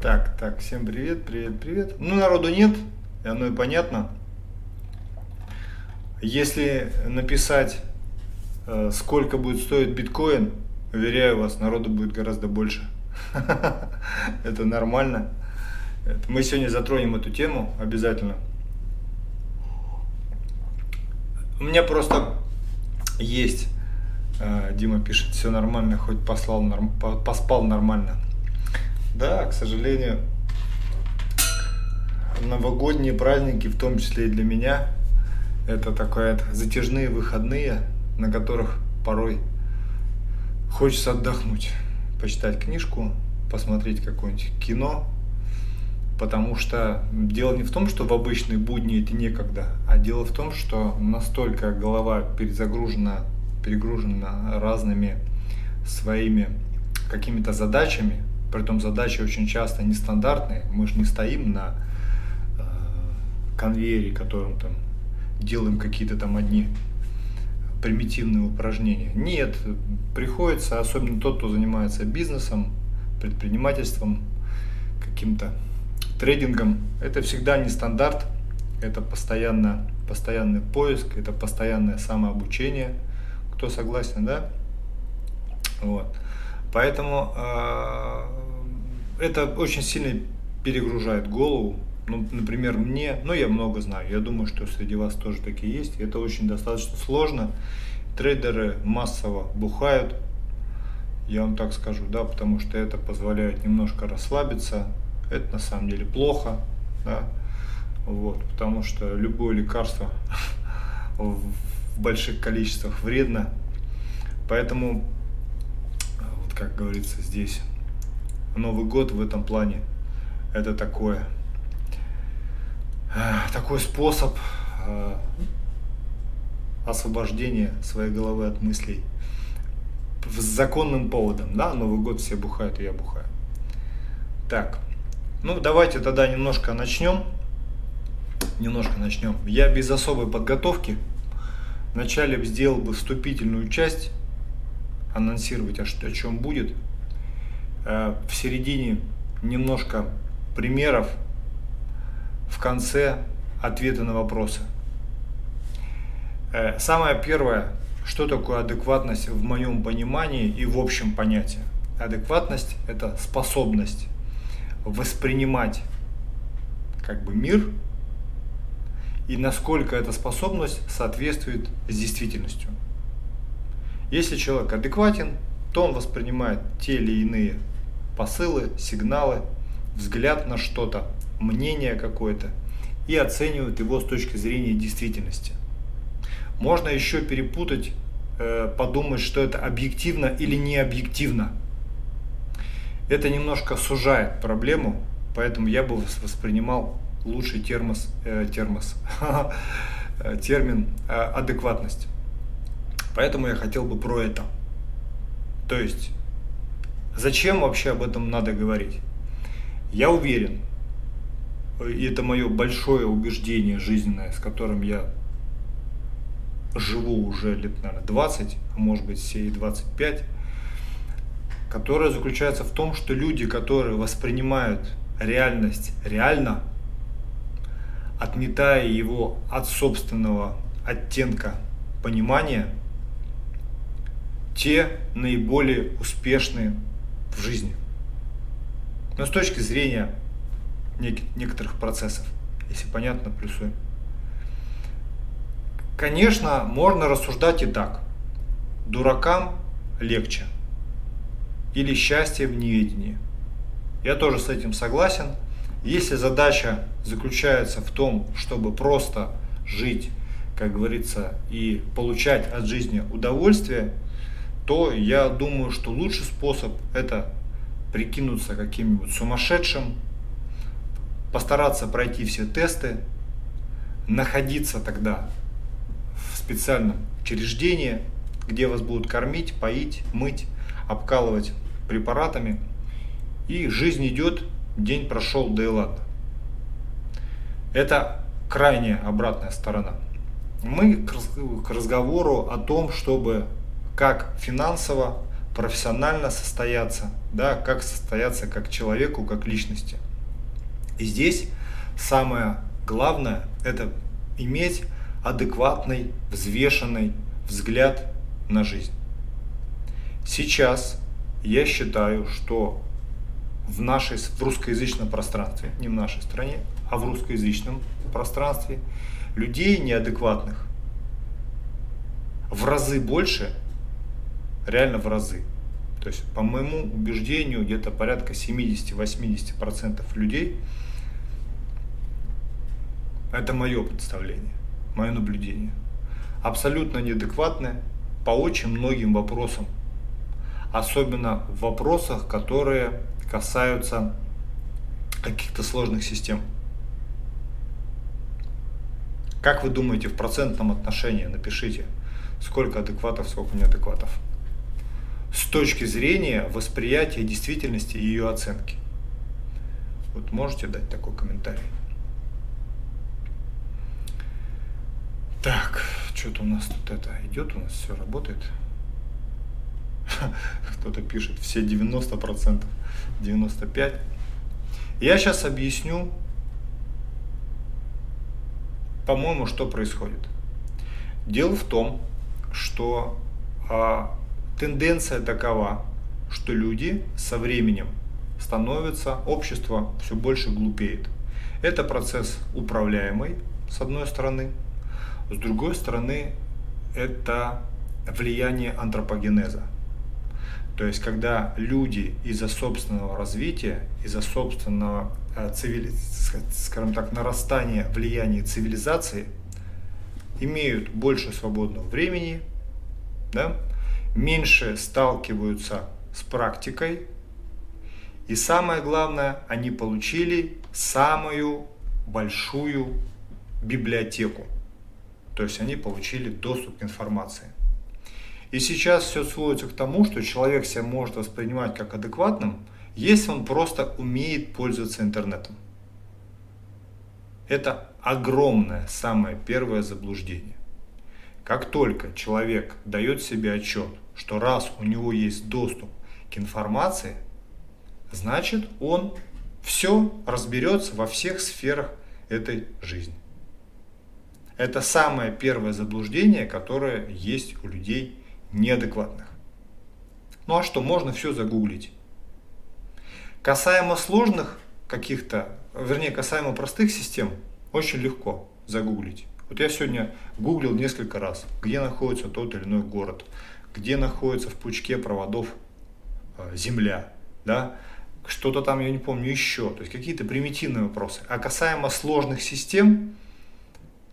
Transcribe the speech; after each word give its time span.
Так, 0.00 0.36
так, 0.38 0.60
всем 0.60 0.86
привет, 0.86 1.24
привет, 1.24 1.58
привет. 1.58 1.96
Ну, 1.98 2.14
народу 2.14 2.50
нет, 2.50 2.70
и 3.24 3.28
оно 3.28 3.46
и 3.46 3.50
понятно. 3.50 4.08
Если 6.22 6.92
написать, 7.04 7.80
э, 8.68 8.92
сколько 8.92 9.38
будет 9.38 9.60
стоить 9.60 9.96
биткоин, 9.96 10.52
уверяю 10.92 11.40
вас, 11.40 11.58
народу 11.58 11.90
будет 11.90 12.12
гораздо 12.12 12.46
больше. 12.46 12.88
Это 14.44 14.64
нормально. 14.64 15.30
Мы 16.28 16.44
сегодня 16.44 16.68
затронем 16.68 17.16
эту 17.16 17.30
тему 17.30 17.74
обязательно. 17.80 18.36
У 21.58 21.64
меня 21.64 21.82
просто 21.82 22.34
есть, 23.18 23.66
э, 24.38 24.74
Дима 24.76 25.00
пишет, 25.00 25.34
все 25.34 25.50
нормально, 25.50 25.96
хоть 25.96 26.24
послал, 26.24 26.64
поспал 27.24 27.64
нормально. 27.64 28.14
Да, 29.14 29.44
к 29.46 29.52
сожалению, 29.52 30.20
новогодние 32.46 33.12
праздники, 33.12 33.66
в 33.66 33.76
том 33.76 33.98
числе 33.98 34.26
и 34.26 34.30
для 34.30 34.44
меня, 34.44 34.88
это 35.66 35.92
такое 35.92 36.38
затяжные 36.52 37.08
выходные, 37.08 37.82
на 38.18 38.30
которых 38.30 38.78
порой 39.04 39.38
хочется 40.70 41.12
отдохнуть, 41.12 41.72
почитать 42.20 42.60
книжку, 42.60 43.12
посмотреть 43.50 44.02
какое-нибудь 44.02 44.52
кино, 44.60 45.06
потому 46.18 46.56
что 46.56 47.04
дело 47.12 47.56
не 47.56 47.62
в 47.62 47.70
том, 47.70 47.88
что 47.88 48.04
в 48.04 48.12
обычные 48.12 48.58
будни 48.58 49.02
это 49.02 49.14
некогда, 49.14 49.66
а 49.88 49.98
дело 49.98 50.24
в 50.24 50.32
том, 50.32 50.52
что 50.52 50.96
настолько 50.98 51.72
голова 51.72 52.22
перезагружена, 52.22 53.24
перегружена 53.64 54.58
разными 54.60 55.16
своими 55.86 56.48
какими-то 57.10 57.52
задачами, 57.52 58.22
Притом 58.52 58.80
задачи 58.80 59.20
очень 59.20 59.46
часто 59.46 59.82
нестандартные. 59.82 60.64
Мы 60.72 60.86
же 60.86 60.98
не 60.98 61.04
стоим 61.04 61.52
на 61.52 61.74
э, 62.58 62.62
конвейере, 63.58 64.12
которым 64.12 64.58
там 64.58 64.72
делаем 65.40 65.78
какие-то 65.78 66.16
там 66.16 66.36
одни 66.36 66.68
примитивные 67.82 68.42
упражнения. 68.42 69.12
Нет, 69.14 69.56
приходится, 70.14 70.80
особенно 70.80 71.20
тот, 71.20 71.38
кто 71.38 71.48
занимается 71.48 72.04
бизнесом, 72.04 72.72
предпринимательством, 73.20 74.24
каким-то 75.04 75.52
трейдингом, 76.18 76.78
это 77.02 77.22
всегда 77.22 77.58
не 77.58 77.68
стандарт, 77.68 78.26
это 78.82 79.00
постоянно, 79.00 79.88
постоянный 80.08 80.60
поиск, 80.60 81.16
это 81.16 81.32
постоянное 81.32 81.98
самообучение. 81.98 82.94
Кто 83.54 83.68
согласен, 83.68 84.24
да? 84.24 84.50
Вот. 85.82 86.16
Поэтому 86.72 87.34
э, 87.36 88.22
это 89.20 89.46
очень 89.46 89.82
сильно 89.82 90.20
перегружает 90.64 91.28
голову. 91.28 91.76
Ну, 92.06 92.26
например, 92.30 92.76
мне, 92.76 93.20
ну 93.24 93.32
я 93.32 93.48
много 93.48 93.80
знаю, 93.80 94.10
я 94.10 94.18
думаю, 94.18 94.46
что 94.46 94.66
среди 94.66 94.94
вас 94.96 95.14
тоже 95.14 95.40
такие 95.40 95.72
есть. 95.72 96.00
Это 96.00 96.18
очень 96.18 96.48
достаточно 96.48 96.96
сложно. 96.96 97.50
Трейдеры 98.16 98.78
массово 98.84 99.46
бухают, 99.54 100.14
я 101.28 101.42
вам 101.42 101.56
так 101.56 101.72
скажу, 101.72 102.04
да, 102.08 102.24
потому 102.24 102.58
что 102.58 102.78
это 102.78 102.96
позволяет 102.96 103.64
немножко 103.64 104.08
расслабиться. 104.08 104.86
Это 105.30 105.52
на 105.52 105.58
самом 105.58 105.90
деле 105.90 106.06
плохо, 106.06 106.56
да, 107.04 107.24
вот, 108.06 108.42
потому 108.52 108.82
что 108.82 109.14
любое 109.14 109.54
лекарство 109.54 110.10
в 111.18 112.00
больших 112.00 112.40
количествах 112.40 113.02
вредно. 113.02 113.50
Поэтому 114.48 115.04
как 116.58 116.74
говорится, 116.74 117.22
здесь. 117.22 117.60
Новый 118.56 118.84
год 118.84 119.12
в 119.12 119.22
этом 119.22 119.44
плане 119.44 119.80
это 120.52 120.74
такое, 120.74 121.24
э, 123.14 123.34
такой 123.52 123.78
способ 123.78 124.36
э, 124.86 125.14
освобождения 126.84 127.72
своей 127.82 128.10
головы 128.10 128.48
от 128.48 128.60
мыслей 128.60 129.04
с 130.26 130.42
законным 130.42 131.08
поводом, 131.08 131.56
да, 131.56 131.72
Новый 131.74 132.00
год 132.00 132.20
все 132.20 132.34
бухают, 132.34 132.80
и 132.80 132.82
я 132.82 132.92
бухаю. 132.92 133.24
Так, 134.50 134.80
ну 135.44 135.60
давайте 135.60 136.00
тогда 136.00 136.26
немножко 136.26 136.74
начнем, 136.74 137.22
немножко 138.58 138.98
начнем. 138.98 139.36
Я 139.46 139.72
без 139.72 139.90
особой 139.90 140.26
подготовки. 140.26 140.98
Вначале 141.94 142.44
сделал 142.44 142.78
бы 142.78 142.92
вступительную 142.92 143.68
часть 143.68 144.10
анонсировать, 145.14 145.78
о, 145.78 145.82
о 145.82 146.10
чем 146.10 146.38
будет. 146.38 146.74
Э, 147.84 148.14
в 148.28 148.34
середине 148.34 148.98
немножко 149.42 150.06
примеров, 150.54 151.08
в 152.50 152.58
конце 152.58 153.18
ответы 153.62 154.02
на 154.02 154.12
вопросы. 154.12 154.60
Э, 156.52 156.78
самое 156.78 157.20
первое, 157.22 157.70
что 158.04 158.26
такое 158.26 158.60
адекватность 158.60 159.28
в 159.28 159.42
моем 159.42 159.82
понимании 159.82 160.48
и 160.48 160.64
в 160.64 160.78
общем 160.78 161.12
понятии. 161.12 161.60
Адекватность– 162.00 162.76
это 162.88 163.16
способность 163.18 164.08
воспринимать 164.84 165.82
как 167.02 167.22
бы 167.24 167.34
мир 167.34 167.64
и 169.28 169.36
насколько 169.36 169.94
эта 169.94 170.12
способность 170.12 170.80
соответствует 170.90 171.68
с 171.88 171.96
действительностью. 171.96 172.70
Если 174.10 174.36
человек 174.36 174.72
адекватен, 174.72 175.32
то 175.74 175.84
он 175.84 175.92
воспринимает 175.92 176.60
те 176.80 176.96
или 176.96 177.22
иные 177.22 177.54
посылы, 178.16 178.70
сигналы, 178.78 179.42
взгляд 179.96 180.48
на 180.48 180.56
что-то, 180.56 181.06
мнение 181.40 181.94
какое-то 181.94 182.50
и 183.06 183.16
оценивает 183.16 183.78
его 183.78 184.00
с 184.00 184.04
точки 184.04 184.36
зрения 184.36 184.72
действительности. 184.72 185.52
Можно 186.60 186.88
еще 186.88 187.20
перепутать, 187.20 187.92
э, 188.38 188.72
подумать, 188.76 189.20
что 189.20 189.40
это 189.40 189.58
объективно 189.58 190.26
или 190.26 190.56
не 190.56 190.76
объективно. 190.76 191.52
Это 193.08 193.30
немножко 193.30 193.76
сужает 193.76 194.40
проблему, 194.40 195.02
поэтому 195.34 195.68
я 195.68 195.82
бы 195.82 195.96
воспринимал 196.22 196.98
лучший 197.24 197.60
термос, 197.60 198.08
э, 198.24 198.46
термос, 198.54 198.94
термин 200.42 200.88
э, 201.08 201.12
адекватность. 201.12 202.08
Поэтому 203.18 203.48
я 203.48 203.56
хотел 203.56 203.84
бы 203.84 203.98
про 203.98 204.20
это. 204.20 204.42
То 205.68 205.74
есть, 205.74 206.12
зачем 207.16 207.62
вообще 207.62 207.90
об 207.90 208.02
этом 208.04 208.30
надо 208.30 208.52
говорить? 208.52 209.00
Я 209.92 210.10
уверен, 210.10 210.60
и 211.84 212.04
это 212.04 212.22
мое 212.22 212.48
большое 212.48 213.06
убеждение 213.06 213.80
жизненное, 213.80 214.30
с 214.30 214.38
которым 214.38 214.82
я 214.82 215.10
живу 216.76 217.26
уже 217.26 217.56
лет, 217.56 217.82
наверное, 217.82 218.06
20, 218.06 218.56
а 218.76 218.78
может 218.78 219.04
быть, 219.04 219.18
все 219.18 219.48
и 219.48 219.50
25, 219.50 220.22
которое 221.72 222.12
заключается 222.12 222.62
в 222.62 222.70
том, 222.70 222.94
что 222.94 223.14
люди, 223.14 223.46
которые 223.46 223.96
воспринимают 223.96 224.94
реальность 225.20 225.90
реально, 226.04 226.60
отметая 228.20 228.86
его 228.86 229.38
от 229.50 229.66
собственного 229.66 230.54
оттенка 230.86 231.56
понимания– 232.00 232.68
те 234.58 234.88
наиболее 235.14 235.92
успешные 236.00 236.74
в 237.32 237.40
жизни. 237.40 237.76
Но 239.16 239.24
с 239.24 239.30
точки 239.30 239.60
зрения 239.60 240.12
некоторых 241.36 241.74
процессов, 241.74 242.26
если 242.68 242.88
понятно, 242.88 243.30
плюсуем. 243.30 243.72
Конечно, 245.96 246.64
можно 246.64 247.06
рассуждать 247.06 247.62
и 247.62 247.66
так. 247.66 248.00
Дуракам 248.86 249.56
легче. 250.00 250.44
Или 251.74 251.94
счастье 251.94 252.48
в 252.48 252.56
неведении. 252.56 253.16
Я 254.02 254.16
тоже 254.16 254.40
с 254.40 254.48
этим 254.48 254.72
согласен. 254.72 255.26
Если 255.84 256.16
задача 256.16 256.84
заключается 257.04 257.80
в 257.80 257.92
том, 257.92 258.26
чтобы 258.36 258.72
просто 258.72 259.30
жить, 259.64 260.10
как 260.56 260.72
говорится, 260.72 261.34
и 261.48 261.80
получать 261.94 262.52
от 262.52 262.66
жизни 262.66 263.04
удовольствие– 263.12 263.94
то 264.68 264.92
я 264.92 265.30
думаю, 265.30 265.70
что 265.70 265.90
лучший 265.90 266.24
способ 266.24 266.72
это 266.94 267.32
прикинуться 267.90 268.54
каким-нибудь 268.54 269.10
сумасшедшим, 269.10 269.94
постараться 271.32 271.86
пройти 271.88 272.26
все 272.26 272.44
тесты, 272.44 272.98
находиться 274.06 274.78
тогда 274.78 275.30
в 276.14 276.36
специальном 276.36 276.96
учреждении, 277.22 278.02
где 278.46 278.68
вас 278.68 278.82
будут 278.82 279.10
кормить, 279.10 279.54
поить, 279.54 280.02
мыть, 280.12 280.44
обкалывать 280.86 281.54
препаратами. 281.88 282.60
И 283.48 283.68
жизнь 283.68 284.06
идет, 284.06 284.44
день 284.76 285.08
прошел, 285.08 285.48
да 285.48 285.64
и 285.64 285.66
ладно. 285.66 286.00
Это 287.72 288.22
крайняя 288.50 289.00
обратная 289.02 289.50
сторона. 289.50 289.94
Мы 290.62 291.06
к 291.06 291.70
разговору 291.70 292.50
о 292.50 292.58
том, 292.58 292.92
чтобы 292.92 293.46
как 293.98 294.32
финансово 294.38 295.18
профессионально 295.56 296.30
состояться, 296.30 297.10
да, 297.32 297.56
как 297.56 297.82
состояться 297.82 298.46
как 298.46 298.70
человеку, 298.70 299.24
как 299.24 299.44
личности. 299.44 299.96
И 301.00 301.04
здесь 301.04 301.48
самое 301.96 302.58
главное– 302.86 303.42
это 303.64 303.92
иметь 304.38 304.84
адекватный, 305.24 306.12
взвешенный 306.30 307.12
взгляд 307.48 308.06
на 308.48 308.62
жизнь. 308.62 308.92
Сейчас 310.24 311.00
я 311.42 311.66
считаю, 311.66 312.28
что 312.28 312.80
в 313.66 313.80
нашей 313.80 314.18
в 314.18 314.40
русскоязычном 314.40 315.08
пространстве, 315.08 315.72
не 315.80 315.88
в 315.88 315.92
нашей 315.92 316.22
стране, 316.22 316.58
а 316.88 316.98
в 316.98 317.04
русскоязычном 317.04 317.82
пространстве, 318.12 318.78
людей 319.34 319.78
неадекватных 319.78 320.68
в 322.48 322.64
разы 322.64 323.00
больше, 323.00 323.56
реально 324.68 324.98
в 324.98 325.06
разы. 325.06 325.42
То 326.00 326.08
есть, 326.08 326.22
по 326.32 326.42
моему 326.42 326.84
убеждению, 326.84 327.64
где-то 327.64 327.90
порядка 327.90 328.32
70-80% 328.32 330.02
людей, 330.14 330.56
это 333.32 333.52
мое 333.52 333.82
представление, 333.82 334.54
мое 334.94 335.10
наблюдение, 335.10 335.72
абсолютно 336.42 336.98
неадекватные 336.98 337.82
по 338.24 338.30
очень 338.30 338.68
многим 338.68 339.12
вопросам. 339.12 339.66
Особенно 340.72 341.42
в 341.48 341.60
вопросах, 341.60 342.28
которые 342.28 343.00
касаются 343.30 344.14
каких-то 345.22 345.62
сложных 345.62 346.04
систем. 346.04 346.40
Как 349.42 349.64
вы 349.64 349.70
думаете 349.70 350.08
в 350.08 350.14
процентном 350.14 350.72
отношении? 350.72 351.24
Напишите, 351.24 351.84
сколько 352.40 352.80
адекватов, 352.80 353.28
сколько 353.28 353.56
неадекватов. 353.56 354.10
Точки 355.50 355.84
зрения 355.84 356.42
восприятия 356.52 357.22
действительности 357.22 357.96
и 357.96 358.04
ее 358.04 358.28
оценки. 358.28 358.76
Вот 360.12 360.30
можете 360.30 360.66
дать 360.66 360.88
такой 360.90 361.14
комментарий? 361.16 361.62
Так, 365.42 365.82
что-то 366.14 366.42
у 366.42 366.44
нас 366.44 366.66
тут 366.66 366.90
это 366.90 367.10
идет, 367.30 367.54
у 367.56 367.60
нас 367.60 367.72
все 367.72 367.96
работает. 367.96 368.38
Кто-то 370.74 371.00
пишет, 371.00 371.38
все 371.38 371.64
90%, 371.64 372.62
95%. 373.22 373.98
Я 375.00 375.16
сейчас 375.16 375.44
объясню, 375.46 376.12
по-моему, 379.06 379.46
что 379.46 379.66
происходит. 379.66 380.20
Дело 381.26 381.56
в 381.56 381.64
том, 381.64 382.02
что 382.52 383.18
а, 383.70 384.17
тенденция 384.58 385.20
такова, 385.20 385.84
что 386.30 386.52
люди 386.52 387.04
со 387.16 387.38
временем 387.38 387.88
становятся, 388.40 389.16
общество 389.26 389.94
все 390.02 390.14
больше 390.14 390.50
глупеет. 390.50 391.08
Это 391.62 391.84
процесс 391.84 392.38
управляемый, 392.54 393.36
с 393.70 393.80
одной 393.80 394.06
стороны. 394.06 394.50
С 395.30 395.36
другой 395.36 395.74
стороны, 395.74 396.32
это 396.94 397.62
влияние 398.06 398.72
антропогенеза. 398.72 399.62
То 400.76 400.86
есть, 400.86 401.00
когда 401.00 401.54
люди 401.56 402.14
из-за 402.24 402.48
собственного 402.48 403.16
развития, 403.16 403.88
из-за 404.04 404.22
собственного, 404.22 405.12
э, 405.36 405.52
цивили... 405.52 405.90
скажем 406.52 406.94
так, 406.94 407.12
нарастания 407.12 407.88
влияния 407.92 408.42
цивилизации, 408.42 409.26
имеют 410.40 410.88
больше 410.90 411.32
свободного 411.32 411.88
времени, 411.88 412.40
да, 413.32 413.56
меньше 414.18 414.76
сталкиваются 414.76 415.88
с 416.12 416.22
практикой, 416.22 417.06
и 418.26 418.34
самое 418.34 418.82
главное, 418.82 419.40
они 419.48 419.70
получили 419.70 420.58
самую 420.72 421.66
большую 422.06 422.94
библиотеку. 423.62 424.46
То 425.34 425.44
есть 425.44 425.60
они 425.60 425.76
получили 425.76 426.28
доступ 426.28 426.78
к 426.78 426.82
информации. 426.82 427.46
И 428.50 428.58
сейчас 428.58 429.04
все 429.04 429.24
сводится 429.24 429.68
к 429.68 429.72
тому, 429.72 430.04
что 430.04 430.22
человек 430.22 430.66
себя 430.66 430.82
может 430.82 431.16
воспринимать 431.16 431.76
как 431.76 431.94
адекватным, 431.94 432.66
если 432.96 433.30
он 433.30 433.44
просто 433.44 433.94
умеет 433.98 434.52
пользоваться 434.52 435.02
интернетом. 435.02 435.54
Это 437.46 437.92
огромное, 438.02 438.86
самое 438.88 439.38
первое 439.46 439.82
заблуждение. 439.82 440.56
Как 441.44 441.70
только 441.70 442.12
человек 442.12 442.74
дает 442.84 443.22
себе 443.22 443.52
отчет, 443.52 443.88
что 444.18 444.40
раз 444.40 444.70
у 444.80 444.84
него 444.84 445.12
есть 445.12 445.48
доступ 445.48 445.88
к 446.30 446.36
информации, 446.36 447.16
значит 448.12 448.68
он 448.80 449.16
все 449.62 450.12
разберется 450.26 450.94
во 450.94 451.06
всех 451.06 451.40
сферах 451.40 451.92
этой 452.28 452.66
жизни. 452.82 453.14
Это 454.56 454.80
самое 454.80 455.30
первое 455.30 455.72
заблуждение, 455.72 456.46
которое 456.46 457.08
есть 457.08 457.62
у 457.62 457.68
людей 457.68 458.18
неадекватных. 458.52 459.28
Ну 460.48 460.56
а 460.56 460.64
что, 460.64 460.82
можно 460.82 461.12
все 461.12 461.32
загуглить. 461.32 461.92
Касаемо 463.42 463.94
сложных 463.94 464.58
каких-то, 464.88 465.56
вернее, 465.74 466.10
касаемо 466.10 466.52
простых 466.54 466.90
систем, 466.90 467.30
очень 467.72 468.00
легко 468.00 468.50
загуглить. 468.66 469.26
Вот 469.48 469.60
я 469.60 469.68
сегодня 469.68 470.14
гуглил 470.38 470.74
несколько 470.74 471.18
раз, 471.18 471.46
где 471.62 471.80
находится 471.80 472.28
тот 472.28 472.54
или 472.54 472.64
иной 472.64 472.82
город, 472.82 473.24
где 473.74 473.96
находится 473.96 474.50
в 474.50 474.54
пучке 474.54 474.98
проводов 474.98 475.48
э, 476.36 476.56
земля, 476.56 477.12
да, 477.44 477.76
что-то 478.26 478.60
там, 478.62 478.80
я 478.80 478.90
не 478.90 478.98
помню, 478.98 479.30
еще, 479.30 479.70
то 479.70 479.80
есть 479.80 479.90
какие-то 479.90 480.24
примитивные 480.24 480.84
вопросы. 480.84 481.22
А 481.28 481.38
касаемо 481.38 481.88
сложных 481.88 482.42
систем, 482.42 483.16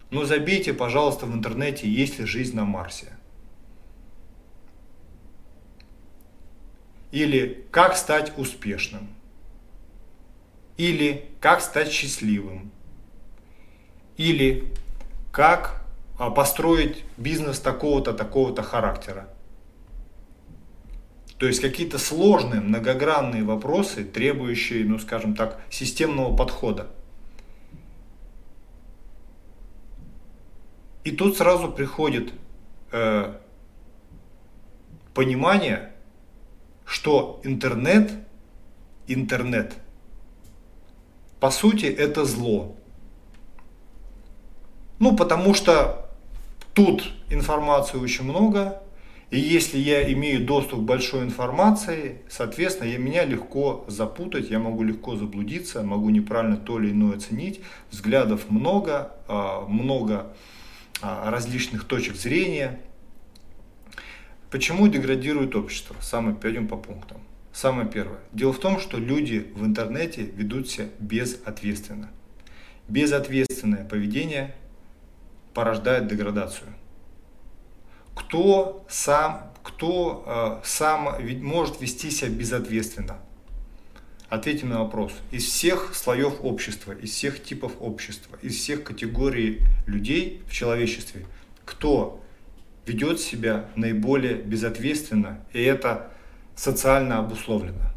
ну 0.09 0.23
забейте, 0.23 0.73
пожалуйста, 0.73 1.25
в 1.25 1.33
интернете, 1.33 1.89
есть 1.89 2.19
ли 2.19 2.25
жизнь 2.25 2.55
на 2.55 2.63
Марсе. 2.63 3.11
Или 7.11 7.65
как 7.71 7.95
стать 7.97 8.33
успешным. 8.37 9.09
Или 10.77 11.29
как 11.39 11.61
стать 11.61 11.91
счастливым. 11.91 12.71
Или 14.17 14.71
как 15.31 15.85
а, 16.17 16.29
построить 16.29 17.03
бизнес 17.17 17.59
такого-то, 17.59 18.13
такого-то 18.13 18.63
характера. 18.63 19.27
То 21.37 21.47
есть 21.47 21.59
какие-то 21.59 21.97
сложные, 21.97 22.61
многогранные 22.61 23.43
вопросы, 23.43 24.05
требующие, 24.05 24.85
ну 24.85 24.99
скажем 24.99 25.35
так, 25.35 25.61
системного 25.69 26.35
подхода. 26.35 26.87
И 31.03 31.11
тут 31.11 31.37
сразу 31.37 31.71
приходит 31.71 32.33
э, 32.91 33.35
понимание, 35.13 35.93
что 36.85 37.41
интернет, 37.43 38.11
интернет, 39.07 39.75
по 41.39 41.51
сути, 41.51 41.85
это 41.85 42.25
зло. 42.25 42.75
Ну, 44.97 45.15
потому 45.15 45.53
что 45.53 46.09
тут 46.73 47.03
информации 47.29 47.97
очень 47.97 48.23
много, 48.23 48.81
и 49.35 49.39
если 49.39 49.77
я 49.77 50.11
имею 50.13 50.45
доступ 50.45 50.79
к 50.79 50.83
большой 50.83 51.23
информации, 51.23 52.21
соответственно, 52.29 52.89
я, 52.89 52.97
меня 52.97 53.25
легко 53.25 53.85
запутать, 53.87 54.49
я 54.49 54.59
могу 54.59 54.83
легко 54.83 55.15
заблудиться, 55.15 55.83
могу 55.83 56.09
неправильно 56.09 56.57
то 56.57 56.79
или 56.79 56.91
иное 56.91 57.17
оценить. 57.17 57.61
Взглядов 57.91 58.49
много, 58.49 59.11
а, 59.27 59.65
много 59.67 60.33
а, 61.01 61.29
различных 61.29 61.85
точек 61.85 62.15
зрения– 62.15 62.79
Почему 64.55 64.87
деградирует 64.87 65.53
общество? 65.53 65.97
Самое, 65.99 66.33
пойдем 66.33 66.69
по 66.69 66.77
пунктам. 66.77 67.17
Самое 67.51 67.89
первое. 67.89 68.19
Дело 68.31 68.53
в 68.53 68.59
том, 68.59 68.79
что 68.79 68.97
люди 68.97 69.51
в 69.53 69.65
интернете 69.65 70.21
ведут 70.21 70.69
себя 70.69 70.87
безответственно. 70.99 72.09
Безответственное 72.87 73.83
поведение 73.83 74.55
порождает 75.53 76.07
деградацию. 76.07 76.69
Кто 78.15 78.85
сам, 78.89 79.53
кто 79.61 80.61
э, 80.63 80.65
сам 80.65 81.15
может 81.43 81.81
вести 81.81 82.09
себя 82.09 82.29
безответственно? 82.29 83.17
Ответим 84.29 84.69
на 84.69 84.79
вопрос. 84.79 85.11
Из 85.31 85.43
всех 85.43 85.93
слоев 85.93 86.43
общества, 86.43 86.93
из 86.93 87.11
всех 87.11 87.43
типов 87.43 87.73
общества, 87.79 88.37
из 88.41 88.55
всех 88.55 88.83
категорий 88.83 89.61
людей 89.85 90.41
в 90.47 90.51
человечестве, 90.51 91.25
кто 91.63 92.23
ведет 92.85 93.19
себя 93.19 93.69
наиболее 93.75 94.35
безответственно, 94.35 95.45
и 95.53 95.61
это 95.61 96.11
социально 96.55 97.19
обусловлено. 97.19 97.91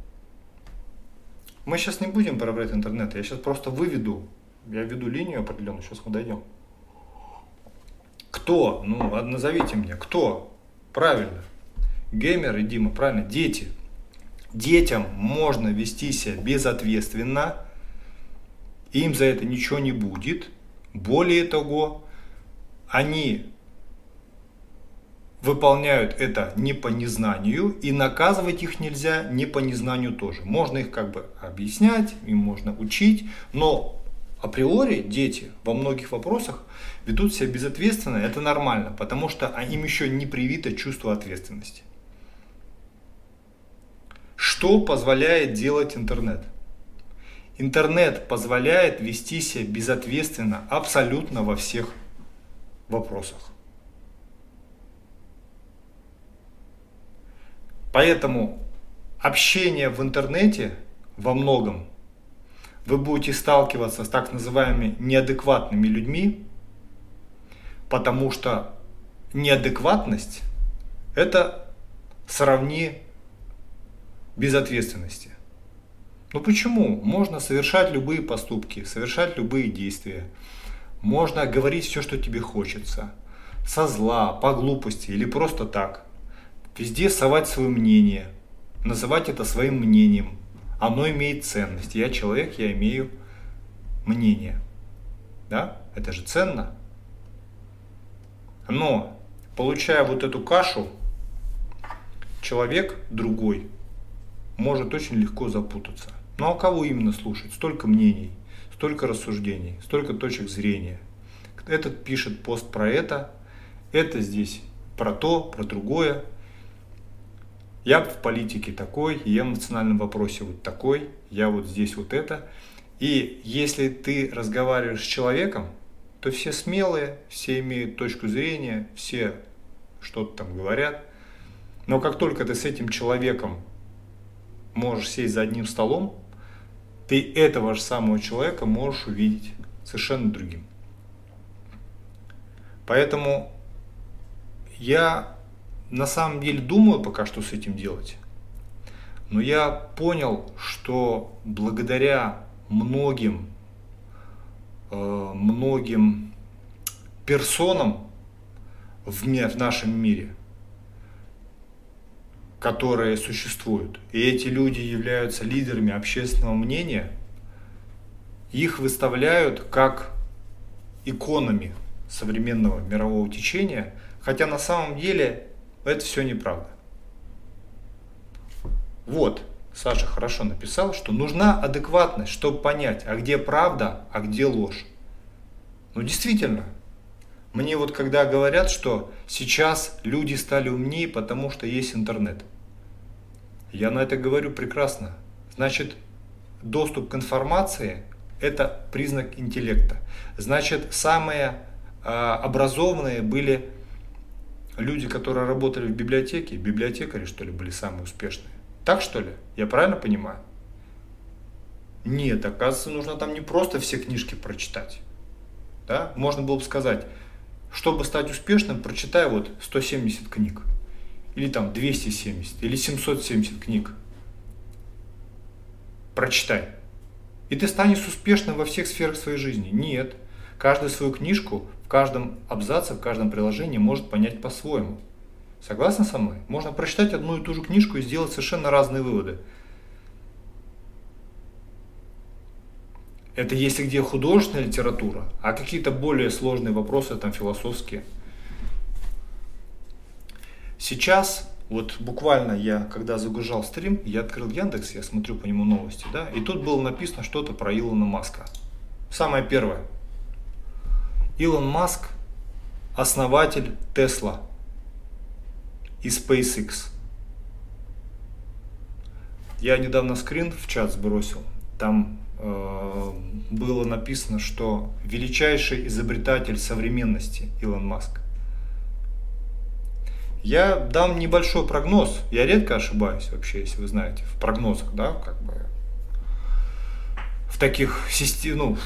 Мы 1.65 1.79
сейчас 1.79 2.01
не 2.01 2.07
будем 2.07 2.39
проверять 2.39 2.73
интернет, 2.73 3.15
я 3.15 3.23
сейчас 3.23 3.39
просто 3.39 3.71
выведу, 3.71 4.29
я 4.67 4.83
веду 4.83 5.09
линию 5.09 5.41
определенную, 5.41 5.83
сейчас 5.83 6.01
мы 6.05 6.13
дойдем. 6.13 6.43
Кто? 8.39 8.85
Ну, 8.87 9.23
назовите 9.25 9.75
мне, 9.77 9.97
кто? 9.97 10.57
Правильно. 10.93 11.43
Геймер 12.13 12.57
и 12.57 12.63
Дима, 12.63 12.91
правильно? 12.91 13.23
Дети. 13.23 13.69
Детям 14.55 15.07
можно 15.15 15.69
вести 15.69 16.13
себя 16.13 16.37
безответственно, 16.37 17.57
им 18.93 19.15
за 19.15 19.25
это 19.27 19.45
ничего 19.45 19.81
не 19.81 19.93
будет. 19.93 20.49
Более 20.95 21.45
того, 21.45 22.05
они 22.89 23.47
выполняют 25.43 26.15
это 26.19 26.53
не 26.57 26.73
по 26.73 26.89
незнанию, 26.89 27.71
и 27.83 27.93
наказывать 27.93 28.63
их 28.63 28.81
нельзя 28.81 29.25
не 29.25 29.47
по 29.47 29.59
незнанию 29.59 30.13
тоже. 30.13 30.43
Можно 30.45 30.79
их 30.79 30.91
как 30.91 31.11
бы 31.11 31.27
объяснять, 31.43 32.15
им 32.25 32.39
можно 32.39 32.73
учить, 32.79 33.29
но 33.53 33.98
априори 34.41 35.03
дети 35.03 35.51
во 35.65 35.75
многих 35.75 36.13
вопросах 36.13 36.65
ведут 37.07 37.35
себя 37.35 37.49
безответственно, 37.49 38.19
это 38.19 38.41
нормально, 38.41 38.95
потому 38.97 39.29
что 39.29 39.47
им 39.47 39.83
еще 39.85 40.09
не 40.09 40.27
привито 40.27 40.73
чувство 40.75 41.13
ответственности. 41.13 41.83
Что 44.37 44.81
позволяет 44.81 45.55
делать 45.55 45.97
интернет? 45.97 46.45
Интернет 47.59 48.29
позволяет 48.29 49.01
вести 49.01 49.41
себя 49.41 49.65
безответственно 49.65 50.65
абсолютно 50.71 51.43
во 51.43 51.57
всех 51.57 51.93
вопросах. 52.89 53.51
Поэтому 57.93 58.63
общение 59.19 59.89
в 59.89 60.01
интернете 60.01 60.77
во 61.17 61.35
многом 61.35 61.88
вы 62.89 62.97
будете 62.97 63.35
сталкиваться 63.35 64.03
с 64.05 64.09
так 64.09 64.33
называемыми 64.33 64.97
неадекватными 64.99 65.87
людьми, 65.87 66.47
потому 67.91 68.31
что 68.31 68.75
неадекватность 69.35 70.41
это 71.15 71.69
сравни 72.27 73.03
безответственности. 74.37 75.31
Ну 76.33 76.41
почему? 76.41 76.99
Можно 77.03 77.41
совершать 77.41 77.93
любые 77.93 78.23
поступки, 78.23 78.85
совершать 78.85 79.37
любые 79.37 79.69
действия. 79.69 80.25
Можно 81.03 81.45
говорить 81.45 81.85
все, 81.85 82.01
что 82.01 82.17
тебе 82.17 82.41
хочется. 82.41 83.13
Со 83.67 83.87
зла, 83.87 84.33
по 84.33 84.55
глупости 84.55 85.11
или 85.11 85.27
просто 85.27 85.67
так. 85.67 86.07
Везде 86.79 87.11
совать 87.11 87.49
свое 87.49 87.69
мнение. 87.69 88.29
Называть 88.83 89.29
это 89.29 89.45
своим 89.45 89.81
мнением. 89.81 90.39
Оно 90.79 91.09
имеет 91.09 91.45
ценность. 91.45 91.95
Я 91.95 92.11
человек, 92.11 92.59
я 92.59 92.73
имею 92.73 93.11
мнение. 94.07 94.61
Да? 95.51 95.81
Это 95.95 96.13
же 96.13 96.23
ценно. 96.23 96.75
Но, 98.69 99.19
получая 99.57 100.05
вот 100.05 100.23
эту 100.23 100.41
кашу, 100.41 100.89
человек 102.43 102.97
другой 103.11 103.69
может 104.57 104.93
очень 104.95 105.17
легко 105.17 105.49
запутаться. 105.49 106.11
Ну 106.39 106.51
а 106.51 106.55
кого 106.55 106.85
именно 106.85 107.13
слушать? 107.13 107.53
Столько 107.53 107.87
мнений, 107.87 108.31
столько 108.75 109.07
рассуждений, 109.07 109.77
столько 109.83 110.15
точек 110.15 110.49
зрения. 110.49 111.01
Этот 111.67 112.05
пишет 112.05 112.43
пост 112.43 112.71
про 112.71 112.89
это, 112.89 113.31
это 113.93 114.21
здесь 114.21 114.63
про 114.97 115.13
то, 115.13 115.43
про 115.43 115.65
другое. 115.65 116.25
Я 117.89 118.05
в 118.05 118.21
политике 118.21 118.71
такой, 118.71 119.23
я 119.25 119.45
в 119.45 119.47
национальном 119.47 119.97
вопросе 119.97 120.45
вот 120.45 120.63
такой, 120.63 121.09
я 121.31 121.49
вот 121.49 121.65
здесь 121.65 121.97
вот 121.97 122.13
это. 122.13 122.47
И 122.99 123.41
если 123.45 123.89
ты 123.89 124.29
разговариваешь 124.31 125.01
с 125.01 125.07
человеком, 125.07 125.69
то 126.21 126.31
все 126.31 126.53
смелые, 126.53 127.17
все 127.31 127.61
имеют 127.61 127.97
точку 127.97 128.29
зрения, 128.29 128.91
все 128.95 129.37
что-то 130.03 130.45
там 130.45 130.55
говорят. 130.55 131.03
Но 131.87 131.99
как 131.99 132.19
только 132.19 132.45
ты 132.45 132.55
с 132.55 132.67
этим 132.67 132.91
человеком 132.91 133.63
можешь 134.75 135.09
сесть 135.09 135.33
за 135.33 135.41
одним 135.41 135.65
столом, 135.65 136.15
ты 137.09 137.33
этого 137.33 137.75
же 137.75 137.81
самого 137.81 138.19
человека 138.19 138.67
можешь 138.67 139.07
увидеть 139.07 139.55
совершенно 139.87 140.31
другим. 140.31 140.67
Поэтому 142.87 143.51
я 144.77 145.38
на 145.91 146.07
самом 146.07 146.41
деле 146.41 146.61
думаю 146.61 147.01
пока 147.01 147.27
что 147.27 147.43
с 147.43 147.53
этим 147.53 147.77
делать. 147.77 148.17
Но 149.31 149.41
я 149.41 149.71
понял, 149.71 150.51
что 150.59 151.39
благодаря 151.45 152.45
многим, 152.69 153.47
э, 154.91 155.33
многим 155.35 156.33
персонам 157.27 158.07
в, 159.05 159.25
в 159.25 159.57
нашем 159.57 159.99
мире, 159.99 160.35
которые 162.59 163.17
существуют, 163.17 164.01
и 164.13 164.21
эти 164.21 164.49
люди 164.49 164.81
являются 164.81 165.45
лидерами 165.45 165.93
общественного 165.93 166.55
мнения, 166.55 167.13
их 168.51 168.79
выставляют 168.79 169.61
как 169.71 170.11
иконами 171.05 171.75
современного 172.09 172.81
мирового 172.81 173.31
течения, 173.31 173.95
хотя 174.23 174.47
на 174.47 174.59
самом 174.59 174.99
деле 174.99 175.48
это 175.89 176.05
все 176.05 176.23
неправда. 176.23 176.67
Вот, 179.07 179.43
Саша 179.75 180.07
хорошо 180.07 180.45
написал, 180.45 180.93
что 180.93 181.13
нужна 181.13 181.61
адекватность, 181.61 182.33
чтобы 182.33 182.59
понять, 182.59 183.05
а 183.07 183.17
где 183.17 183.39
правда, 183.39 184.03
а 184.13 184.21
где 184.21 184.45
ложь. 184.45 184.85
Ну 185.95 186.03
действительно, 186.03 186.65
мне 187.53 187.77
вот 187.77 187.93
когда 187.93 188.25
говорят, 188.25 188.71
что 188.71 189.13
сейчас 189.27 189.99
люди 190.05 190.35
стали 190.35 190.69
умнее, 190.69 191.09
потому 191.09 191.51
что 191.51 191.67
есть 191.67 191.95
интернет. 191.95 192.45
Я 193.73 193.91
на 193.91 194.01
это 194.01 194.17
говорю 194.17 194.51
прекрасно. 194.51 195.17
Значит, 195.57 195.97
доступ 196.63 197.09
к 197.09 197.15
информации– 197.15 198.03
это 198.41 198.87
признак 198.93 199.39
интеллекта. 199.39 199.97
Значит, 200.37 200.93
самые 200.93 201.59
э, 202.05 202.09
образованные 202.09 203.23
были 203.23 203.71
люди, 204.79 205.09
которые 205.09 205.47
работали 205.47 205.87
в 205.87 205.95
библиотеке, 205.95 206.57
библиотекари, 206.57 207.25
что 207.25 207.45
ли, 207.45 207.51
были 207.51 207.71
самые 207.71 208.05
успешные. 208.05 208.53
Так 208.85 209.03
что 209.03 209.21
ли? 209.21 209.31
Я 209.57 209.67
правильно 209.67 209.97
понимаю? 209.97 210.39
Нет, 212.05 212.45
оказывается, 212.45 212.91
нужно 212.91 213.17
там 213.17 213.35
не 213.35 213.41
просто 213.41 213.81
все 213.81 213.99
книжки 213.99 214.35
прочитать. 214.35 215.01
Да? 215.87 216.13
Можно 216.17 216.43
было 216.43 216.57
бы 216.57 216.63
сказать, 216.63 217.07
чтобы 217.73 218.05
стать 218.05 218.31
успешным, 218.31 218.83
прочитай 218.83 219.29
вот 219.29 219.51
170 219.61 220.29
книг. 220.29 220.63
Или 221.35 221.49
там 221.49 221.73
270, 221.73 222.63
или 222.63 222.77
770 222.77 223.61
книг. 223.61 223.93
Прочитай. 226.15 226.71
И 227.49 227.57
ты 227.57 227.69
станешь 227.69 228.07
успешным 228.07 228.57
во 228.57 228.65
всех 228.65 228.87
сферах 228.87 229.17
своей 229.17 229.39
жизни. 229.39 229.69
Нет. 229.69 230.17
Каждую 230.59 230.91
свою 230.91 231.13
книжку 231.13 231.69
в 231.89 231.91
каждом 231.91 232.35
абзаце, 232.51 232.93
в 232.93 233.01
каждом 233.01 233.31
приложении 233.31 233.79
может 233.79 234.11
понять 234.11 234.43
по-своему. 234.43 234.99
Согласны 235.67 236.05
со 236.05 236.19
мной? 236.19 236.37
Можно 236.47 236.71
прочитать 236.71 237.15
одну 237.15 237.39
и 237.39 237.43
ту 237.43 237.55
же 237.55 237.63
книжку 237.63 237.97
и 237.97 238.03
сделать 238.03 238.31
совершенно 238.31 238.71
разные 238.71 239.03
выводы. 239.03 239.39
Это 243.37 243.55
если 243.55 243.85
где 243.85 244.03
художественная 244.03 244.67
литература, 244.67 245.33
а 245.41 245.55
какие-то 245.55 245.91
более 245.91 246.31
сложные 246.31 246.75
вопросы, 246.75 247.17
там 247.17 247.33
философские. 247.33 248.05
Сейчас, 250.77 251.51
вот 251.71 251.97
буквально 252.01 252.53
я, 252.53 252.87
когда 252.93 253.17
загружал 253.17 253.65
стрим, 253.65 253.99
я 254.05 254.21
открыл 254.21 254.51
Яндекс, 254.51 254.95
я 254.95 255.03
смотрю 255.03 255.37
по 255.37 255.47
нему 255.47 255.65
новости, 255.65 256.05
да, 256.13 256.29
и 256.29 256.43
тут 256.43 256.63
было 256.63 256.83
написано 256.83 257.23
что-то 257.23 257.55
про 257.55 257.73
Илона 257.73 258.05
Маска. 258.05 258.45
Самое 259.11 259.43
первое. 259.43 259.81
Илон 261.39 261.67
Маск– 261.67 262.09
основатель 262.97 263.77
Тесла 263.95 264.43
и 266.03 266.09
SpaceX. 266.09 266.91
Я 269.61 269.79
недавно 269.79 270.15
скрин 270.17 270.53
в 270.53 270.67
чат 270.69 270.93
сбросил. 270.93 271.43
Там 271.79 272.19
Э, 272.41 273.13
было 273.51 273.85
написано, 273.85 274.39
что 274.39 274.93
величайший 275.05 275.87
изобретатель 275.89 276.57
современности 276.57 277.49
Илон 277.61 277.85
Маск. 277.87 278.21
Я 280.45 280.77
дам 280.77 281.19
небольшой 281.19 281.67
прогноз. 281.67 282.21
Я 282.31 282.47
редко 282.47 282.77
ошибаюсь 282.77 283.29
вообще, 283.33 283.61
если 283.61 283.81
вы 283.81 283.89
знаете, 283.89 284.23
в 284.25 284.39
прогнозах, 284.41 284.95
да, 284.95 285.13
как 285.13 285.43
бы 285.43 285.55
в 287.51 287.59
таких 287.59 288.07
систем, 288.09 288.59
ну, 288.59 288.79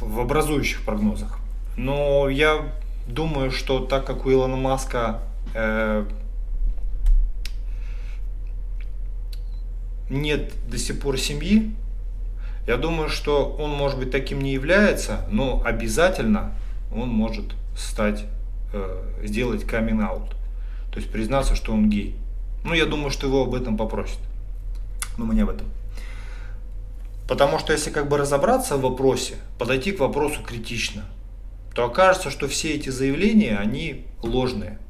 в 0.00 0.20
образующих 0.20 0.82
прогнозах. 0.82 1.38
Но 1.76 2.28
я 2.28 2.72
думаю, 3.06 3.50
что 3.50 3.80
так 3.80 4.06
как 4.06 4.26
у 4.26 4.32
Илона 4.32 4.56
Маска 4.56 5.22
э, 5.54 6.06
нет 10.08 10.52
до 10.68 10.78
сих 10.78 11.00
пор 11.00 11.18
семьи, 11.18 11.74
я 12.66 12.76
думаю, 12.76 13.08
что 13.08 13.56
он, 13.58 13.70
может 13.70 13.98
быть, 13.98 14.10
таким 14.10 14.40
не 14.40 14.52
является, 14.52 15.26
но 15.30 15.62
обязательно 15.64 16.52
он 16.94 17.08
может 17.08 17.54
стать, 17.76 18.24
э, 18.72 19.24
сделать 19.24 19.64
камин 19.64 20.02
аут. 20.02 20.30
То 20.92 20.98
есть 20.98 21.10
признаться, 21.10 21.54
что 21.54 21.72
он 21.72 21.88
гей. 21.88 22.16
Ну, 22.64 22.74
я 22.74 22.84
думаю, 22.84 23.10
что 23.10 23.26
его 23.26 23.44
об 23.44 23.54
этом 23.54 23.76
попросят. 23.76 24.18
Но 25.16 25.24
мы 25.24 25.34
не 25.34 25.40
об 25.40 25.50
этом. 25.50 25.66
Потому 27.30 27.60
что 27.60 27.72
если 27.72 27.90
как 27.90 28.08
бы 28.08 28.18
разобраться 28.18 28.76
в 28.76 28.80
вопросе, 28.80 29.36
подойти 29.56 29.92
к 29.92 30.00
вопросу 30.00 30.42
критично, 30.42 31.04
то 31.76 31.84
окажется, 31.84 32.28
что 32.28 32.48
все 32.48 32.74
эти 32.74 32.88
заявления, 32.88 33.56
они 33.56 34.08
ложные. 34.20 34.80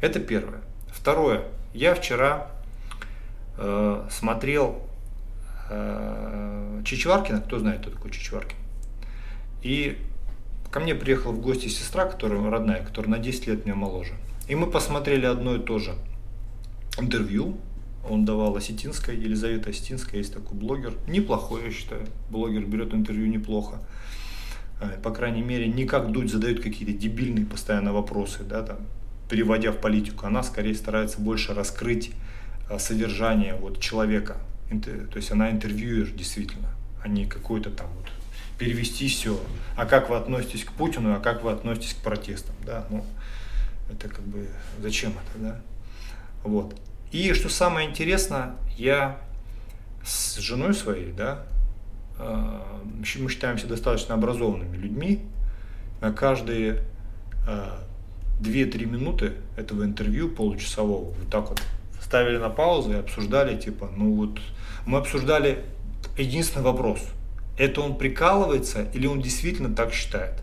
Это 0.00 0.20
первое. 0.20 0.60
Второе. 0.92 1.42
Я 1.72 1.96
вчера 1.96 2.52
э, 3.58 4.06
смотрел 4.12 4.80
э, 5.70 6.82
Чичваркина, 6.84 7.40
кто 7.40 7.58
знает, 7.58 7.80
кто 7.80 7.90
такой 7.90 8.12
Чичваркин. 8.12 8.58
И 9.62 9.98
ко 10.70 10.78
мне 10.78 10.94
приехала 10.94 11.32
в 11.32 11.40
гости 11.40 11.66
сестра, 11.66 12.04
которая 12.04 12.48
родная, 12.48 12.80
которая 12.84 13.10
на 13.10 13.18
10 13.18 13.48
лет 13.48 13.64
меня 13.66 13.74
моложе. 13.74 14.14
И 14.46 14.54
мы 14.54 14.68
посмотрели 14.68 15.26
одно 15.26 15.56
и 15.56 15.58
то 15.58 15.80
же 15.80 15.96
интервью. 16.98 17.56
Он 18.08 18.24
давал 18.24 18.54
Осетинской, 18.56 19.16
Елизавета 19.16 19.70
Осетинская, 19.70 20.18
есть 20.18 20.34
такой 20.34 20.58
блогер. 20.58 20.94
Неплохой, 21.08 21.64
я 21.64 21.70
считаю. 21.70 22.06
Блогер 22.30 22.64
берет 22.64 22.92
интервью 22.92 23.26
неплохо. 23.26 23.78
Э, 24.80 24.98
по 25.02 25.10
крайней 25.10 25.42
мере, 25.42 25.68
не 25.68 25.86
как 25.86 26.12
Дудь 26.12 26.30
задает 26.30 26.62
какие-то 26.62 26.92
дебильные 26.92 27.46
постоянно 27.46 27.92
вопросы, 27.92 28.42
да, 28.42 28.62
там, 28.62 28.78
переводя 29.30 29.72
в 29.72 29.80
политику. 29.80 30.26
Она 30.26 30.42
скорее 30.42 30.74
старается 30.74 31.20
больше 31.20 31.54
раскрыть 31.54 32.10
э, 32.68 32.78
содержание 32.78 33.54
вот, 33.54 33.80
человека. 33.80 34.36
То 34.82 35.16
есть 35.16 35.30
она 35.30 35.50
интервьюер 35.50 36.10
действительно, 36.10 36.68
а 37.02 37.08
не 37.08 37.26
какой-то 37.26 37.70
там 37.70 37.86
вот 37.96 38.10
перевести 38.58 39.08
все. 39.08 39.38
А 39.76 39.86
как 39.86 40.10
вы 40.10 40.16
относитесь 40.16 40.64
к 40.64 40.72
Путину, 40.72 41.14
а 41.14 41.20
как 41.20 41.44
вы 41.44 41.52
относитесь 41.52 41.94
к 41.94 42.02
протестам, 42.02 42.54
да? 42.64 42.86
Ну, 42.90 43.04
это 43.90 44.08
как 44.08 44.22
бы 44.22 44.48
зачем 44.80 45.12
это, 45.12 45.38
да? 45.38 45.60
Вот. 46.44 46.76
И 47.10 47.32
что 47.32 47.48
самое 47.48 47.88
интересное, 47.88 48.54
я 48.76 49.18
с 50.04 50.36
женой 50.36 50.74
своей, 50.74 51.12
да, 51.12 51.46
э, 52.18 52.60
мы 53.18 53.28
считаемся 53.28 53.66
достаточно 53.66 54.14
образованными 54.14 54.76
людьми, 54.76 55.24
на 56.00 56.12
каждые 56.12 56.82
2-3 57.46 58.82
э, 58.82 58.86
минуты 58.86 59.32
этого 59.56 59.84
интервью 59.84 60.28
получасового 60.28 61.12
вот 61.12 61.30
так 61.30 61.48
вот 61.48 61.62
ставили 62.00 62.36
на 62.36 62.50
паузу 62.50 62.92
и 62.92 62.96
обсуждали, 62.96 63.58
типа, 63.58 63.90
ну 63.96 64.14
вот, 64.14 64.38
мы 64.86 64.98
обсуждали 64.98 65.64
единственный 66.16 66.62
вопрос– 66.62 67.00
это 67.56 67.80
он 67.80 67.96
прикалывается 67.96 68.86
или 68.92 69.06
он 69.06 69.20
действительно 69.20 69.74
так 69.74 69.92
считает. 69.92 70.40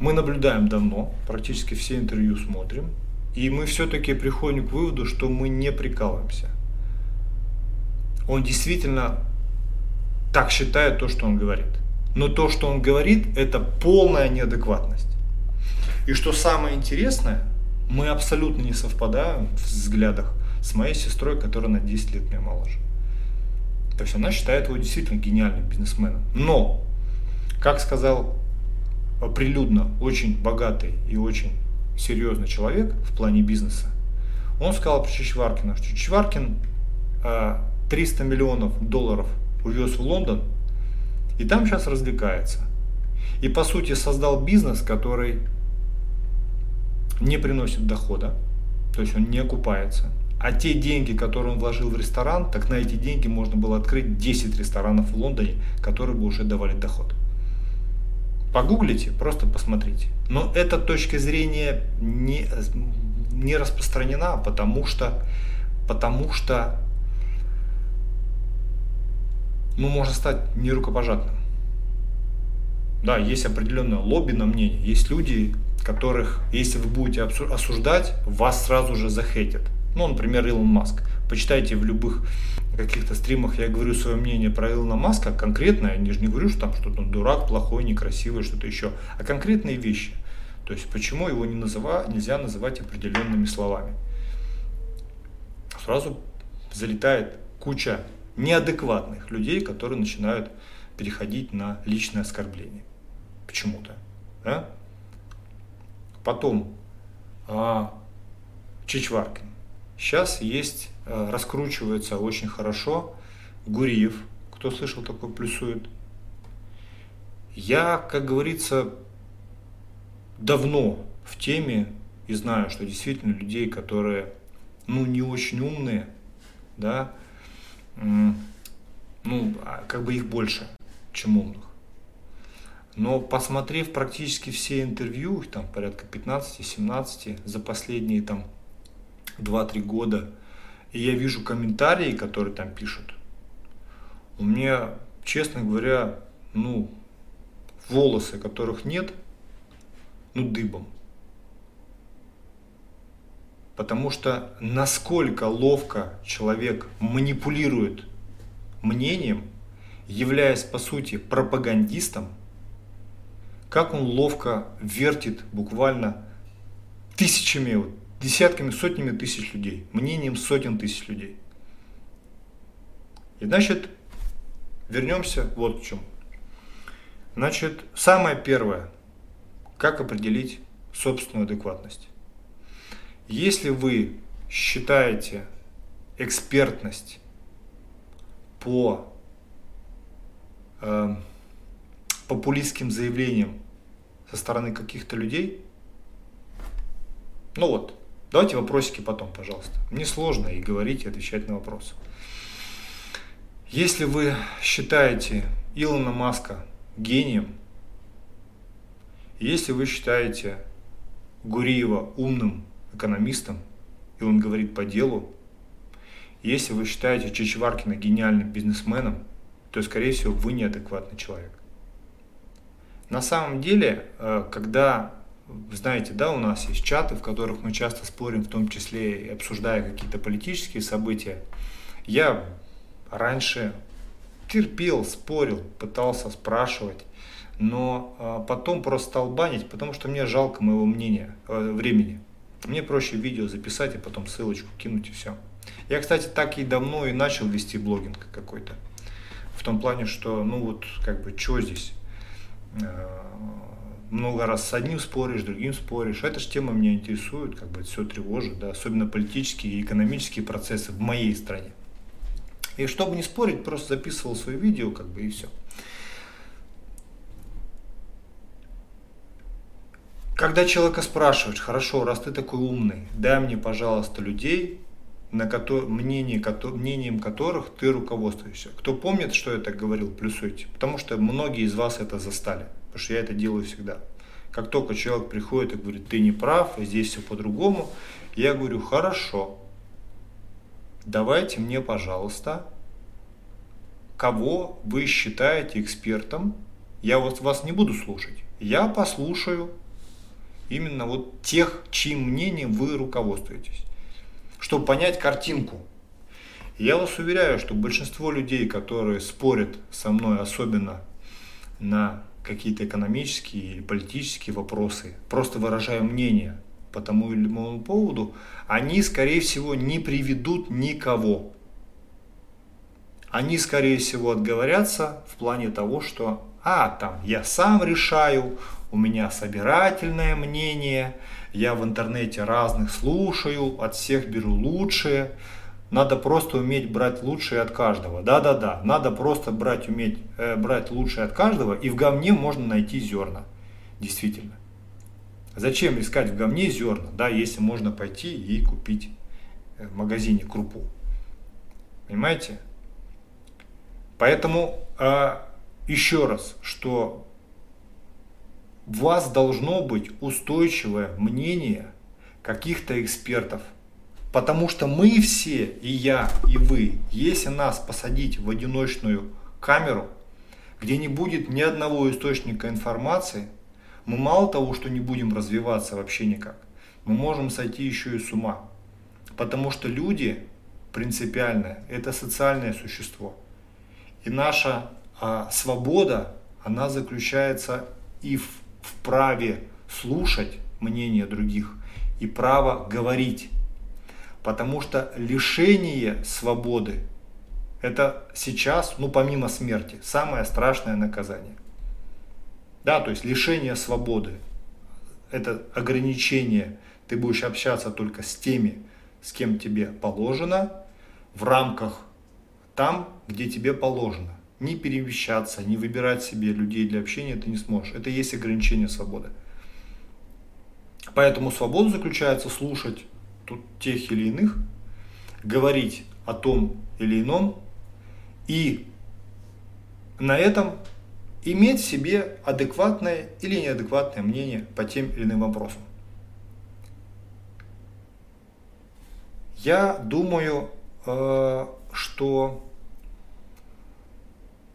Мы 0.00 0.12
наблюдаем 0.12 0.68
давно, 0.68 1.14
практически 1.26 1.74
все 1.74 1.96
интервью 1.96 2.36
смотрим, 2.36 2.90
и 3.34 3.50
мы 3.50 3.66
все-таки 3.66 4.14
приходим 4.14 4.68
к 4.68 4.72
выводу, 4.72 5.06
что 5.06 5.28
мы 5.28 5.48
не 5.48 5.72
прикалываемся. 5.72 6.48
Он 8.28 8.42
действительно 8.42 9.20
так 10.32 10.50
считает 10.50 10.98
то, 10.98 11.08
что 11.08 11.26
он 11.26 11.38
говорит. 11.38 11.66
Но 12.14 12.28
то, 12.28 12.48
что 12.48 12.68
он 12.68 12.82
говорит, 12.82 13.36
это 13.38 13.58
полная 13.58 14.28
неадекватность. 14.28 15.08
И 16.06 16.12
что 16.12 16.32
самое 16.32 16.76
интересное, 16.76 17.42
мы 17.88 18.08
абсолютно 18.08 18.62
не 18.62 18.72
совпадаем 18.72 19.48
в 19.56 19.66
взглядах 19.66 20.32
с 20.62 20.74
моей 20.74 20.94
сестрой, 20.94 21.40
которая 21.40 21.70
на 21.70 21.80
10 21.80 22.14
лет 22.14 22.24
меня 22.24 22.40
моложе. 22.40 22.78
То 23.96 24.04
есть 24.04 24.14
она 24.14 24.30
считает 24.30 24.68
его 24.68 24.76
действительно 24.76 25.18
гениальным 25.18 25.68
бизнесменом. 25.68 26.22
Но, 26.34 26.84
как 27.60 27.80
сказал 27.80 28.36
прилюдно 29.28 29.88
очень 30.00 30.36
богатый 30.36 30.94
и 31.08 31.16
очень 31.16 31.52
серьезный 31.96 32.46
человек 32.46 32.94
в 33.04 33.16
плане 33.16 33.42
бизнеса, 33.42 33.86
он 34.60 34.72
сказал 34.72 35.02
про 35.02 35.10
Чичваркина, 35.10 35.76
что 35.76 35.86
Чичваркин 35.86 36.56
300 37.90 38.24
миллионов 38.24 38.72
долларов 38.88 39.26
увез 39.64 39.96
в 39.96 40.00
Лондон 40.00 40.42
и 41.38 41.44
там 41.44 41.66
сейчас 41.66 41.86
развлекается. 41.86 42.60
И 43.40 43.48
по 43.48 43.64
сути 43.64 43.94
создал 43.94 44.40
бизнес, 44.42 44.82
который 44.82 45.40
не 47.20 47.38
приносит 47.38 47.86
дохода, 47.86 48.34
то 48.94 49.00
есть 49.02 49.16
он 49.16 49.30
не 49.30 49.38
окупается, 49.38 50.10
а 50.40 50.52
те 50.52 50.74
деньги, 50.74 51.12
которые 51.12 51.52
он 51.52 51.58
вложил 51.58 51.88
в 51.88 51.96
ресторан, 51.96 52.50
так 52.50 52.68
на 52.68 52.74
эти 52.74 52.96
деньги 52.96 53.28
можно 53.28 53.56
было 53.56 53.76
открыть 53.76 54.18
10 54.18 54.58
ресторанов 54.58 55.10
в 55.10 55.16
Лондоне, 55.16 55.54
которые 55.80 56.16
бы 56.16 56.24
уже 56.24 56.42
давали 56.44 56.74
доход. 56.74 57.14
Погуглите, 58.52 59.10
просто 59.10 59.46
посмотрите. 59.46 60.08
Но 60.28 60.52
эта 60.54 60.78
точка 60.78 61.18
зрения 61.18 61.84
не, 62.00 62.46
не 63.32 63.56
распространена, 63.56 64.36
потому 64.36 64.84
что, 64.84 65.22
потому 65.88 66.32
что 66.32 66.78
ну, 69.78 69.88
можно 69.88 70.12
стать 70.12 70.54
нерукопожатным. 70.54 71.34
Да, 73.02 73.16
есть 73.16 73.46
определенное 73.46 73.98
лобби 73.98 74.32
на 74.32 74.46
мнение. 74.46 74.80
Есть 74.80 75.10
люди, 75.10 75.54
которых, 75.82 76.40
если 76.52 76.78
вы 76.78 76.88
будете 76.88 77.22
осуждать, 77.22 78.14
вас 78.26 78.66
сразу 78.66 78.94
же 78.94 79.08
захейтят. 79.08 79.62
Ну, 79.96 80.06
например, 80.06 80.46
Илон 80.46 80.66
Маск. 80.66 81.02
Почитайте 81.28 81.76
в 81.76 81.84
любых 81.84 82.22
каких-то 82.76 83.14
стримах, 83.14 83.58
я 83.58 83.68
говорю 83.68 83.94
свое 83.94 84.16
мнение 84.16 84.50
про 84.50 84.72
Илона 84.72 84.96
Маска, 84.96 85.32
конкретное, 85.32 85.98
я 85.98 86.12
же 86.12 86.20
не 86.20 86.28
говорю, 86.28 86.48
что 86.48 86.62
там 86.62 86.74
что-то 86.74 87.02
дурак, 87.02 87.48
плохой, 87.48 87.84
некрасивый, 87.84 88.42
что-то 88.42 88.66
еще, 88.66 88.92
а 89.18 89.24
конкретные 89.24 89.76
вещи. 89.76 90.14
То 90.64 90.72
есть, 90.72 90.88
почему 90.88 91.28
его 91.28 91.44
не 91.44 91.54
называ, 91.54 92.06
нельзя 92.08 92.38
называть 92.38 92.80
определенными 92.80 93.44
словами. 93.44 93.94
Сразу 95.84 96.18
залетает 96.72 97.36
куча 97.58 98.00
неадекватных 98.36 99.30
людей, 99.30 99.60
которые 99.60 99.98
начинают 99.98 100.50
переходить 100.96 101.52
на 101.52 101.80
личное 101.84 102.22
оскорбление. 102.22 102.84
Почему-то. 103.46 103.96
Да? 104.44 104.68
Потом 106.24 106.74
а, 107.48 107.92
Чичваркин. 108.86 109.46
Сейчас 109.98 110.40
есть, 110.40 110.90
раскручивается 111.06 112.18
очень 112.18 112.48
хорошо. 112.48 113.14
Гуриев, 113.66 114.16
кто 114.50 114.70
слышал 114.70 115.02
такой, 115.02 115.32
плюсует. 115.32 115.88
Я, 117.54 117.98
как 117.98 118.24
говорится, 118.24 118.94
давно 120.38 121.04
в 121.24 121.38
теме 121.38 121.92
и 122.26 122.34
знаю, 122.34 122.70
что 122.70 122.84
действительно 122.86 123.32
людей, 123.32 123.68
которые, 123.68 124.32
ну, 124.86 125.04
не 125.06 125.22
очень 125.22 125.60
умные, 125.60 126.08
да, 126.76 127.12
ну, 127.96 129.54
а 129.64 129.84
как 129.86 130.04
бы 130.04 130.14
их 130.14 130.26
больше, 130.26 130.68
чем 131.12 131.38
умных. 131.38 131.62
Но 132.96 133.20
посмотрев 133.20 133.92
практически 133.92 134.50
все 134.50 134.82
интервью, 134.82 135.42
там 135.44 135.66
порядка 135.66 136.04
15-17 136.10 137.40
за 137.44 137.60
последние 137.60 138.22
там 138.22 138.44
2-3 139.38 139.80
года, 139.82 140.30
и 140.92 141.00
я 141.00 141.12
вижу 141.12 141.42
комментарии, 141.42 142.12
которые 142.12 142.54
там 142.54 142.74
пишут, 142.74 143.14
у 144.38 144.44
меня, 144.44 144.90
честно 145.24 145.62
говоря, 145.62 146.20
ну, 146.54 146.90
волосы, 147.88 148.38
которых 148.38 148.84
нет, 148.84 149.12
ну, 150.34 150.48
дыбом. 150.48 150.86
Потому 153.76 154.10
что 154.10 154.54
насколько 154.60 155.44
ловко 155.44 156.18
человек 156.24 156.88
манипулирует 157.00 158.04
мнением, 158.82 159.44
являясь 160.06 160.62
по 160.62 160.78
сути 160.78 161.16
пропагандистом, 161.16 162.28
как 163.70 163.94
он 163.94 164.02
ловко 164.02 164.68
вертит 164.80 165.42
буквально 165.52 166.26
тысячами, 167.16 167.74
вот, 167.76 167.90
десятками, 168.22 168.70
сотнями 168.70 169.16
тысяч 169.16 169.52
людей, 169.52 169.86
мнением 169.92 170.36
сотен 170.36 170.78
тысяч 170.78 171.08
людей. 171.08 171.36
И 173.40 173.46
значит, 173.46 173.90
вернемся 174.88 175.50
вот 175.56 175.82
в 175.82 175.84
чем. 175.84 176.00
Значит, 177.34 177.84
самое 177.94 178.36
первое, 178.36 178.90
как 179.76 180.00
определить 180.00 180.60
собственную 180.94 181.46
адекватность. 181.46 182.08
Если 183.26 183.70
вы 183.70 184.20
считаете 184.48 185.46
экспертность 186.18 187.18
по 188.60 189.12
э, 190.80 191.16
популистским 192.28 192.90
заявлениям 192.90 193.58
со 194.30 194.36
стороны 194.36 194.72
каких-то 194.72 195.16
людей, 195.16 195.64
ну 197.56 197.68
вот, 197.68 198.01
Давайте 198.32 198.56
вопросики 198.56 199.02
потом, 199.02 199.30
пожалуйста. 199.30 199.78
Мне 199.90 200.06
сложно 200.06 200.48
и 200.48 200.62
говорить, 200.62 201.04
и 201.04 201.08
отвечать 201.08 201.46
на 201.48 201.54
вопросы. 201.54 201.94
Если 203.68 204.04
вы 204.04 204.34
считаете 204.62 205.44
Илона 205.74 206.12
Маска 206.12 206.64
гением, 206.96 207.54
Если 209.38 209.72
вы 209.72 209.86
считаете 209.86 210.58
Гуриева 211.42 212.12
умным 212.16 212.64
экономистом, 212.94 213.58
и 214.20 214.24
он 214.24 214.38
говорит 214.38 214.72
по 214.72 214.84
делу, 214.84 215.34
если 216.44 216.72
вы 216.72 216.84
считаете 216.84 217.32
Чичваркина 217.32 217.96
гениальным 217.96 218.52
бизнесменом, 218.52 219.24
то, 219.72 219.82
скорее 219.82 220.12
всего, 220.12 220.32
вы 220.32 220.52
неадекватный 220.52 221.18
человек. 221.18 221.50
На 223.10 223.20
самом 223.20 223.60
деле, 223.60 224.06
э, 224.20 224.48
когда, 225.52 225.76
знаете, 225.76 226.12
да, 226.12 226.32
у 226.32 226.38
нас 226.38 226.68
есть 226.68 226.84
чаты, 226.84 227.14
в 227.14 227.22
которых 227.22 227.62
мы 227.62 227.72
часто 227.72 228.06
спорим, 228.06 228.42
в 228.42 228.48
том 228.48 228.68
числе 228.68 229.26
и 229.26 229.28
обсуждая 229.28 229.82
какие-то 229.82 230.18
политические 230.18 230.82
события, 230.82 231.42
я 232.06 232.44
раньше 233.10 233.72
терпел, 234.48 235.04
спорил, 235.04 235.62
пытался 235.78 236.30
спрашивать, 236.30 237.04
но 237.58 238.16
э, 238.18 238.44
потом 238.48 238.82
просто 238.82 239.08
стал 239.08 239.30
банить, 239.30 239.68
потому 239.68 239.92
что 239.92 240.08
мне 240.08 240.26
жалко 240.26 240.62
моего 240.62 240.84
мнения, 240.84 241.36
э, 241.48 241.72
времени. 241.72 242.20
Мне 242.64 242.82
проще 242.82 243.16
видео 243.16 243.48
записать, 243.48 243.94
и 243.94 243.98
потом 243.98 244.26
ссылочку 244.26 244.68
кинуть 244.78 245.08
и 245.08 245.12
все. 245.12 245.36
Я, 245.88 246.00
кстати, 246.00 246.28
так 246.28 246.58
и 246.58 246.64
давно 246.64 247.06
и 247.06 247.12
начал 247.12 247.46
вести 247.46 247.78
блогинг 247.78 248.26
какой-то. 248.32 248.74
В 249.56 249.62
том 249.62 249.80
плане, 249.80 250.06
что, 250.06 250.42
ну 250.44 250.58
вот, 250.58 250.84
как 251.04 251.22
бы, 251.22 251.36
что 251.36 251.60
здесь? 251.60 251.92
Много 254.12 254.44
раз 254.44 254.68
с 254.68 254.74
одним 254.74 255.00
споришь, 255.00 255.42
другим 255.42 255.72
споришь. 255.72 256.22
Эта 256.22 256.38
же 256.38 256.46
тема 256.46 256.70
меня 256.72 256.92
интересует, 256.92 257.58
как 257.58 257.70
бы 257.70 257.82
все 257.82 258.04
тревожит, 258.04 258.58
да, 258.58 258.68
особенно 258.72 259.06
политические 259.06 259.72
и 259.72 259.80
экономические 259.80 260.44
процессы 260.44 260.92
в 260.92 261.00
моей 261.00 261.34
стране. 261.34 261.72
И 262.76 262.86
чтобы 262.86 263.16
не 263.16 263.22
спорить, 263.22 263.64
просто 263.64 263.96
записывал 263.96 264.36
свои 264.36 264.56
видео, 264.56 264.90
как 264.90 265.06
бы, 265.06 265.22
и 265.22 265.30
все. 265.30 265.48
Когда 270.36 270.66
человека 270.66 271.00
спрашивают, 271.00 271.58
хорошо, 271.58 272.04
раз 272.04 272.20
ты 272.20 272.32
такой 272.32 272.60
умный, 272.60 273.08
дай 273.14 273.40
мне, 273.40 273.56
пожалуйста, 273.56 274.20
людей, 274.20 274.82
на 275.30 275.46
ко- 275.46 275.86
мнение, 275.86 276.38
ко- 276.38 276.68
мнением 276.68 277.18
которых 277.18 277.70
ты 277.70 277.90
руководствуешься. 277.90 278.68
Кто 278.76 278.92
помнит, 278.92 279.32
что 279.32 279.54
я 279.54 279.58
так 279.58 279.78
говорил, 279.78 280.10
плюсуйте. 280.10 280.66
Потому 280.74 280.98
что 280.98 281.16
многие 281.16 281.62
из 281.62 281.74
вас 281.74 281.98
это 281.98 282.18
застали. 282.18 282.66
Потому 282.92 283.04
что 283.04 283.14
я 283.14 283.20
это 283.20 283.32
делаю 283.32 283.64
всегда. 283.64 283.98
Как 284.50 284.70
только 284.70 284.94
человек 284.94 285.30
приходит 285.30 285.72
и 285.72 285.76
говорит, 285.76 286.08
ты 286.08 286.20
не 286.20 286.30
прав, 286.30 286.74
здесь 286.78 287.08
все 287.08 287.20
по-другому, 287.22 287.90
я 288.36 288.54
говорю, 288.54 288.80
хорошо, 288.80 289.58
давайте 291.06 291.60
мне, 291.60 291.80
пожалуйста, 291.80 292.66
кого 294.16 294.80
вы 294.84 295.06
считаете 295.06 295.80
экспертом. 295.80 296.54
Я 297.00 297.18
вот 297.18 297.40
вас 297.40 297.64
не 297.64 297.72
буду 297.72 297.94
слушать. 297.94 298.38
Я 298.60 298.86
послушаю 298.88 299.70
именно 300.68 301.06
вот 301.06 301.42
тех, 301.42 301.82
чьим 301.90 302.30
мнением 302.30 302.72
вы 302.72 302.96
руководствуетесь 302.96 303.84
чтобы 304.62 304.84
понять 304.84 305.18
картинку. 305.18 305.80
Я 306.78 306.96
вас 306.96 307.18
уверяю, 307.18 307.58
что 307.58 307.74
большинство 307.74 308.30
людей, 308.30 308.66
которые 308.66 309.20
спорят 309.20 309.76
со 309.90 310.12
мной, 310.12 310.38
особенно 310.38 311.00
на 311.80 312.22
какие-то 312.42 312.84
экономические 312.84 313.74
или 313.74 313.80
политические 313.80 314.54
вопросы, 314.54 315.14
просто 315.28 315.58
выражая 315.58 316.00
мнение 316.00 316.60
по 316.92 317.00
тому 317.00 317.32
или 317.32 317.46
иному 317.46 317.80
поводу, 317.80 318.34
они, 318.66 319.02
скорее 319.02 319.40
всего, 319.40 319.74
не 319.74 319.98
приведут 319.98 320.70
никого. 320.70 321.52
Они, 323.30 323.56
скорее 323.56 323.96
всего, 323.96 324.32
отговорятся 324.32 325.24
в 325.26 325.36
плане 325.36 325.70
того, 325.70 326.00
что 326.00 326.46
«а, 326.62 326.90
там, 326.90 327.20
я 327.24 327.44
сам 327.44 327.82
решаю, 327.82 328.58
у 328.90 328.98
меня 328.98 329.30
собирательное 329.30 330.36
мнение, 330.36 331.16
я 331.54 331.74
в 331.74 331.82
интернете 331.82 332.44
разных 332.44 332.90
слушаю, 332.90 333.80
от 333.82 333.94
всех 333.94 334.28
беру 334.28 334.52
лучшее. 334.52 335.32
Надо 335.92 336.16
просто 336.16 336.56
уметь 336.56 336.90
брать 336.90 337.22
лучшее 337.22 337.60
от 337.60 337.70
каждого. 337.70 338.22
Да-да-да, 338.22 338.80
надо 338.82 339.10
просто 339.10 339.52
брать, 339.52 339.90
уметь 339.90 340.18
э, 340.38 340.56
брать 340.56 340.90
лучшее 340.90 341.26
от 341.26 341.34
каждого, 341.34 341.74
и 341.74 341.90
в 341.90 341.96
говне 341.96 342.32
можно 342.32 342.66
найти 342.66 342.98
зерна. 342.98 343.44
Действительно. 344.00 344.54
Зачем 345.54 346.00
искать 346.00 346.30
в 346.30 346.36
говне 346.36 346.70
зерна, 346.70 347.10
да, 347.12 347.28
если 347.28 347.60
можно 347.60 347.92
пойти 347.92 348.34
и 348.34 348.64
купить 348.64 349.10
э, 349.76 349.86
в 349.86 349.94
магазине 349.94 350.46
крупу. 350.46 350.80
Понимаете? 352.08 352.58
Поэтому 354.16 354.88
э, 354.98 355.36
еще 355.88 356.24
раз, 356.26 356.56
что 356.62 357.28
у 358.86 358.92
вас 358.94 359.30
должно 359.30 359.82
быть 359.82 360.10
устойчивое 360.22 361.14
мнение 361.18 361.92
каких-то 362.42 362.98
экспертов. 363.02 363.60
Потому 364.32 364.68
что 364.68 364.86
мы 364.86 365.20
все, 365.20 365.66
и 365.66 365.90
я, 365.92 366.30
и 366.48 366.56
вы, 366.56 366.98
если 367.10 367.50
нас 367.50 367.78
посадить 367.78 368.38
в 368.38 368.48
одиночную 368.48 369.30
камеру, 369.60 370.08
где 370.80 370.96
не 370.96 371.08
будет 371.08 371.48
ни 371.48 371.60
одного 371.60 372.10
источника 372.10 372.68
информации, 372.68 373.48
мы 374.06 374.16
мало 374.16 374.50
того, 374.50 374.74
что 374.74 374.88
не 374.88 375.00
будем 375.00 375.34
развиваться 375.34 375.96
вообще 375.96 376.26
никак, 376.26 376.56
мы 377.04 377.14
можем 377.14 377.50
сойти 377.50 377.84
еще 377.84 378.16
и 378.16 378.18
с 378.18 378.32
ума. 378.32 378.68
Потому 379.36 379.70
что 379.70 379.86
люди 379.86 380.46
принципиально 380.92 381.78
это 381.88 382.12
социальное 382.12 382.72
существо. 382.72 383.36
И 384.24 384.30
наша 384.30 384.90
а, 385.20 385.50
свобода, 385.50 386.34
она 386.64 386.88
заключается 386.88 387.86
и 388.22 388.36
в 388.36 388.62
в 388.82 388.94
праве 389.02 389.64
слушать 389.88 390.58
мнение 390.80 391.26
других 391.26 391.74
и 392.20 392.26
право 392.26 392.86
говорить. 392.88 393.50
Потому 394.42 394.80
что 394.80 395.12
лишение 395.16 396.22
свободы– 396.24 397.00
это 397.82 398.28
сейчас, 398.34 398.96
ну 398.98 399.08
помимо 399.08 399.48
смерти, 399.48 399.98
самое 400.02 400.44
страшное 400.44 400.96
наказание. 400.96 401.56
Да, 402.84 403.00
то 403.00 403.10
есть 403.10 403.24
лишение 403.24 403.76
свободы– 403.76 404.32
это 405.30 405.62
ограничение. 405.74 406.78
Ты 407.06 407.16
будешь 407.16 407.44
общаться 407.44 407.90
только 407.90 408.22
с 408.22 408.34
теми, 408.34 408.82
с 409.20 409.32
кем 409.32 409.58
тебе 409.58 409.86
положено, 409.86 410.72
в 411.34 411.44
рамках 411.44 412.00
там, 412.74 413.08
где 413.28 413.48
тебе 413.48 413.72
положено 413.72 414.34
не 414.62 414.76
перемещаться, 414.76 415.62
не 415.62 415.76
выбирать 415.76 416.22
себе 416.22 416.52
людей 416.52 416.88
для 416.88 417.00
общения 417.00 417.36
ты 417.36 417.50
не 417.50 417.56
сможешь. 417.56 417.94
Это 417.94 418.08
и 418.08 418.12
есть 418.12 418.32
ограничение 418.32 418.88
свободы. 418.88 419.28
Поэтому 421.14 421.50
свобода 421.50 421.90
заключается 421.90 422.48
слушать 422.48 423.04
тут 423.46 423.60
тех 423.78 424.10
или 424.10 424.28
иных, 424.28 424.56
говорить 425.42 426.04
о 426.26 426.34
том 426.34 426.76
или 426.98 427.22
ином 427.22 427.60
и 428.46 428.88
на 430.18 430.38
этом 430.38 430.78
иметь 431.44 431.84
себе 431.84 432.38
адекватное 432.44 433.30
или 433.40 433.60
неадекватное 433.60 434.22
мнение 434.22 434.66
по 434.76 434.84
тем 434.84 435.10
или 435.10 435.24
иным 435.24 435.40
вопросам. 435.40 435.82
Я 439.56 439.94
думаю, 439.98 440.70
э, 441.06 441.66
что 441.92 442.64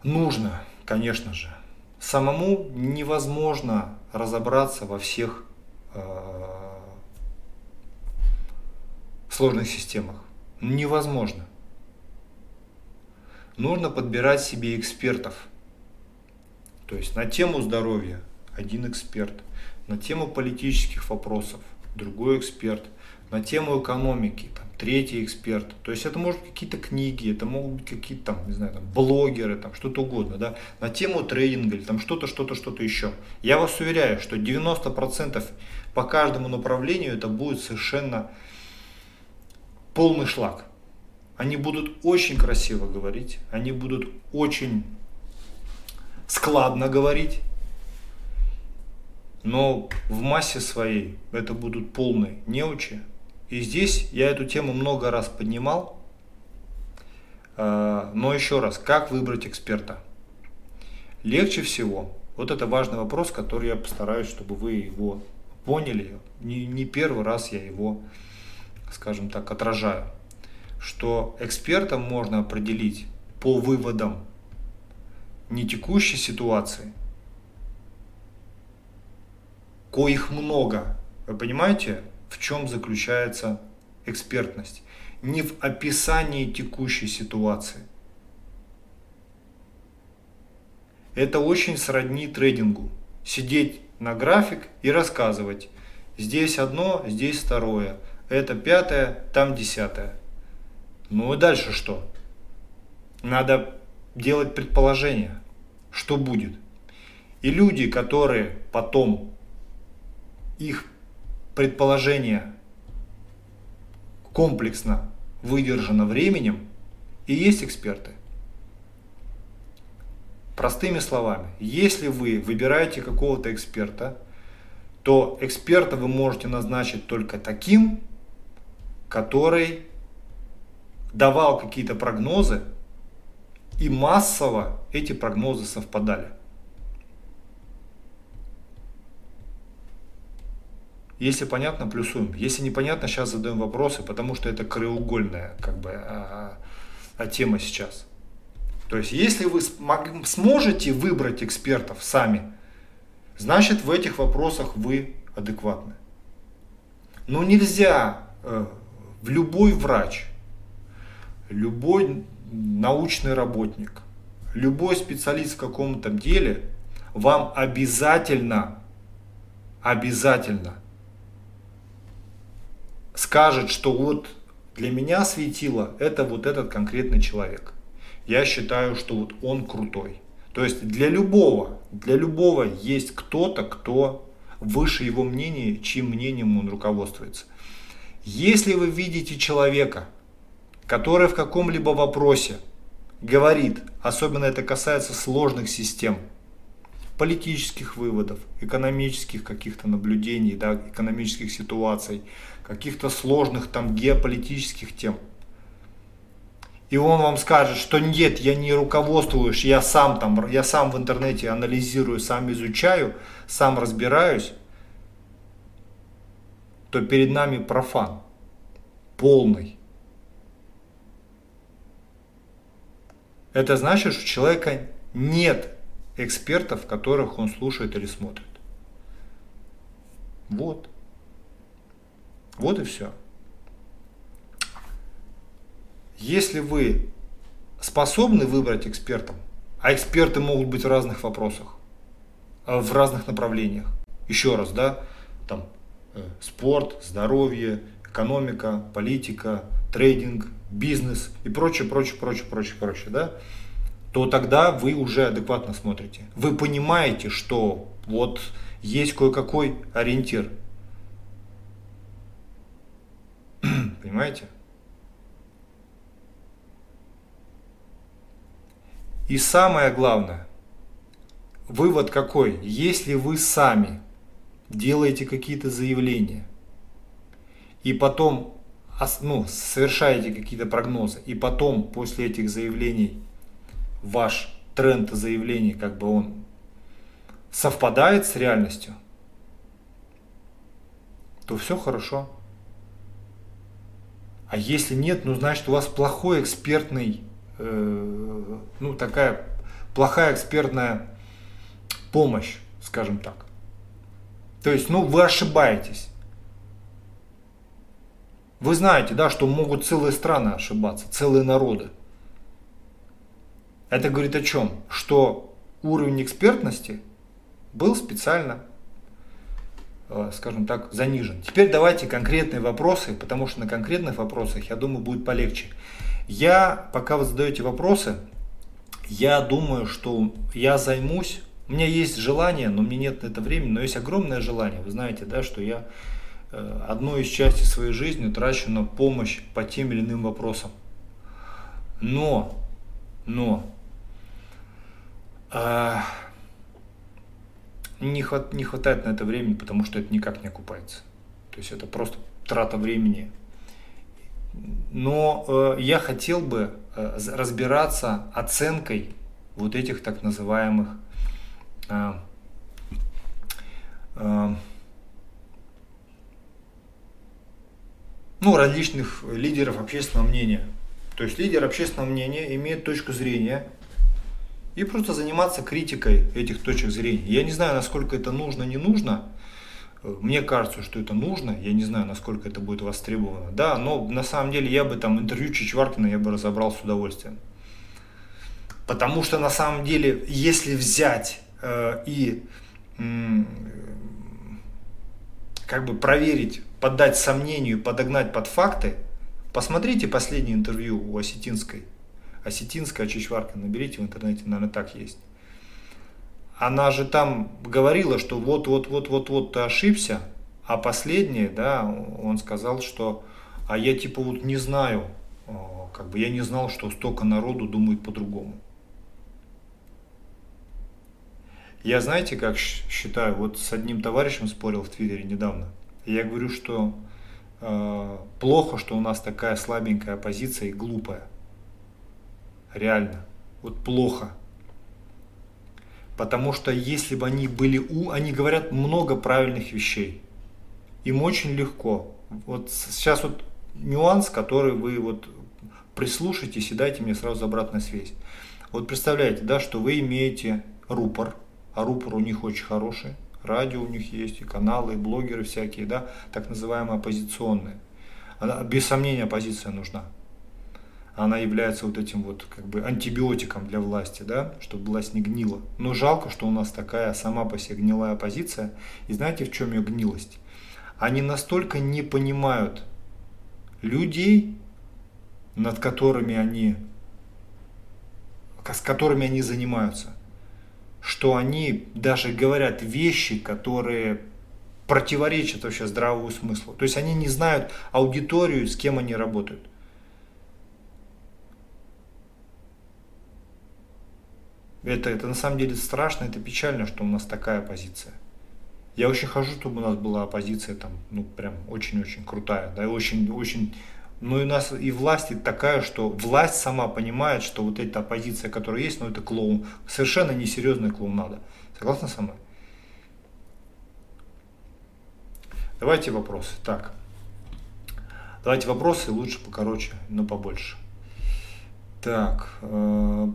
нужно, 0.03 0.61
конечно 0.85 1.33
же. 1.33 1.49
Самому 1.99 2.69
невозможно 2.73 3.97
разобраться 4.13 4.85
во 4.85 4.97
всех 4.97 5.45
э, 5.93 6.56
сложных 9.37 9.67
системах. 9.67 10.15
Невозможно. 10.61 11.45
Нужно 13.55 13.91
подбирать 13.91 14.41
себе 14.41 14.75
экспертов. 14.79 15.47
То 16.87 16.95
есть 16.95 17.15
на 17.15 17.25
тему 17.25 17.61
здоровья 17.61 18.19
один 18.55 18.89
эксперт, 18.89 19.33
на 19.87 19.97
тему 19.97 20.27
политических 20.27 21.07
вопросов 21.09 21.59
другой 21.95 22.39
эксперт, 22.39 22.83
на 23.29 23.43
тему 23.43 23.79
экономики 23.79 24.49
там, 24.55 24.65
третий 24.79 25.23
эксперт. 25.23 25.67
То 25.83 25.91
есть 25.91 26.07
это 26.07 26.17
может 26.17 26.41
быть 26.41 26.53
какие-то 26.53 26.77
книги, 26.77 27.31
это 27.31 27.45
могут 27.45 27.81
быть 27.81 27.85
какие-то 27.85 28.33
там, 28.33 28.47
не 28.47 28.53
знаю, 28.53 28.73
там, 28.73 28.83
блогеры, 28.91 29.55
там 29.57 29.75
что-то 29.75 30.01
угодно, 30.01 30.37
да, 30.37 30.57
на 30.79 30.89
тему 30.89 31.21
трейдинга 31.21 31.75
или 31.75 31.83
там 31.83 31.99
что-то, 31.99 32.25
что-то, 32.25 32.55
что-то 32.55 32.81
еще. 32.81 33.11
Я 33.43 33.59
вас 33.59 33.79
уверяю, 33.79 34.19
что 34.19 34.35
90% 34.35 35.43
по 35.93 36.03
каждому 36.05 36.47
направлению 36.47 37.13
это 37.13 37.27
будет 37.27 37.59
совершенно 37.59 38.31
полный 39.97 40.27
шлак. 40.27 40.65
Они 41.37 41.57
будут 41.57 41.97
очень 42.03 42.37
красиво 42.37 42.85
говорить, 42.85 43.39
они 43.49 43.71
будут 43.71 44.07
очень 44.31 44.83
складно 46.27 46.87
говорить, 46.87 47.39
но 49.41 49.89
в 50.07 50.21
массе 50.21 50.59
своей 50.59 51.17
это 51.31 51.55
будут 51.55 51.93
полные 51.93 52.37
неучи, 52.45 53.01
и 53.49 53.59
здесь 53.61 54.09
я 54.11 54.29
эту 54.29 54.45
тему 54.45 54.71
много 54.71 55.09
раз 55.09 55.29
поднимал. 55.29 55.97
А, 57.55 58.11
но 58.13 58.35
еще 58.35 58.59
раз, 58.59 58.77
как 58.77 59.09
выбрать 59.09 59.47
эксперта? 59.47 59.99
Легче 61.23 61.63
всего 61.63 62.11
Вот 62.35 62.51
это 62.51 62.67
важный 62.67 62.99
вопрос, 62.99 63.31
который 63.31 63.69
я 63.69 63.75
постараюсь, 63.75 64.29
чтобы 64.29 64.53
вы 64.53 64.73
его 64.73 65.23
поняли. 65.65 66.19
Не, 66.39 66.85
первый 66.85 67.23
раз 67.23 67.51
я 67.51 67.65
его, 67.65 68.01
скажем 68.91 69.29
так, 69.29 69.49
отражаю. 69.51 70.05
Что 70.79 71.35
экспертам 71.39 72.01
можно 72.01 72.39
определить 72.39 73.07
по 73.39 73.59
выводам 73.59 74.25
не 75.49 75.67
текущей 75.67 76.17
ситуации, 76.17 76.93
коих 79.91 80.29
много. 80.29 80.99
Вы 81.25 81.37
понимаете, 81.37 82.01
в 82.29 82.37
чем 82.39 82.67
заключается 82.67 83.61
экспертность? 84.05 84.83
Не 85.21 85.41
в 85.41 85.53
описании 85.61 86.51
текущей 86.51 87.07
ситуации– 87.07 87.81
Это 91.17 91.39
очень 91.39 91.77
сродни 91.77 92.27
трейдингу. 92.27 92.91
Сидеть 93.25 93.81
на 93.97 94.13
график 94.13 94.67
и 94.83 94.91
рассказывать. 94.91 95.67
Здесь 96.15 96.59
одно, 96.59 97.03
здесь 97.07 97.39
второе. 97.39 97.97
Это 98.29 98.55
пятое, 98.55 99.23
там 99.33 99.55
десятое. 99.55 100.13
Ну 101.09 101.33
и 101.33 101.37
дальше 101.37 101.71
что? 101.71 102.05
Надо 103.23 103.75
делать 104.15 104.53
предположение, 104.53 105.39
что 105.91 106.17
будет. 106.17 106.53
И 107.41 107.49
люди, 107.49 107.89
которые 107.89 108.57
потом 108.71 109.33
их 110.59 110.85
предположение 111.55 112.53
комплексно 114.33 115.09
выдержано 115.41 116.05
временем, 116.05 116.67
и 117.25 117.33
есть 117.33 117.63
эксперты. 117.63 118.11
Простыми 120.55 120.99
словами, 120.99 121.47
если 121.59 122.07
вы 122.07 122.39
выбираете 122.39 123.01
какого-то 123.01 123.53
эксперта, 123.53 124.17
то 125.03 125.37
эксперта 125.41 125.95
вы 125.95 126.07
можете 126.07 126.47
назначить 126.47 127.07
только 127.07 127.37
таким, 127.37 128.01
который 129.09 129.85
давал 131.13 131.57
какие-то 131.59 131.95
прогнозы, 131.95 132.61
и 133.79 133.89
массово 133.89 134.79
эти 134.91 135.13
прогнозы 135.13 135.65
совпадали. 135.65 136.31
Если 141.19 141.45
понятно, 141.45 141.87
плюсуем. 141.87 142.33
Если 142.33 142.61
непонятно, 142.61 143.07
сейчас 143.07 143.31
задаем 143.31 143.59
вопросы, 143.59 144.03
потому 144.03 144.35
что 144.35 144.49
это 144.49 144.63
краеугольная 144.63 145.55
как 145.59 145.77
бы, 145.79 145.91
а, 145.91 146.57
а, 147.17 147.27
тема 147.27 147.59
сейчас. 147.59 148.05
То 148.87 148.97
есть, 148.97 149.11
если 149.11 149.45
вы 149.45 149.61
сможете 150.25 150.93
выбрать 150.93 151.43
экспертов 151.43 152.03
сами, 152.03 152.53
значит 153.37 153.83
в 153.83 153.91
этих 153.91 154.19
вопросах 154.19 154.75
вы 154.75 155.15
адекватны. 155.35 155.93
Но 157.27 157.43
нельзя 157.43 158.29
э, 158.43 158.65
в 159.21 159.29
любой 159.29 159.71
врач, 159.73 160.25
любой 161.49 162.23
научный 162.51 163.33
работник, 163.33 164.01
любой 164.53 164.95
специалист 164.95 165.53
в 165.53 165.57
каком-то 165.57 166.09
деле 166.09 166.63
вам 167.13 167.51
обязательно, 167.55 168.79
обязательно 169.81 170.75
скажет, 173.15 173.69
что 173.69 173.91
вот 173.91 174.27
для 174.75 174.91
меня 174.91 175.25
светило 175.25 175.95
это 175.99 176.23
вот 176.23 176.45
этот 176.45 176.69
конкретный 176.69 177.21
человек 177.21 177.73
я 178.27 178.45
считаю, 178.45 178.95
что 178.95 179.15
вот 179.15 179.33
он 179.41 179.65
крутой. 179.65 180.17
То 180.53 180.63
есть 180.63 180.85
для 180.85 181.09
любого, 181.09 181.79
для 181.91 182.15
любого 182.15 182.63
есть 182.63 183.15
кто-то, 183.15 183.63
кто 183.63 184.29
выше 184.59 185.03
его 185.03 185.23
мнения, 185.23 185.77
чьим 185.77 186.09
мнением 186.09 186.59
он 186.59 186.69
руководствуется. 186.69 187.45
Если 188.29 188.73
вы 188.73 188.87
видите 188.87 189.37
человека, 189.37 190.09
который 190.85 191.29
в 191.29 191.33
каком-либо 191.33 191.91
вопросе 191.91 192.57
говорит, 193.21 193.81
особенно 194.01 194.43
это 194.43 194.63
касается 194.63 195.13
сложных 195.13 195.69
систем, 195.69 196.17
политических 197.17 197.95
выводов, 197.95 198.39
экономических 198.59 199.45
каких-то 199.45 199.87
наблюдений, 199.87 200.55
да, 200.57 200.75
экономических 200.75 201.49
ситуаций, 201.49 202.21
каких-то 202.63 203.09
сложных 203.09 203.67
там 203.67 203.95
геополитических 203.95 204.93
тем– 204.93 205.17
и 206.89 206.95
он 206.95 207.21
вам 207.21 207.35
скажет, 207.35 207.77
что 207.77 207.99
нет, 207.99 208.39
я 208.39 208.55
не 208.55 208.73
руководствуюсь, 208.73 209.65
я 209.65 209.81
сам 209.81 210.19
там, 210.19 210.49
я 210.49 210.63
сам 210.63 210.89
в 210.91 210.97
интернете 210.97 211.49
анализирую, 211.49 212.21
сам 212.21 212.49
изучаю, 212.53 213.13
сам 213.45 213.77
разбираюсь, 213.77 214.53
то 216.91 217.01
перед 217.01 217.31
нами 217.31 217.57
профан 217.57 218.21
полный. 219.17 219.77
Это 223.53 223.75
значит, 223.75 224.13
что 224.13 224.21
у 224.23 224.25
человека 224.25 224.87
нет 225.13 225.75
экспертов, 226.15 226.85
которых 226.85 227.39
он 227.39 227.49
слушает 227.49 227.95
или 227.95 228.05
смотрит. 228.05 228.45
Вот. 230.49 230.89
Вот 232.57 232.79
и 232.79 232.83
все. 232.83 233.11
Если 236.17 236.59
вы 236.59 237.09
способны 237.81 238.45
выбрать 238.45 238.87
экспертом, 238.87 239.35
а 239.81 239.93
эксперты 239.93 240.39
могут 240.39 240.67
быть 240.67 240.83
в 240.83 240.87
разных 240.87 241.23
вопросах, 241.23 241.75
э, 242.65 242.79
в 242.79 242.91
разных 242.93 243.27
направлениях. 243.27 243.87
Еще 244.27 244.55
раз, 244.55 244.71
да, 244.71 245.03
там 245.47 245.67
спорт, 246.39 247.03
здоровье, 247.03 247.81
экономика, 248.09 248.83
политика, 248.93 249.63
трейдинг, 249.93 250.47
бизнес 250.69 251.31
и 251.43 251.49
прочее, 251.49 251.87
прочее, 251.87 252.15
прочее, 252.19 252.45
прочее, 252.49 252.75
прочее, 252.79 253.09
да, 253.09 253.31
то 254.13 254.25
тогда 254.25 254.71
вы 254.71 254.93
уже 254.93 255.27
адекватно 255.27 255.73
смотрите. 255.73 256.25
Вы 256.35 256.55
понимаете, 256.55 257.29
что 257.29 257.87
вот 258.05 258.41
есть 258.81 259.13
кое-какой 259.13 259.75
ориентир. 259.93 260.49
Понимаете? 264.01 264.45
И 269.27 269.37
самое 269.37 269.91
главное, 269.91 270.47
вывод 271.67 272.09
какой? 272.09 272.59
Если 272.63 273.13
вы 273.13 273.37
сами 273.37 274.01
делаете 274.69 275.25
какие-то 275.25 275.69
заявления 275.69 276.47
и 277.83 277.93
потом 277.93 278.57
ну, 279.21 279.45
совершаете 279.47 280.33
какие-то 280.33 280.65
прогнозы, 280.65 281.19
и 281.25 281.35
потом 281.35 281.83
после 281.83 282.25
этих 282.27 282.49
заявлений 282.49 283.21
ваш 284.01 284.53
тренд 284.75 285.11
заявлений, 285.11 285.73
как 285.73 285.97
бы 285.97 286.09
он 286.09 286.45
совпадает 287.51 288.25
с 288.25 288.35
реальностью, 288.35 288.93
то 291.45 291.57
все 291.57 291.77
хорошо. 291.77 292.29
А 294.49 294.57
если 294.57 294.95
нет, 294.95 295.25
ну 295.25 295.35
значит 295.35 295.67
у 295.69 295.71
вас 295.71 295.85
плохой 295.85 296.41
экспертный 296.41 297.21
Э, 297.59 298.59
ну, 298.79 298.93
такая 298.93 299.45
плохая 299.95 300.33
экспертная 300.33 301.07
помощь, 302.11 302.57
скажем 302.81 303.17
так. 303.17 303.46
То 304.67 304.73
есть, 304.73 304.89
ну, 304.89 305.05
вы 305.05 305.23
ошибаетесь. 305.23 306.09
Вы 308.59 308.75
знаете, 308.75 309.13
да, 309.13 309.29
что 309.29 309.47
могут 309.47 309.85
целые 309.85 310.11
страны 310.11 310.49
ошибаться, 310.49 311.09
целые 311.09 311.45
народы. 311.45 311.87
Это 313.89 314.09
говорит 314.09 314.35
о 314.35 314.43
чем? 314.43 314.71
Что 314.89 315.55
уровень 315.83 316.21
экспертности 316.21 316.99
был 317.71 317.95
специально, 317.95 318.59
э, 320.09 320.31
скажем 320.33 320.65
так, 320.67 320.91
занижен. 320.91 321.41
Теперь 321.43 321.71
давайте 321.71 322.05
конкретные 322.05 322.59
вопросы, 322.59 323.13
потому 323.13 323.47
что 323.47 323.61
на 323.61 323.69
конкретных 323.69 324.17
вопросах, 324.17 324.69
я 324.69 324.75
думаю, 324.75 324.99
будет 324.99 325.23
полегче. 325.23 325.67
Я, 326.27 326.89
пока 326.91 327.15
вы 327.15 327.23
задаете 327.23 327.63
вопросы, 327.63 328.17
я 329.07 329.39
думаю, 329.39 329.85
что 329.85 330.33
я 330.53 330.77
займусь. 330.77 331.41
У 331.67 331.73
меня 331.73 331.85
есть 331.85 332.17
желание, 332.17 332.69
но 332.69 332.81
мне 332.81 332.97
нет 332.97 333.23
на 333.23 333.27
это 333.27 333.41
времени, 333.41 333.71
но 333.71 333.81
есть 333.81 333.97
огромное 333.97 334.41
желание. 334.41 334.81
Вы 334.81 334.91
знаете, 334.91 335.25
да, 335.25 335.43
что 335.43 335.61
я 335.61 335.85
э, 336.51 336.81
одну 336.87 337.17
из 337.17 337.27
частей 337.27 337.65
своей 337.65 337.91
жизни 337.91 338.31
трачу 338.31 338.71
на 338.71 338.85
помощь 338.85 339.41
по 339.53 339.63
тем 339.63 339.91
или 339.91 339.99
иным 339.99 340.23
вопросам. 340.23 340.71
Но, 341.99 342.57
но, 343.25 343.69
э, 345.51 345.95
не, 347.99 348.21
хват, 348.21 348.53
не 348.53 348.63
хватает 348.63 349.05
на 349.05 349.09
это 349.09 349.25
времени, 349.25 349.53
потому 349.53 349.83
что 349.83 349.99
это 349.99 350.13
никак 350.13 350.41
не 350.41 350.47
окупается. 350.47 350.99
То 351.51 351.57
есть 351.57 351.71
это 351.71 351.85
просто 351.85 352.17
трата 352.45 352.77
времени 352.77 353.31
но 354.91 355.45
э, 355.47 355.81
я 355.81 355.99
хотел 355.99 356.39
бы 356.39 356.71
э, 356.95 357.17
разбираться 357.33 358.23
оценкой 358.33 359.09
вот 359.55 359.75
этих 359.75 360.01
так 360.01 360.23
называемых 360.23 360.87
э, 361.89 362.13
э, 364.15 364.55
ну, 368.39 368.55
различных 368.57 369.23
лидеров 369.31 369.79
общественного 369.79 370.27
мнения. 370.27 370.67
То 371.15 371.23
есть 371.23 371.39
лидер 371.39 371.63
общественного 371.63 372.09
мнения 372.09 372.55
имеет 372.55 372.83
точку 372.83 373.11
зрения 373.11 373.67
и 374.75 374.83
просто 374.83 375.13
заниматься 375.13 375.63
критикой 375.63 376.29
этих 376.35 376.61
точек 376.61 376.91
зрения. 376.91 377.23
Я 377.25 377.43
не 377.43 377.51
знаю, 377.51 377.73
насколько 377.73 378.15
это 378.15 378.31
нужно, 378.31 378.63
не 378.63 378.77
нужно. 378.77 379.25
Мне 380.03 380.43
кажется, 380.43 380.83
что 380.83 380.99
это 380.99 381.15
нужно. 381.15 381.57
Я 381.59 381.73
не 381.73 381.83
знаю, 381.83 382.05
насколько 382.05 382.47
это 382.47 382.59
будет 382.59 382.81
востребовано. 382.81 383.51
Да, 383.51 383.77
но 383.77 384.07
на 384.07 384.23
самом 384.23 384.51
деле 384.51 384.69
я 384.69 384.83
бы 384.83 384.95
там 384.95 385.19
интервью 385.19 385.51
Чичваркина 385.51 386.05
я 386.07 386.19
бы 386.19 386.31
разобрал 386.31 386.71
с 386.71 386.81
удовольствием. 386.81 387.39
Потому 388.85 389.23
что 389.23 389.39
на 389.39 389.49
самом 389.49 389.83
деле, 389.83 390.23
если 390.27 390.75
взять 390.75 391.41
э, 391.41 391.46
и 392.05 392.43
э, 392.97 393.43
как 395.65 395.85
бы 395.85 395.95
проверить, 395.95 396.61
поддать 396.79 397.17
сомнению, 397.17 397.81
подогнать 397.81 398.31
под 398.33 398.47
факты, 398.47 398.95
посмотрите 399.53 400.07
последнее 400.07 400.55
интервью 400.55 401.01
у 401.11 401.17
Осетинской. 401.17 401.83
Осетинская 402.43 403.07
Чичварка, 403.07 403.57
наберите 403.59 403.99
в 403.99 404.01
интернете, 404.01 404.43
наверное, 404.45 404.69
так 404.69 404.95
есть. 404.95 405.17
Она 406.57 406.89
же 406.91 407.05
там 407.05 407.51
говорила, 407.63 408.17
что 408.17 408.39
вот-вот-вот-вот-вот 408.39 409.53
ты 409.53 409.59
ошибся, 409.59 410.21
а 410.65 410.77
последнее, 410.77 411.49
да, 411.49 411.83
он 411.83 412.37
сказал, 412.37 412.81
что 412.81 413.23
а 413.67 413.77
я 413.77 413.97
типа 413.97 414.21
вот 414.21 414.43
не 414.43 414.55
знаю, 414.55 415.07
э, 415.45 415.51
как 415.93 416.09
бы 416.09 416.19
я 416.19 416.29
не 416.29 416.41
знал, 416.41 416.69
что 416.69 416.89
столько 416.89 417.25
народу 417.25 417.67
думает 417.67 418.01
по-другому. 418.01 418.53
Я 421.83 422.01
знаете, 422.01 422.35
как 422.35 422.57
считаю, 422.57 423.35
вот 423.35 423.57
с 423.57 423.71
одним 423.71 424.01
товарищем 424.01 424.47
спорил 424.47 424.83
в 424.83 424.89
Твиттере 424.89 425.23
недавно. 425.23 425.67
Я 426.05 426.23
говорю, 426.23 426.49
что 426.49 426.93
э, 427.61 428.17
плохо, 428.39 428.77
что 428.77 428.97
у 428.97 429.01
нас 429.01 429.21
такая 429.21 429.55
слабенькая 429.55 430.15
оппозиция 430.15 430.69
и 430.69 430.73
глупая. 430.73 431.27
Реально. 432.73 433.25
Вот 433.61 433.83
плохо. 433.83 434.31
Потому 436.17 436.51
что 436.51 436.71
если 436.71 437.15
бы 437.15 437.27
они 437.27 437.47
были 437.47 437.77
у, 437.77 438.09
они 438.09 438.31
говорят 438.31 438.71
много 438.71 439.15
правильных 439.15 439.71
вещей. 439.71 440.21
Им 441.03 441.21
очень 441.21 441.51
легко. 441.51 442.15
Вот 442.29 442.71
сейчас 442.71 443.23
вот 443.23 443.43
нюанс, 443.75 444.29
который 444.29 444.73
вы 444.73 444.99
вот 444.99 445.27
прислушайтесь 445.95 446.71
и 446.71 446.75
дайте 446.75 447.03
мне 447.03 447.15
сразу 447.15 447.45
обратную 447.45 447.81
связь. 447.81 448.13
Вот 448.71 448.87
представляете, 448.87 449.43
да, 449.43 449.59
что 449.59 449.79
вы 449.79 449.99
имеете 449.99 450.63
рупор, 450.87 451.35
а 451.77 451.83
рупор 451.83 452.15
у 452.15 452.19
них 452.19 452.43
очень 452.43 452.65
хороший, 452.65 453.13
радио 453.43 453.83
у 453.83 453.87
них 453.87 454.11
есть, 454.11 454.41
и 454.41 454.43
каналы, 454.43 454.93
и 454.93 454.97
блогеры 454.97 455.43
всякие, 455.43 455.85
да, 455.85 456.07
так 456.31 456.49
называемые 456.49 456.97
оппозиционные. 456.97 457.77
Она, 458.39 458.63
без 458.63 458.87
сомнения 458.87 459.25
оппозиция 459.25 459.71
нужна. 459.71 460.05
Она 461.15 461.37
является 461.37 461.85
вот 461.85 461.99
этим 461.99 462.23
вот 462.23 462.47
как 462.49 462.65
бы 462.65 462.81
антибиотиком 462.81 463.67
для 463.67 463.79
власти, 463.79 464.23
да, 464.23 464.55
чтобы 464.59 464.85
власть 464.85 465.13
не 465.13 465.21
гнила. 465.21 465.61
Но 465.77 465.93
жалко, 465.93 466.31
что 466.31 466.47
у 466.47 466.51
нас 466.51 466.71
такая 466.71 467.13
сама 467.13 467.45
по 467.45 467.59
себе 467.59 467.75
гнилая 467.75 468.13
оппозиция. 468.13 468.73
И 469.07 469.13
знаете, 469.13 469.45
в 469.45 469.51
чем 469.51 469.71
ее 469.71 469.83
гнилость? 469.83 470.39
Они 470.97 471.21
настолько 471.21 471.77
не 471.77 472.01
понимают 472.01 472.85
людей, 473.83 474.57
над 475.55 475.77
которыми 475.77 476.35
они, 476.35 476.75
с 478.65 478.81
которыми 478.81 479.27
они 479.27 479.43
занимаются 479.43 480.16
что 481.01 481.35
они 481.35 481.87
даже 481.93 482.31
говорят 482.31 482.81
вещи, 482.81 483.39
которые 483.39 484.21
противоречат 484.87 485.63
вообще 485.63 485.85
здравому 485.85 486.31
смыслу. 486.31 486.73
То 486.73 486.83
есть 486.83 486.97
они 486.97 487.13
не 487.13 487.27
знают 487.27 487.71
аудиторию, 487.91 488.67
с 488.67 488.75
кем 488.75 488.97
они 488.99 489.15
работают. 489.15 489.67
Это, 494.83 495.09
это 495.09 495.27
на 495.27 495.33
самом 495.33 495.57
деле 495.57 495.75
страшно, 495.75 496.25
это 496.25 496.39
печально, 496.39 496.87
что 496.87 497.03
у 497.03 497.07
нас 497.07 497.25
такая 497.25 497.61
позиция. 497.61 498.13
Я 498.95 499.09
очень 499.09 499.27
хожу, 499.27 499.51
чтобы 499.51 499.81
у 499.81 499.85
нас 499.85 499.95
была 499.95 500.23
оппозиция 500.23 500.75
там, 500.75 500.91
ну, 501.11 501.23
прям 501.23 501.53
очень-очень 501.67 502.23
крутая, 502.23 502.73
да, 502.75 502.87
очень, 502.87 503.29
ну 504.19 504.39
и 504.39 504.43
у 504.43 504.47
нас 504.47 504.71
и 504.71 504.91
власть 504.91 505.43
такая, 505.43 505.81
что 505.81 506.09
власть 506.09 506.55
сама 506.55 506.87
понимает, 506.87 507.43
что 507.43 507.63
вот 507.63 507.79
эта 507.79 507.99
оппозиция, 507.99 508.49
которая 508.49 508.81
есть, 508.81 508.99
ну 508.99 509.09
это 509.09 509.21
клоун, 509.21 509.67
совершенно 509.87 510.31
несерьезная 510.31 510.91
клоунада. 510.91 511.39
Согласна 511.77 512.07
со 512.07 512.21
мной? 512.23 512.35
Давайте 515.79 516.09
вопросы. 516.09 516.55
Так. 516.63 516.93
Давайте 518.43 518.67
вопросы, 518.67 519.11
лучше 519.11 519.39
покороче, 519.39 519.93
но 520.09 520.23
побольше. 520.23 520.77
Так. 522.01 522.49
Э, 522.61 523.27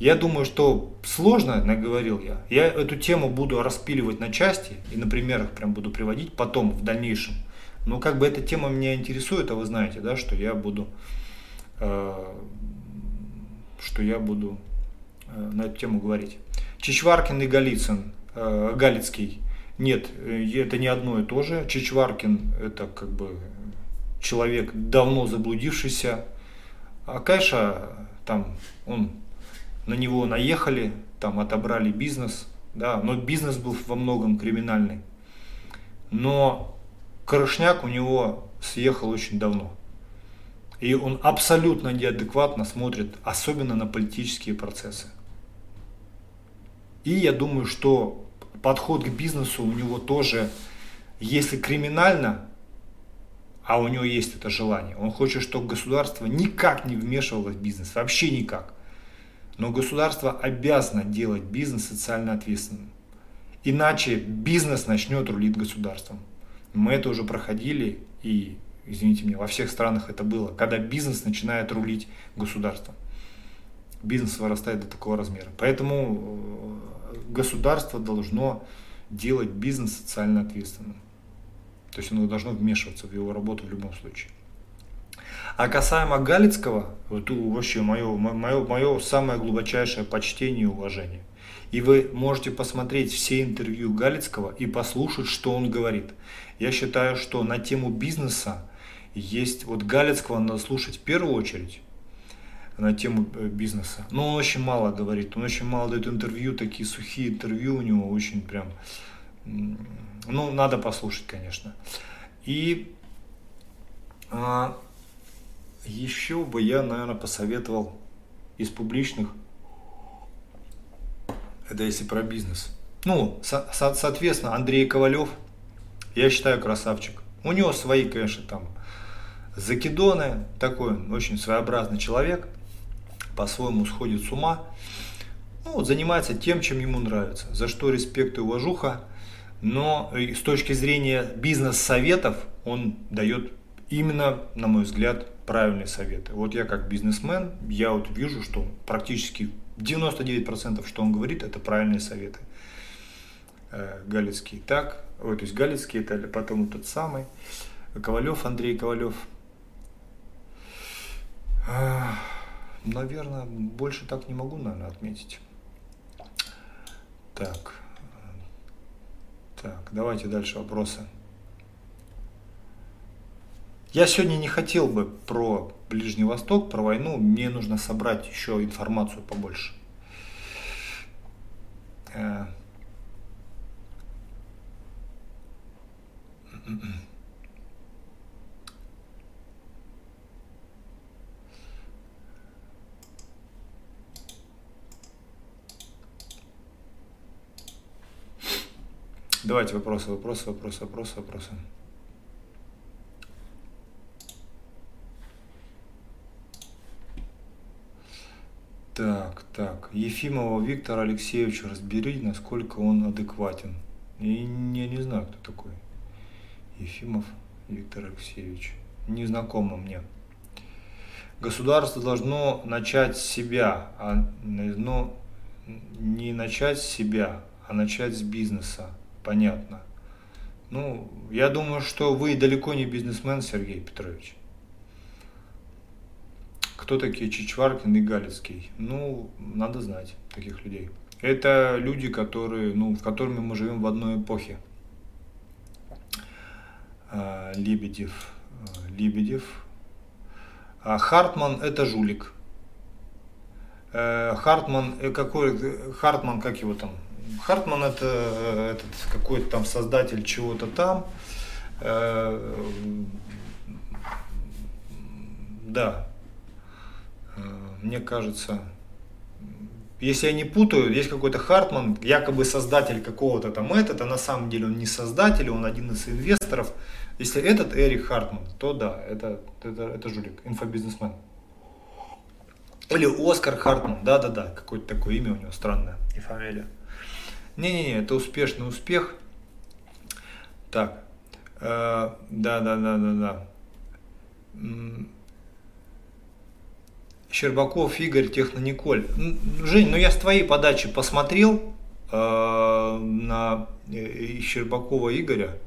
я 0.00 0.14
думаю, 0.14 0.46
что 0.46 0.94
сложно, 1.04 1.62
наговорил 1.64 2.20
я. 2.20 2.40
Я 2.48 2.66
эту 2.66 2.96
тему 2.96 3.28
буду 3.28 3.62
распиливать 3.62 4.20
на 4.20 4.32
части 4.32 4.76
и 4.92 4.96
на 4.96 5.08
примерах 5.08 5.50
прям 5.50 5.74
буду 5.74 5.90
приводить 5.90 6.34
потом, 6.34 6.70
в 6.70 6.84
дальнейшем. 6.84 7.34
Но 7.88 8.00
как 8.00 8.18
бы 8.18 8.26
эта 8.26 8.42
тема 8.42 8.68
меня 8.68 8.94
интересует, 8.94 9.50
а 9.50 9.54
вы 9.54 9.64
знаете, 9.64 10.00
да, 10.00 10.14
что 10.14 10.36
я 10.36 10.52
буду, 10.52 10.88
э, 11.80 12.34
что 13.80 14.02
я 14.02 14.18
буду 14.18 14.58
э, 15.28 15.50
на 15.54 15.62
эту 15.62 15.78
тему 15.78 15.98
говорить. 15.98 16.36
Чичваркин 16.82 17.40
и 17.40 17.46
Голицын, 17.46 18.12
э, 18.34 18.74
Галицкий. 18.76 19.40
Нет, 19.78 20.10
э, 20.18 20.44
это 20.56 20.76
не 20.76 20.86
одно 20.86 21.18
и 21.18 21.24
то 21.24 21.42
же. 21.42 21.64
Чичваркин 21.66 22.52
это 22.60 22.88
как 22.88 23.08
бы 23.08 23.38
человек 24.20 24.70
давно 24.74 25.26
заблудившийся. 25.26 26.26
А 27.06 27.20
Кайша, 27.20 27.88
там, 28.26 28.54
он, 28.84 29.12
на 29.86 29.94
него 29.94 30.26
наехали, 30.26 30.92
там 31.20 31.40
отобрали 31.40 31.90
бизнес, 31.90 32.48
да, 32.74 33.00
но 33.02 33.16
бизнес 33.16 33.56
был 33.56 33.74
во 33.86 33.94
многом 33.94 34.38
криминальный. 34.38 35.00
Но 36.10 36.77
Крышняк 37.28 37.84
у 37.84 37.88
него 37.88 38.48
съехал 38.58 39.10
очень 39.10 39.38
давно. 39.38 39.76
И 40.80 40.94
он 40.94 41.20
абсолютно 41.22 41.90
неадекватно 41.90 42.64
смотрит, 42.64 43.16
особенно 43.22 43.74
на 43.74 43.84
политические 43.84 44.54
процессы. 44.54 45.08
И 47.04 47.10
я 47.10 47.32
думаю, 47.32 47.66
что 47.66 48.26
подход 48.62 49.04
к 49.04 49.08
бизнесу 49.08 49.62
у 49.62 49.70
него 49.70 49.98
тоже, 49.98 50.48
если 51.20 51.58
криминально, 51.58 52.48
а 53.62 53.78
у 53.78 53.88
него 53.88 54.04
есть 54.04 54.34
это 54.34 54.48
желание, 54.48 54.96
он 54.96 55.10
хочет, 55.10 55.42
чтобы 55.42 55.66
государство 55.66 56.24
никак 56.24 56.86
не 56.86 56.96
вмешивалось 56.96 57.56
в 57.56 57.60
бизнес, 57.60 57.94
вообще 57.94 58.30
никак. 58.30 58.72
Но 59.58 59.70
государство 59.70 60.32
обязано 60.32 61.04
делать 61.04 61.42
бизнес 61.42 61.88
социально 61.88 62.32
ответственным. 62.32 62.90
Иначе 63.64 64.14
бизнес 64.14 64.86
начнет 64.86 65.28
рулить 65.28 65.58
государством. 65.58 66.20
Мы 66.74 66.92
это 66.92 67.08
уже 67.08 67.24
проходили, 67.24 67.98
и, 68.22 68.56
извините 68.86 69.24
меня, 69.24 69.38
во 69.38 69.46
всех 69.46 69.70
странах 69.70 70.10
это 70.10 70.24
было, 70.24 70.48
когда 70.48 70.78
бизнес 70.78 71.24
начинает 71.24 71.72
рулить 71.72 72.08
государством. 72.36 72.94
Бизнес 74.02 74.38
вырастает 74.38 74.80
до 74.80 74.86
такого 74.86 75.16
размера. 75.16 75.48
Поэтому 75.58 76.80
э, 77.12 77.16
государство 77.30 77.98
должно 77.98 78.64
делать 79.10 79.50
бизнес 79.50 79.96
социально 79.96 80.42
ответственным. 80.42 80.96
То 81.90 82.00
есть 82.00 82.12
оно 82.12 82.26
должно 82.26 82.50
вмешиваться 82.50 83.06
в 83.06 83.12
его 83.12 83.32
работу 83.32 83.66
в 83.66 83.70
любом 83.70 83.92
случае. 83.94 84.30
А 85.56 85.68
касаемо 85.68 86.18
Галицкого, 86.18 86.94
вот 87.08 87.30
вообще 87.30 87.82
мое, 87.82 88.06
мое, 88.16 88.64
мое 88.64 88.98
самое 89.00 89.38
глубочайшее 89.38 90.04
почтение 90.04 90.62
и 90.62 90.66
уважение. 90.66 91.22
И 91.70 91.80
вы 91.80 92.10
можете 92.12 92.50
посмотреть 92.50 93.12
все 93.12 93.42
интервью 93.42 93.92
Галицкого 93.92 94.54
и 94.58 94.66
послушать, 94.66 95.26
что 95.26 95.54
он 95.54 95.70
говорит. 95.70 96.10
Я 96.58 96.72
считаю, 96.72 97.16
что 97.16 97.42
на 97.42 97.58
тему 97.58 97.90
бизнеса 97.90 98.66
есть, 99.14 99.64
вот 99.64 99.82
Галицкого 99.82 100.38
надо 100.38 100.58
слушать 100.58 100.96
в 100.96 101.00
первую 101.00 101.34
очередь 101.34 101.80
на 102.78 102.94
тему 102.94 103.26
э, 103.34 103.46
бизнеса. 103.48 104.06
Но 104.10 104.28
он 104.28 104.34
очень 104.36 104.62
мало 104.62 104.92
говорит, 104.92 105.36
он 105.36 105.42
очень 105.42 105.66
мало 105.66 105.90
дает 105.90 106.06
интервью, 106.06 106.54
такие 106.54 106.88
сухие 106.88 107.28
интервью 107.28 107.76
у 107.76 107.82
него 107.82 108.08
очень 108.08 108.40
прям, 108.40 108.68
ну, 109.44 110.50
надо 110.52 110.78
послушать, 110.78 111.26
конечно. 111.26 111.74
И 112.44 112.94
а, 114.30 114.78
еще 115.84 116.44
бы 116.44 116.62
я, 116.62 116.82
наверное, 116.82 117.14
посоветовал 117.14 117.98
из 118.58 118.68
публичных, 118.68 119.30
это 121.70 121.84
если 121.84 122.04
про 122.04 122.22
бизнес. 122.22 122.74
Ну, 123.04 123.40
со- 123.42 123.68
соответственно, 123.72 124.54
Андрей 124.54 124.86
Ковалев– 124.86 125.28
я 126.18 126.30
считаю, 126.30 126.60
красавчик. 126.60 127.22
У 127.44 127.52
него 127.52 127.72
свои, 127.72 128.04
конечно, 128.08 128.42
там 128.42 128.68
закидоны, 129.56 130.46
такой 130.58 130.96
очень 131.12 131.38
своеобразный 131.38 131.98
человек, 131.98 132.48
по-своему 133.36 133.86
сходит 133.86 134.24
с 134.24 134.32
ума. 134.32 134.64
ну, 135.64 135.84
занимается 135.84 136.34
тем, 136.34 136.60
чем 136.60 136.80
ему 136.80 136.98
нравится, 136.98 137.46
за 137.54 137.68
что 137.68 137.90
респект 137.90 138.36
и 138.38 138.40
уважуха, 138.40 139.02
но 139.60 140.12
с 140.12 140.40
точки 140.40 140.72
зрения 140.72 141.22
бизнес-советов 141.36 142.36
он 142.64 142.96
дает 143.10 143.52
именно, 143.88 144.40
на 144.56 144.66
мой 144.66 144.82
взгляд, 144.82 145.26
правильные 145.46 145.86
советы. 145.86 146.32
Вот 146.32 146.54
я 146.54 146.64
как 146.64 146.88
бизнесмен, 146.88 147.52
я 147.68 147.90
вот 147.92 148.08
вижу, 148.10 148.42
что 148.42 148.66
практически 148.86 149.50
99% 149.78 150.86
что 150.86 151.02
он 151.02 151.12
говорит, 151.12 151.42
это 151.42 151.58
правильные 151.58 152.00
советы. 152.00 152.40
Э, 153.70 154.02
Галицкий 154.06 154.62
так, 154.66 155.04
вот, 155.18 155.38
то 155.38 155.44
есть 155.44 155.54
Галицкий, 155.54 156.00
это 156.00 156.18
потом 156.28 156.68
тот 156.68 156.86
самый, 156.86 157.24
Ковалев, 158.02 158.44
Андрей 158.44 158.76
Ковалев. 158.76 159.14
Наверное, 162.84 163.44
больше 163.44 164.06
так 164.06 164.28
не 164.28 164.34
могу, 164.34 164.56
наверное, 164.56 164.88
отметить. 164.88 165.40
Так, 167.34 167.74
так, 169.60 169.88
давайте 169.92 170.28
дальше 170.28 170.58
вопросы. 170.58 171.00
Я 173.92 174.06
сегодня 174.06 174.36
не 174.36 174.48
хотел 174.48 174.86
бы 174.86 175.04
про 175.04 175.72
Ближний 175.88 176.24
Восток, 176.24 176.70
про 176.70 176.82
войну. 176.82 177.16
Мне 177.16 177.48
нужно 177.48 177.78
собрать 177.78 178.28
еще 178.28 178.62
информацию 178.62 179.22
побольше. 179.22 179.72
Э. 182.14 182.46
Давайте 199.44 199.74
вопросы, 199.74 200.10
вопросы, 200.10 200.50
вопросы, 200.50 200.80
вопросы, 200.80 201.16
вопросы. 201.16 201.50
Так, 208.98 209.44
так. 209.54 209.90
Ефимова 209.92 210.60
Виктор 210.60 210.98
Алексеевич, 210.98 211.62
разбери, 211.62 212.20
насколько 212.20 212.78
он 212.80 213.04
адекватен. 213.04 213.76
И 214.18 214.28
я 214.28 214.88
не 214.88 215.00
знаю, 215.00 215.24
кто 215.24 215.52
такой. 215.52 215.70
Ефимов 216.80 217.24
Виктор 217.68 218.06
Алексеевич. 218.06 218.72
Незнакомо 219.06 219.76
мне. 219.76 220.00
Государство 221.40 222.02
должно 222.02 222.60
начать 222.64 223.16
с 223.16 223.24
себя, 223.24 223.92
а 224.00 224.28
но 224.42 225.16
не 226.00 226.32
начать 226.32 226.80
с 226.80 226.84
себя, 226.84 227.42
а 227.68 227.74
начать 227.74 228.16
с 228.16 228.22
бизнеса. 228.22 228.90
Понятно. 229.22 229.80
Ну, 230.70 231.08
я 231.30 231.50
думаю, 231.50 231.82
что 231.82 232.16
вы 232.16 232.34
далеко 232.34 232.74
не 232.74 232.84
бизнесмен, 232.84 233.42
Сергей 233.42 233.78
Петрович. 233.78 234.34
Кто 236.78 236.96
такие 236.96 237.28
Чичваркин 237.28 237.96
и 237.96 238.00
Галицкий? 238.00 238.70
Ну, 238.78 239.30
надо 239.40 239.80
знать 239.80 240.14
таких 240.32 240.64
людей. 240.64 240.90
Это 241.20 241.76
люди, 241.76 242.08
которые, 242.08 242.72
ну, 242.72 242.94
с 242.94 243.02
которыми 243.02 243.40
мы 243.40 243.56
живем 243.56 243.82
в 243.82 243.86
одной 243.88 244.22
эпохе. 244.22 244.58
А, 247.10 247.52
Лебедев, 247.56 248.12
а, 248.62 248.90
Лебедев. 248.96 249.42
А 250.80 250.98
Хартман 250.98 251.60
это 251.62 251.84
жулик. 251.84 252.32
Э, 253.92 254.36
Хартман, 254.36 254.94
э, 255.00 255.10
какой, 255.10 255.92
Хартман, 255.92 256.40
как 256.40 256.58
его 256.58 256.74
там? 256.74 256.90
Хартман 257.42 257.82
это 257.82 258.06
э, 258.06 258.70
этот 258.76 259.12
какой-то 259.12 259.50
там 259.50 259.64
создатель 259.64 260.22
чего-то 260.22 260.68
там. 260.68 261.06
Да, 265.68 266.08
мне 267.82 268.00
кажется, 268.00 268.60
если 270.00 270.28
я 270.28 270.32
не 270.32 270.44
путаю, 270.44 270.92
есть 270.92 271.08
какой-то 271.08 271.38
Хартман, 271.38 271.98
якобы 272.02 272.44
создатель 272.44 273.00
какого-то 273.00 273.50
там 273.50 273.72
этот, 273.72 274.00
а 274.00 274.04
на 274.04 274.18
самом 274.18 274.48
деле 274.48 274.66
он 274.66 274.78
не 274.78 274.86
создатель, 274.86 275.50
он 275.50 275.64
один 275.64 275.90
из 275.90 276.08
инвесторов. 276.08 276.72
Если 277.18 277.42
этот 277.42 277.74
Эрик 277.74 278.06
Хартман, 278.06 278.46
то 278.58 278.72
да, 278.72 279.02
это, 279.08 279.40
это, 279.62 279.82
это 279.82 280.08
жулик, 280.08 280.40
инфобизнесмен. 280.44 281.12
Или 282.90 283.06
Оскар 283.30 283.56
Хартман, 283.56 284.04
да-да-да, 284.04 284.52
какое-то 284.54 284.94
такое 284.94 285.16
имя 285.16 285.32
у 285.32 285.36
него 285.36 285.50
странное 285.50 285.96
и 286.16 286.20
фамилия. 286.20 286.66
Не-не-не, 287.56 287.98
это 287.98 288.14
успешный 288.14 288.68
успех. 288.68 289.14
Так, 290.70 291.02
да-да-да-да-да. 291.60 293.46
Э, 294.54 295.04
Щербаков 297.30 298.00
Игорь, 298.00 298.28
Технониколь. 298.28 299.06
Жень, 299.62 299.90
ну 299.90 299.96
я 299.96 300.10
с 300.10 300.16
твоей 300.16 300.44
подачи 300.44 300.88
посмотрел 300.88 301.74
э, 302.10 302.98
на 303.00 303.66
э, 303.92 304.40
Щербакова 304.40 305.18
Игоря, 305.18 305.58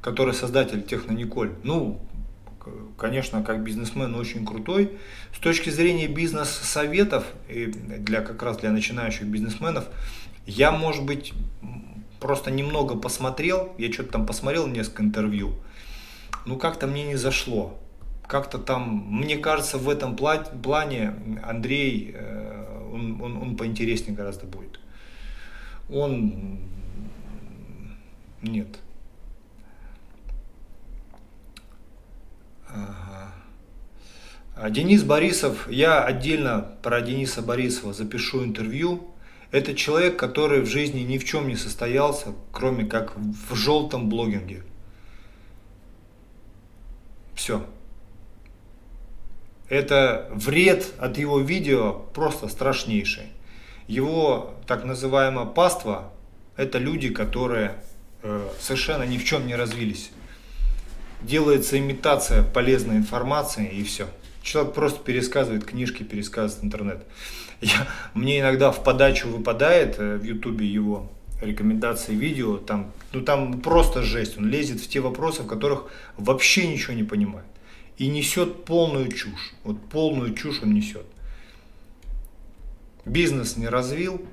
который 0.00 0.34
создатель 0.34 0.82
Технониколь. 0.82 1.52
Ну, 1.62 2.00
конечно, 2.96 3.42
как 3.42 3.62
бизнесмен 3.62 4.14
очень 4.14 4.46
крутой. 4.46 4.98
С 5.34 5.38
точки 5.38 5.70
зрения 5.70 6.08
бизнес-советов, 6.08 7.24
для, 7.48 8.22
как 8.22 8.42
раз 8.42 8.56
для 8.58 8.70
начинающих 8.70 9.26
бизнесменов, 9.26 9.84
я, 10.46 10.72
может 10.72 11.04
быть, 11.04 11.34
просто 12.18 12.50
немного 12.50 12.96
посмотрел, 12.96 13.74
я 13.76 13.92
что-то 13.92 14.12
там 14.12 14.26
посмотрел 14.26 14.66
несколько 14.66 15.02
интервью, 15.02 15.54
ну 16.46 16.56
как-то 16.56 16.86
мне 16.86 17.04
не 17.04 17.16
зашло 17.16 17.78
как-то 18.26 18.58
там, 18.58 19.06
мне 19.10 19.36
кажется, 19.36 19.78
в 19.78 19.88
этом 19.88 20.16
плане 20.16 21.14
Андрей, 21.42 22.12
э, 22.14 22.88
он, 22.92 23.20
он, 23.20 23.36
он 23.36 23.56
поинтереснее 23.56 24.16
гораздо 24.16 24.46
будет. 24.46 24.80
Он, 25.90 26.58
нет. 28.42 28.78
Ага. 32.66 33.32
А 34.56 34.70
Денис 34.70 35.02
Борисов, 35.02 35.68
я 35.70 36.02
отдельно 36.02 36.76
про 36.82 37.02
Дениса 37.02 37.42
Борисова 37.42 37.92
запишу 37.92 38.44
интервью. 38.44 39.10
Это 39.50 39.74
человек, 39.74 40.18
который 40.18 40.62
в 40.62 40.66
жизни 40.66 41.00
ни 41.00 41.18
в 41.18 41.24
чем 41.24 41.48
не 41.48 41.56
состоялся, 41.56 42.34
кроме 42.52 42.86
как 42.86 43.16
в 43.16 43.54
желтом 43.54 44.08
блогинге. 44.08 44.64
Все 47.34 47.66
это 49.74 50.28
вред 50.32 50.92
от 50.98 51.18
его 51.18 51.40
видео 51.40 51.92
просто 52.14 52.48
страшнейший. 52.48 53.24
Его 53.88 54.54
так 54.66 54.84
называемое 54.84 55.46
паство– 55.46 56.12
это 56.56 56.78
люди, 56.78 57.08
которые 57.08 57.72
э, 58.22 58.48
совершенно 58.60 59.02
ни 59.02 59.18
в 59.18 59.24
чем 59.24 59.46
не 59.46 59.56
развились. 59.56 60.10
Делается 61.20 61.78
имитация 61.78 62.42
полезной 62.42 62.96
информации 62.96 63.68
и 63.68 63.82
все. 63.82 64.06
Человек 64.42 64.74
просто 64.74 65.02
пересказывает 65.02 65.64
книжки, 65.64 66.02
пересказывает 66.02 66.64
интернет. 66.64 67.04
Я, 67.60 67.86
мне 68.14 68.40
иногда 68.40 68.70
в 68.70 68.84
подачу 68.84 69.28
выпадает 69.28 69.98
э, 69.98 70.16
в 70.16 70.22
ютубе 70.22 70.66
его 70.66 71.10
рекомендации 71.40 72.14
видео, 72.14 72.58
там, 72.58 72.92
ну 73.12 73.22
там 73.22 73.60
просто 73.60 74.02
жесть, 74.02 74.38
он 74.38 74.48
лезет 74.48 74.80
в 74.80 74.88
те 74.88 75.00
вопросы, 75.00 75.42
в 75.42 75.46
которых 75.46 75.86
вообще 76.16 76.68
ничего 76.68 76.94
не 76.94 77.02
понимает 77.02 77.44
и 77.96 78.08
несет 78.08 78.64
полную 78.64 79.10
чушь. 79.10 79.54
Вот 79.62 79.80
полную 79.88 80.34
чушь 80.34 80.60
он 80.62 80.74
несет. 80.74 81.06
Бизнес 83.04 83.56
не 83.56 83.68
развил, 83.68 84.24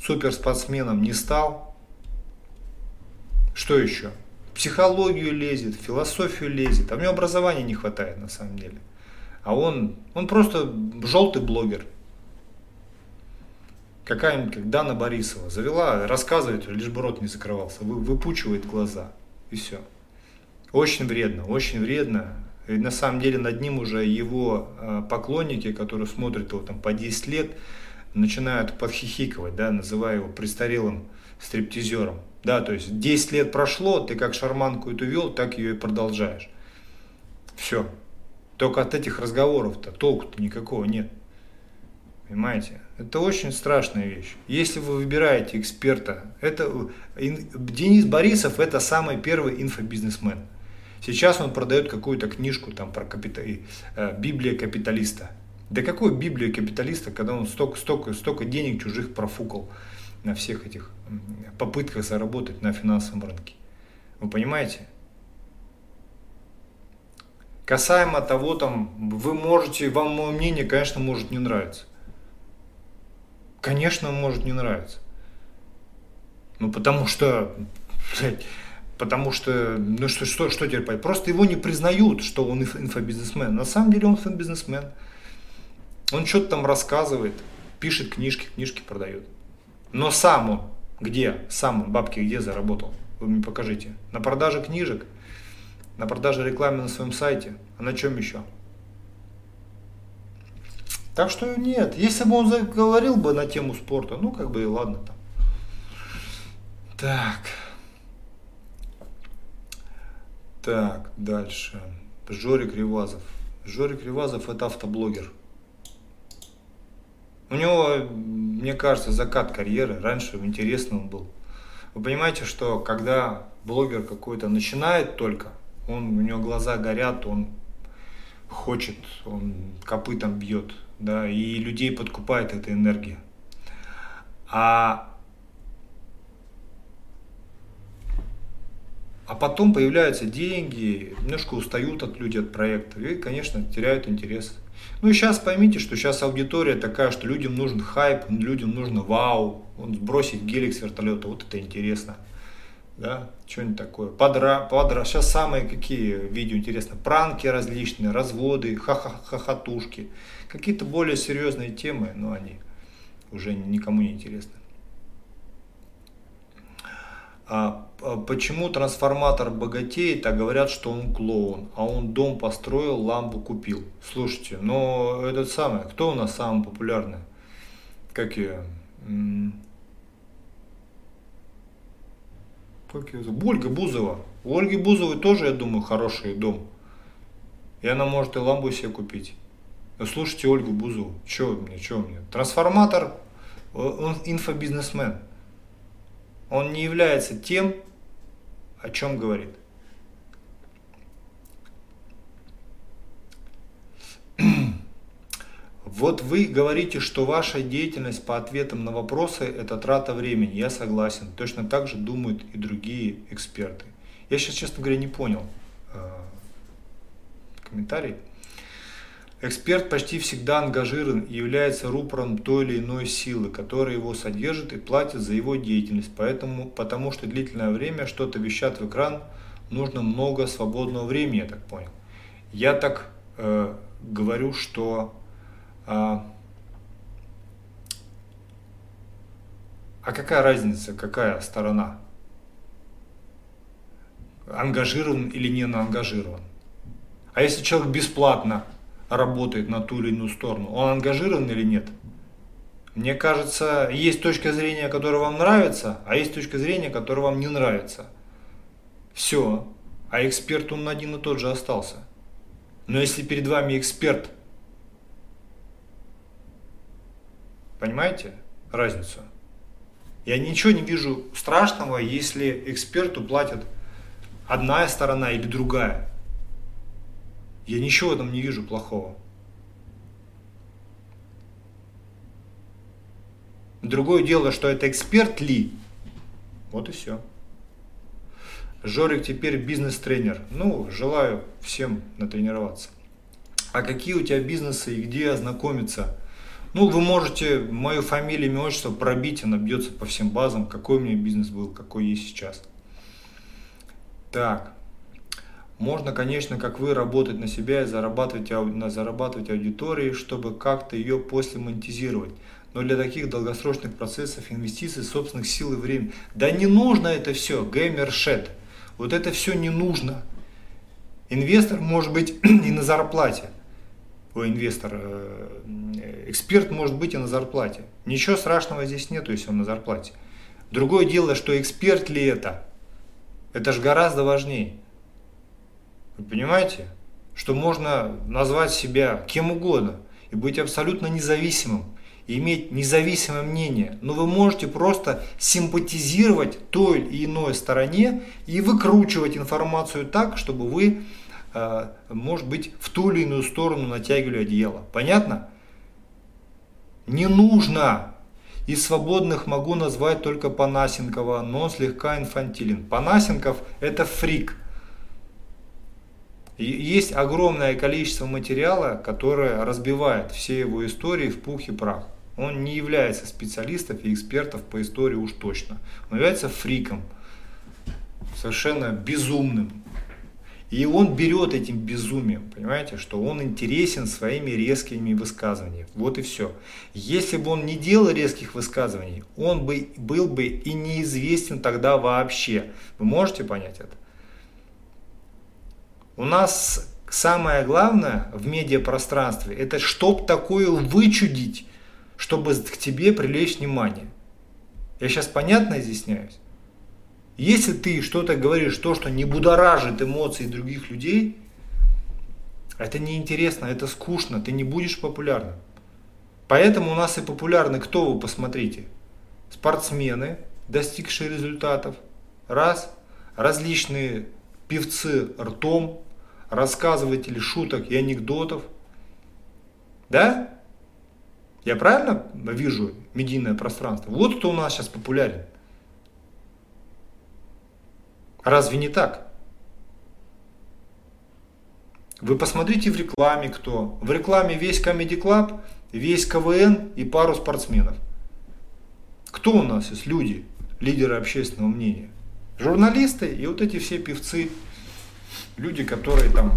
суперспортсменом 0.00 1.02
не 1.02 1.12
стал. 1.12 1.76
Что 3.54 3.78
еще? 3.78 4.10
Психологию 4.54 5.32
лезет, 5.32 5.74
философию 5.74 6.50
лезет. 6.50 6.90
А 6.92 6.96
него 6.96 7.10
образования 7.10 7.62
не 7.62 7.74
хватает 7.74 8.18
на 8.18 8.28
самом 8.28 8.58
деле. 8.58 8.78
А 9.44 9.54
он, 9.54 9.96
он 10.14 10.26
просто 10.26 10.72
желтый 11.02 11.42
блогер. 11.42 11.84
Какая-нибудь, 14.04 14.54
как 14.54 14.70
Дана 14.70 14.94
Борисова, 14.94 15.48
завела, 15.48 16.06
рассказывает, 16.06 16.66
лишь 16.66 16.88
бы 16.88 17.02
рот 17.02 17.20
не 17.20 17.28
закрывался, 17.28 17.78
выпучивает 17.82 18.66
глаза. 18.66 19.12
И 19.50 19.56
все. 19.56 19.80
Очень 20.72 21.06
вредно, 21.06 21.46
очень 21.46 21.80
вредно. 21.80 22.34
И 22.68 22.72
на 22.72 22.90
самом 22.90 23.20
деле 23.20 23.38
над 23.38 23.60
ним 23.60 23.78
уже 23.78 24.04
его 24.04 24.68
э, 24.78 25.02
поклонники, 25.08 25.72
которые 25.72 26.06
смотрят 26.06 26.52
его 26.52 26.62
там 26.62 26.80
по 26.80 26.92
10 26.92 27.26
лет, 27.26 27.50
начинают 28.14 28.78
подхихиковать, 28.78 29.56
да, 29.56 29.70
называя 29.70 30.16
его 30.16 30.28
престарелым 30.28 31.08
стриптизером. 31.40 32.20
Да, 32.44 32.60
то 32.60 32.72
есть 32.72 32.98
10 32.98 33.32
лет 33.32 33.52
прошло, 33.52 34.00
ты 34.00 34.14
как 34.14 34.34
шарманку 34.34 34.90
эту 34.90 35.04
вел, 35.04 35.32
так 35.32 35.58
ее 35.58 35.74
и 35.74 35.78
продолжаешь. 35.78 36.48
Все. 37.56 37.88
Только 38.56 38.82
от 38.82 38.94
этих 38.94 39.18
разговоров-то 39.18 39.92
толку-то 39.92 40.40
никакого 40.42 40.84
нет. 40.84 41.10
Понимаете? 42.28 42.80
Это 42.98 43.20
очень 43.20 43.52
страшная 43.52 44.06
вещь. 44.06 44.36
Если 44.46 44.78
вы 44.78 44.96
выбираете 44.96 45.58
эксперта, 45.58 46.34
это 46.40 46.90
Денис 47.16 48.04
Борисов 48.04 48.60
это 48.60 48.80
самый 48.80 49.18
первый 49.18 49.60
инфобизнесмен. 49.60 50.46
Сейчас 51.04 51.40
он 51.40 51.52
продает 51.52 51.90
какую-то 51.90 52.28
книжку 52.28 52.72
там 52.72 52.92
про 52.92 53.04
капита... 53.04 53.42
Э, 53.96 54.16
Библия 54.18 54.56
капиталиста. 54.56 55.32
Да 55.68 55.82
какой 55.82 56.14
Библия 56.14 56.52
капиталиста, 56.52 57.10
когда 57.10 57.34
он 57.34 57.46
столько, 57.46 57.76
столько, 57.78 58.12
столько 58.12 58.44
денег 58.44 58.82
чужих 58.82 59.12
профукал 59.14 59.68
на 60.22 60.34
всех 60.34 60.64
этих 60.64 60.92
попытках 61.58 62.04
заработать 62.04 62.62
на 62.62 62.72
финансовом 62.72 63.24
рынке. 63.24 63.54
Вы 64.20 64.30
понимаете? 64.30 64.86
Касаемо 67.64 68.20
того, 68.20 68.54
там, 68.54 69.10
вы 69.10 69.34
можете, 69.34 69.88
вам 69.88 70.10
мое 70.10 70.30
мнение, 70.30 70.64
конечно, 70.64 71.00
может 71.00 71.30
не 71.30 71.38
нравиться. 71.38 71.86
Конечно, 73.60 74.10
может 74.12 74.44
не 74.44 74.52
нравиться. 74.52 74.98
Ну, 76.60 76.70
потому 76.70 77.06
что, 77.06 77.56
блядь, 78.20 78.44
потому 79.02 79.32
что, 79.32 79.78
ну 79.78 80.06
что, 80.06 80.24
что, 80.24 80.48
что 80.48 80.68
теперь? 80.68 80.96
Просто 80.96 81.30
его 81.30 81.44
не 81.44 81.56
признают, 81.56 82.22
что 82.22 82.44
он 82.44 82.62
инфобизнесмен. 82.62 83.52
На 83.52 83.64
самом 83.64 83.92
деле 83.92 84.06
он 84.06 84.14
инфобизнесмен. 84.14 84.84
Он 86.12 86.24
что-то 86.24 86.50
там 86.50 86.64
рассказывает, 86.64 87.32
пишет 87.80 88.14
книжки, 88.14 88.46
книжки 88.54 88.80
продает. 88.80 89.26
Но 89.90 90.12
сам 90.12 90.50
он 90.50 90.60
где? 91.00 91.40
Сам 91.48 91.82
он 91.82 91.90
бабки 91.90 92.20
где 92.20 92.40
заработал? 92.40 92.94
Вы 93.18 93.26
мне 93.26 93.42
покажите. 93.42 93.92
На 94.12 94.20
продаже 94.20 94.62
книжек? 94.62 95.04
На 95.96 96.06
продаже 96.06 96.48
рекламы 96.48 96.82
на 96.82 96.88
своем 96.88 97.12
сайте? 97.12 97.56
А 97.78 97.82
на 97.82 97.94
чем 97.94 98.16
еще? 98.16 98.42
Так 101.16 101.28
что 101.28 101.56
нет. 101.56 101.96
Если 101.96 102.22
бы 102.22 102.36
он 102.36 102.48
заговорил 102.48 103.16
бы 103.16 103.32
на 103.32 103.46
тему 103.46 103.74
спорта, 103.74 104.16
ну 104.16 104.30
как 104.30 104.52
бы 104.52 104.62
и 104.62 104.64
ладно 104.64 104.98
там. 104.98 105.16
Так. 106.96 107.40
Так, 110.62 111.10
дальше. 111.16 111.82
Жорик 112.28 112.76
Ревазов. 112.76 113.20
Жорик 113.64 114.04
Ревазов 114.04 114.48
это 114.48 114.66
автоблогер. 114.66 115.32
У 117.50 117.56
него, 117.56 117.96
мне 118.08 118.72
кажется, 118.74 119.10
закат 119.10 119.50
карьеры. 119.50 119.98
Раньше 119.98 120.36
интересно 120.36 120.98
он 120.98 121.08
был. 121.08 121.26
Вы 121.94 122.04
понимаете, 122.04 122.44
что 122.44 122.78
когда 122.78 123.48
блогер 123.64 124.04
какой-то 124.04 124.48
начинает 124.48 125.16
только, 125.16 125.48
он, 125.88 126.16
у 126.16 126.20
него 126.20 126.38
глаза 126.38 126.76
горят, 126.76 127.26
он 127.26 127.48
хочет, 128.48 128.96
он 129.24 129.54
копытом 129.84 130.38
бьет, 130.38 130.72
да, 131.00 131.28
и 131.28 131.56
людей 131.56 131.90
подкупает 131.90 132.54
эта 132.54 132.72
энергия. 132.72 133.18
А 134.48 135.11
А 139.26 139.34
потом 139.34 139.72
появляются 139.72 140.24
деньги, 140.24 141.14
немножко 141.22 141.54
устают 141.54 142.02
от 142.02 142.18
людей 142.18 142.40
от 142.40 142.52
проекта 142.52 143.00
и, 143.00 143.14
конечно, 143.14 143.62
теряют 143.64 144.08
интерес. 144.08 144.58
Ну 145.00 145.08
и 145.08 145.12
сейчас 145.12 145.38
поймите, 145.38 145.78
что 145.78 145.96
сейчас 145.96 146.22
аудитория 146.22 146.74
такая, 146.74 147.10
что 147.10 147.26
людям 147.26 147.54
нужен 147.54 147.80
хайп, 147.80 148.24
людям 148.28 148.70
нужно 148.70 149.02
вау, 149.02 149.64
он 149.78 149.94
сбросить 149.94 150.42
гелик 150.42 150.74
с 150.74 150.80
вертолета, 150.80 151.28
вот 151.28 151.44
это 151.44 151.58
интересно. 151.58 152.16
Да, 152.98 153.30
что-нибудь 153.46 153.78
такое. 153.78 154.08
Подра, 154.08 154.60
подра. 154.60 155.04
Сейчас 155.04 155.30
самые 155.30 155.64
какие 155.64 156.14
видео 156.14 156.56
интересно. 156.56 156.94
Пранки 157.02 157.46
различные, 157.46 158.10
разводы, 158.10 158.76
ха-ха-хохотушки. 158.76 160.08
Какие-то 160.48 160.84
более 160.84 161.16
серьезные 161.16 161.70
темы, 161.70 162.12
но 162.14 162.32
они 162.32 162.60
уже 163.32 163.54
никому 163.54 164.02
не 164.02 164.12
интересны. 164.12 164.52
А 167.46 167.88
почему 168.26 168.68
трансформатор 168.68 169.50
богатеет, 169.50 170.26
а 170.26 170.32
говорят, 170.32 170.70
что 170.70 170.90
он 170.90 171.12
клоун, 171.12 171.68
а 171.76 171.84
он 171.84 172.12
дом 172.12 172.38
построил, 172.38 173.00
лампу 173.00 173.40
купил. 173.40 173.84
Слушайте, 174.12 174.58
но 174.60 175.22
этот 175.24 175.50
самый, 175.50 175.82
кто 175.84 176.12
у 176.12 176.14
нас 176.14 176.34
самый 176.34 176.64
популярный? 176.64 177.18
Как 178.12 178.36
ее? 178.36 178.64
Как 182.92 183.12
ее? 183.14 183.24
Ольга 183.44 183.68
Бузова. 183.68 184.18
У 184.44 184.58
Ольги 184.58 184.76
Бузовой 184.76 185.18
тоже, 185.18 185.46
я 185.46 185.52
думаю, 185.52 185.82
хороший 185.82 186.34
дом. 186.34 186.66
И 187.80 187.88
она 187.88 188.06
может 188.06 188.36
и 188.36 188.38
ламбу 188.38 188.70
себе 188.70 188.90
купить. 188.90 189.34
Но 189.98 190.06
слушайте 190.06 190.48
Ольгу 190.48 190.72
Бузову. 190.72 191.14
Че 191.26 191.52
мне, 191.52 191.78
че 191.78 191.98
мне? 191.98 192.18
Трансформатор, 192.30 193.14
он 193.74 194.16
инфобизнесмен 194.24 195.18
он 196.52 196.74
не 196.74 196.82
является 196.82 197.38
тем, 197.38 197.74
о 198.82 198.90
чем 198.90 199.18
говорит. 199.18 199.50
Вот 205.84 206.22
вы 206.22 206.46
говорите, 206.46 207.00
что 207.00 207.26
ваша 207.26 207.60
деятельность 207.60 208.24
по 208.24 208.38
ответам 208.38 208.84
на 208.84 208.92
вопросы– 208.92 209.44
это 209.58 209.76
трата 209.76 210.14
времени. 210.14 210.56
Я 210.56 210.70
согласен. 210.70 211.26
Точно 211.36 211.68
так 211.68 211.86
же 211.86 211.96
думают 211.96 212.42
и 212.54 212.58
другие 212.58 213.16
эксперты. 213.30 213.84
Я 214.30 214.38
сейчас, 214.38 214.54
честно 214.54 214.82
говоря, 214.82 214.98
не 214.98 215.08
понял 215.08 215.42
э, 215.92 215.98
комментарий. 217.62 218.16
Эксперт 219.44 219.88
почти 219.88 220.20
всегда 220.20 220.60
ангажирован 220.60 221.22
и 221.22 221.34
является 221.34 221.88
рупором 221.88 222.38
той 222.38 222.64
или 222.64 222.78
иной 222.78 223.06
силы, 223.06 223.50
которая 223.50 223.96
его 223.96 224.14
содержит 224.14 224.72
и 224.72 224.78
платит 224.78 225.20
за 225.20 225.34
его 225.34 225.56
деятельность. 225.56 226.12
Поэтому, 226.16 226.70
потому 226.70 227.10
что 227.10 227.26
длительное 227.26 227.70
время 227.70 228.06
что-то 228.06 228.38
вещат 228.38 228.80
в 228.80 228.88
экран, 228.88 229.24
нужно 229.68 230.02
много 230.02 230.46
свободного 230.46 231.06
времени, 231.06 231.38
я 231.38 231.46
так 231.46 231.66
понял. 231.66 231.90
Я 232.52 232.72
так 232.74 233.10
э, 233.36 233.74
говорю, 234.02 234.52
что 234.52 235.12
э, 235.88 235.90
а 235.90 236.22
какая 240.04 240.42
разница, 240.42 240.92
какая 240.92 241.40
сторона? 241.40 241.98
Ангажирован 244.46 245.30
или 245.30 245.48
не 245.48 245.62
ангажирован? 245.62 246.42
А 247.34 247.42
если 247.42 247.64
человек 247.64 247.88
бесплатно 247.88 248.64
работает 249.16 249.68
на 249.68 249.80
ту 249.80 250.00
или 250.00 250.08
иную 250.08 250.28
сторону, 250.28 250.70
он 250.70 250.90
ангажирован 250.90 251.48
или 251.50 251.62
нет? 251.62 251.88
Мне 252.94 253.14
кажется, 253.14 253.88
есть 253.90 254.22
точка 254.22 254.52
зрения, 254.52 254.88
которая 254.88 255.20
вам 255.20 255.38
нравится, 255.38 256.00
а 256.06 256.14
есть 256.14 256.34
точка 256.34 256.58
зрения, 256.58 256.90
которая 256.90 257.24
вам 257.24 257.40
не 257.40 257.48
нравится. 257.48 258.06
Все. 259.14 259.66
А 260.10 260.26
эксперт 260.26 260.72
он 260.72 260.86
один 260.88 261.16
и 261.16 261.20
тот 261.20 261.40
же 261.40 261.50
остался. 261.50 261.96
Но 262.86 263.00
если 263.00 263.22
перед 263.22 263.46
вами 263.46 263.78
эксперт, 263.78 264.28
понимаете 267.80 268.34
разницу? 268.70 269.20
Я 270.26 270.38
ничего 270.38 270.72
не 270.72 270.82
вижу 270.82 271.24
страшного, 271.34 271.96
если 271.96 272.64
эксперту 272.66 273.24
платят 273.24 273.64
одна 274.46 274.86
сторона 274.88 275.32
или 275.32 275.46
другая. 275.46 276.11
Я 277.66 277.80
ничего 277.80 278.10
в 278.10 278.14
этом 278.14 278.32
не 278.32 278.40
вижу 278.40 278.62
плохого. 278.62 279.16
Другое 283.82 284.22
дело, 284.22 284.52
что 284.52 284.68
это 284.68 284.88
эксперт 284.88 285.40
ли. 285.40 285.72
Вот 286.70 286.88
и 286.88 286.92
все. 286.92 287.20
Жорик 288.82 289.24
теперь 289.24 289.56
бизнес-тренер. 289.56 290.40
Ну, 290.50 290.90
желаю 290.90 291.44
всем 291.60 292.02
натренироваться. 292.16 292.90
А 293.72 293.82
какие 293.82 294.14
у 294.14 294.22
тебя 294.22 294.40
бизнесы 294.40 294.96
и 294.96 295.02
где 295.02 295.30
ознакомиться? 295.30 296.16
Ну, 296.74 296.88
вы 296.88 297.00
можете 297.00 297.58
мою 297.58 298.02
фамилию, 298.02 298.50
имя, 298.50 298.60
отчество 298.62 298.90
пробить, 298.90 299.44
она 299.44 299.56
бьется 299.56 299.92
по 299.92 300.06
всем 300.06 300.30
базам, 300.30 300.66
какой 300.66 300.96
у 300.96 301.00
меня 301.00 301.16
бизнес 301.16 301.48
был, 301.48 301.68
какой 301.68 302.06
есть 302.06 302.26
сейчас. 302.28 302.62
Так, 304.30 304.72
можно, 305.82 306.12
конечно, 306.12 306.58
как 306.58 306.78
вы, 306.78 306.94
работать 306.94 307.40
на 307.40 307.48
себя 307.48 307.82
и 307.82 307.86
зарабатывать, 307.86 308.48
зарабатывать 308.92 309.50
аудитории, 309.50 310.12
чтобы 310.12 310.54
как-то 310.54 310.94
ее 310.94 311.18
после 311.18 311.58
монетизировать. 311.58 312.30
Но 312.72 312.82
для 312.82 312.96
таких 312.96 313.28
долгосрочных 313.28 313.92
процессов 313.96 314.44
инвестиций, 314.50 315.02
собственных 315.02 315.48
сил 315.48 315.72
и 315.72 315.76
времени. 315.76 316.12
Да 316.36 316.52
не 316.52 316.66
нужно 316.66 317.08
это 317.08 317.34
все, 317.34 317.68
геймершет. 317.68 318.50
Вот 318.96 319.12
это 319.12 319.32
все 319.32 319.54
не 319.54 319.70
нужно. 319.70 320.22
Инвестор 321.28 321.80
может 321.80 322.12
быть 322.12 322.36
и 322.44 322.70
на 322.70 322.84
зарплате. 322.84 323.50
Ой, 324.36 324.50
инвестор, 324.50 324.92
э, 324.94 326.24
эксперт 326.28 326.70
может 326.70 326.94
быть 326.94 327.14
и 327.14 327.18
на 327.18 327.26
зарплате. 327.26 327.82
Ничего 328.06 328.36
страшного 328.36 328.86
здесь 328.86 329.10
нету, 329.10 329.32
если 329.32 329.50
он 329.50 329.58
на 329.58 329.64
зарплате. 329.64 330.12
Другое 330.70 331.06
дело, 331.06 331.34
что 331.34 331.60
эксперт 331.60 332.08
ли 332.08 332.24
это? 332.24 332.68
Это 333.52 333.72
же 333.72 333.82
гораздо 333.82 334.22
важнее. 334.22 334.76
Вы 336.18 336.24
понимаете? 336.24 336.88
Что 337.34 337.54
можно 337.54 338.16
назвать 338.26 338.72
себя 338.72 339.24
кем 339.26 339.50
угодно 339.50 339.96
и 340.30 340.36
быть 340.36 340.58
абсолютно 340.58 341.06
независимым 341.06 341.84
и 342.26 342.38
иметь 342.38 342.70
независимое 342.70 343.42
мнение, 343.42 343.98
но 344.00 344.12
вы 344.14 344.26
можете 344.26 344.68
просто 344.68 345.22
симпатизировать 345.38 346.70
той 346.70 347.00
или 347.00 347.24
иной 347.24 347.54
стороне 347.54 348.22
и 348.46 348.60
выкручивать 348.60 349.36
информацию 349.36 350.06
так, 350.06 350.38
чтобы 350.38 350.68
вы, 350.68 351.02
э, 351.54 351.88
может 352.10 352.46
быть, 352.46 352.72
в 352.78 352.90
ту 352.90 353.10
или 353.10 353.22
иную 353.22 353.42
сторону 353.42 353.88
натягивали 353.88 354.42
одеяло. 354.42 354.84
Понятно? 354.92 355.48
Не 357.06 357.26
нужно. 357.26 358.14
Из 358.68 358.86
свободных 358.86 359.48
могу 359.48 359.74
назвать 359.74 360.22
только 360.22 360.48
Панасенкова, 360.48 361.42
но 361.42 361.62
он 361.62 361.70
слегка 361.70 362.18
инфантилен. 362.18 362.84
Панасенков 362.84 363.56
это 363.80 364.04
фрик. 364.04 364.56
Есть 366.58 367.12
огромное 367.12 367.74
количество 367.74 368.26
материала, 368.26 369.00
которое 369.02 369.64
разбивает 369.64 370.32
все 370.32 370.60
его 370.60 370.86
истории 370.86 371.28
в 371.28 371.40
пух 371.40 371.68
и 371.68 371.72
прах. 371.72 372.06
Он 372.36 372.64
не 372.64 372.76
является 372.76 373.26
специалистом 373.26 373.96
и 373.96 374.12
экспертом 374.12 374.60
по 374.70 374.80
истории 374.80 375.16
уж 375.16 375.32
точно. 375.32 375.78
Он 376.10 376.18
является 376.18 376.48
фриком, 376.48 377.02
совершенно 378.36 378.90
безумным. 378.90 379.82
И 380.70 380.86
он 380.86 381.14
берет 381.14 381.52
этим 381.52 381.76
безумием, 381.76 382.50
понимаете, 382.50 382.96
что 382.96 383.22
он 383.22 383.42
интересен 383.42 384.06
своими 384.06 384.52
резкими 384.52 385.12
высказываниями. 385.12 385.86
Вот 385.94 386.16
и 386.16 386.22
все. 386.22 386.52
Если 386.94 387.36
бы 387.36 387.50
он 387.50 387.66
не 387.66 387.76
делал 387.76 388.08
резких 388.08 388.54
высказываний, 388.54 389.22
он 389.36 389.66
бы 389.66 389.88
был 389.98 390.28
бы 390.28 390.44
и 390.46 390.72
неизвестен 390.72 391.60
тогда 391.60 391.98
вообще. 391.98 392.70
Вы 392.98 393.04
можете 393.04 393.44
понять 393.44 393.80
это? 393.80 393.94
У 396.16 396.24
нас 396.24 396.94
самое 397.10 397.64
главное 397.64 398.28
в 398.32 398.46
медиапространстве, 398.46 399.54
это 399.56 399.78
чтоб 399.78 400.26
такое 400.26 400.70
вычудить, 400.70 401.66
чтобы 402.16 402.54
к 402.54 402.76
тебе 402.76 403.12
привлечь 403.12 403.58
внимание. 403.58 404.06
Я 405.00 405.08
сейчас 405.08 405.26
понятно 405.26 405.80
изъясняюсь? 405.80 406.38
Если 407.36 407.72
ты 407.72 408.02
что-то 408.02 408.36
говоришь, 408.36 408.76
то, 408.76 408.94
что 408.94 409.10
не 409.10 409.24
будоражит 409.24 410.02
эмоции 410.02 410.46
других 410.46 410.90
людей, 410.90 411.38
это 412.78 412.98
неинтересно, 412.98 413.66
это 413.66 413.86
скучно, 413.86 414.40
ты 414.40 414.52
не 414.52 414.64
будешь 414.64 415.00
популярным. 415.00 415.54
Поэтому 416.46 416.92
у 416.92 416.94
нас 416.94 417.16
и 417.16 417.22
популярны 417.22 417.80
кто 417.80 418.12
вы, 418.12 418.20
посмотрите. 418.20 418.84
Спортсмены, 419.50 420.38
достигшие 420.68 421.30
результатов, 421.30 421.96
раз, 422.48 422.94
различные 423.36 424.26
певцы 424.72 425.28
ртом, 425.38 426.02
рассказыватели 426.48 427.38
шуток 427.38 427.90
и 427.90 427.96
анекдотов. 427.96 428.62
Да? 430.08 430.48
Я 431.66 431.76
правильно 431.76 432.26
вижу 432.34 432.94
медийное 433.12 433.52
пространство? 433.52 434.10
Вот 434.10 434.38
кто 434.38 434.48
у 434.48 434.54
нас 434.54 434.72
сейчас 434.72 434.88
популярен. 434.88 435.42
Разве 438.42 438.78
не 438.78 438.88
так? 438.88 439.30
Вы 442.22 442.38
посмотрите 442.38 442.90
в 442.90 442.96
рекламе 442.96 443.50
кто. 443.50 443.98
В 444.00 444.10
рекламе 444.10 444.56
весь 444.56 444.82
Comedy 444.82 445.20
Club, 445.20 445.60
весь 445.92 446.24
КВН 446.24 446.92
и 446.96 447.04
пару 447.04 447.34
спортсменов. 447.34 447.94
Кто 449.30 449.52
у 449.52 449.62
нас 449.62 449.90
есть 449.90 450.06
люди, 450.06 450.46
лидеры 450.80 451.16
общественного 451.16 451.68
мнения? 451.68 452.08
Журналисты 452.62 453.26
и 453.26 453.44
вот 453.48 453.60
эти 453.60 453.80
все 453.80 453.98
певцы, 453.98 454.48
люди, 455.56 455.82
которые 455.82 456.30
там, 456.30 456.56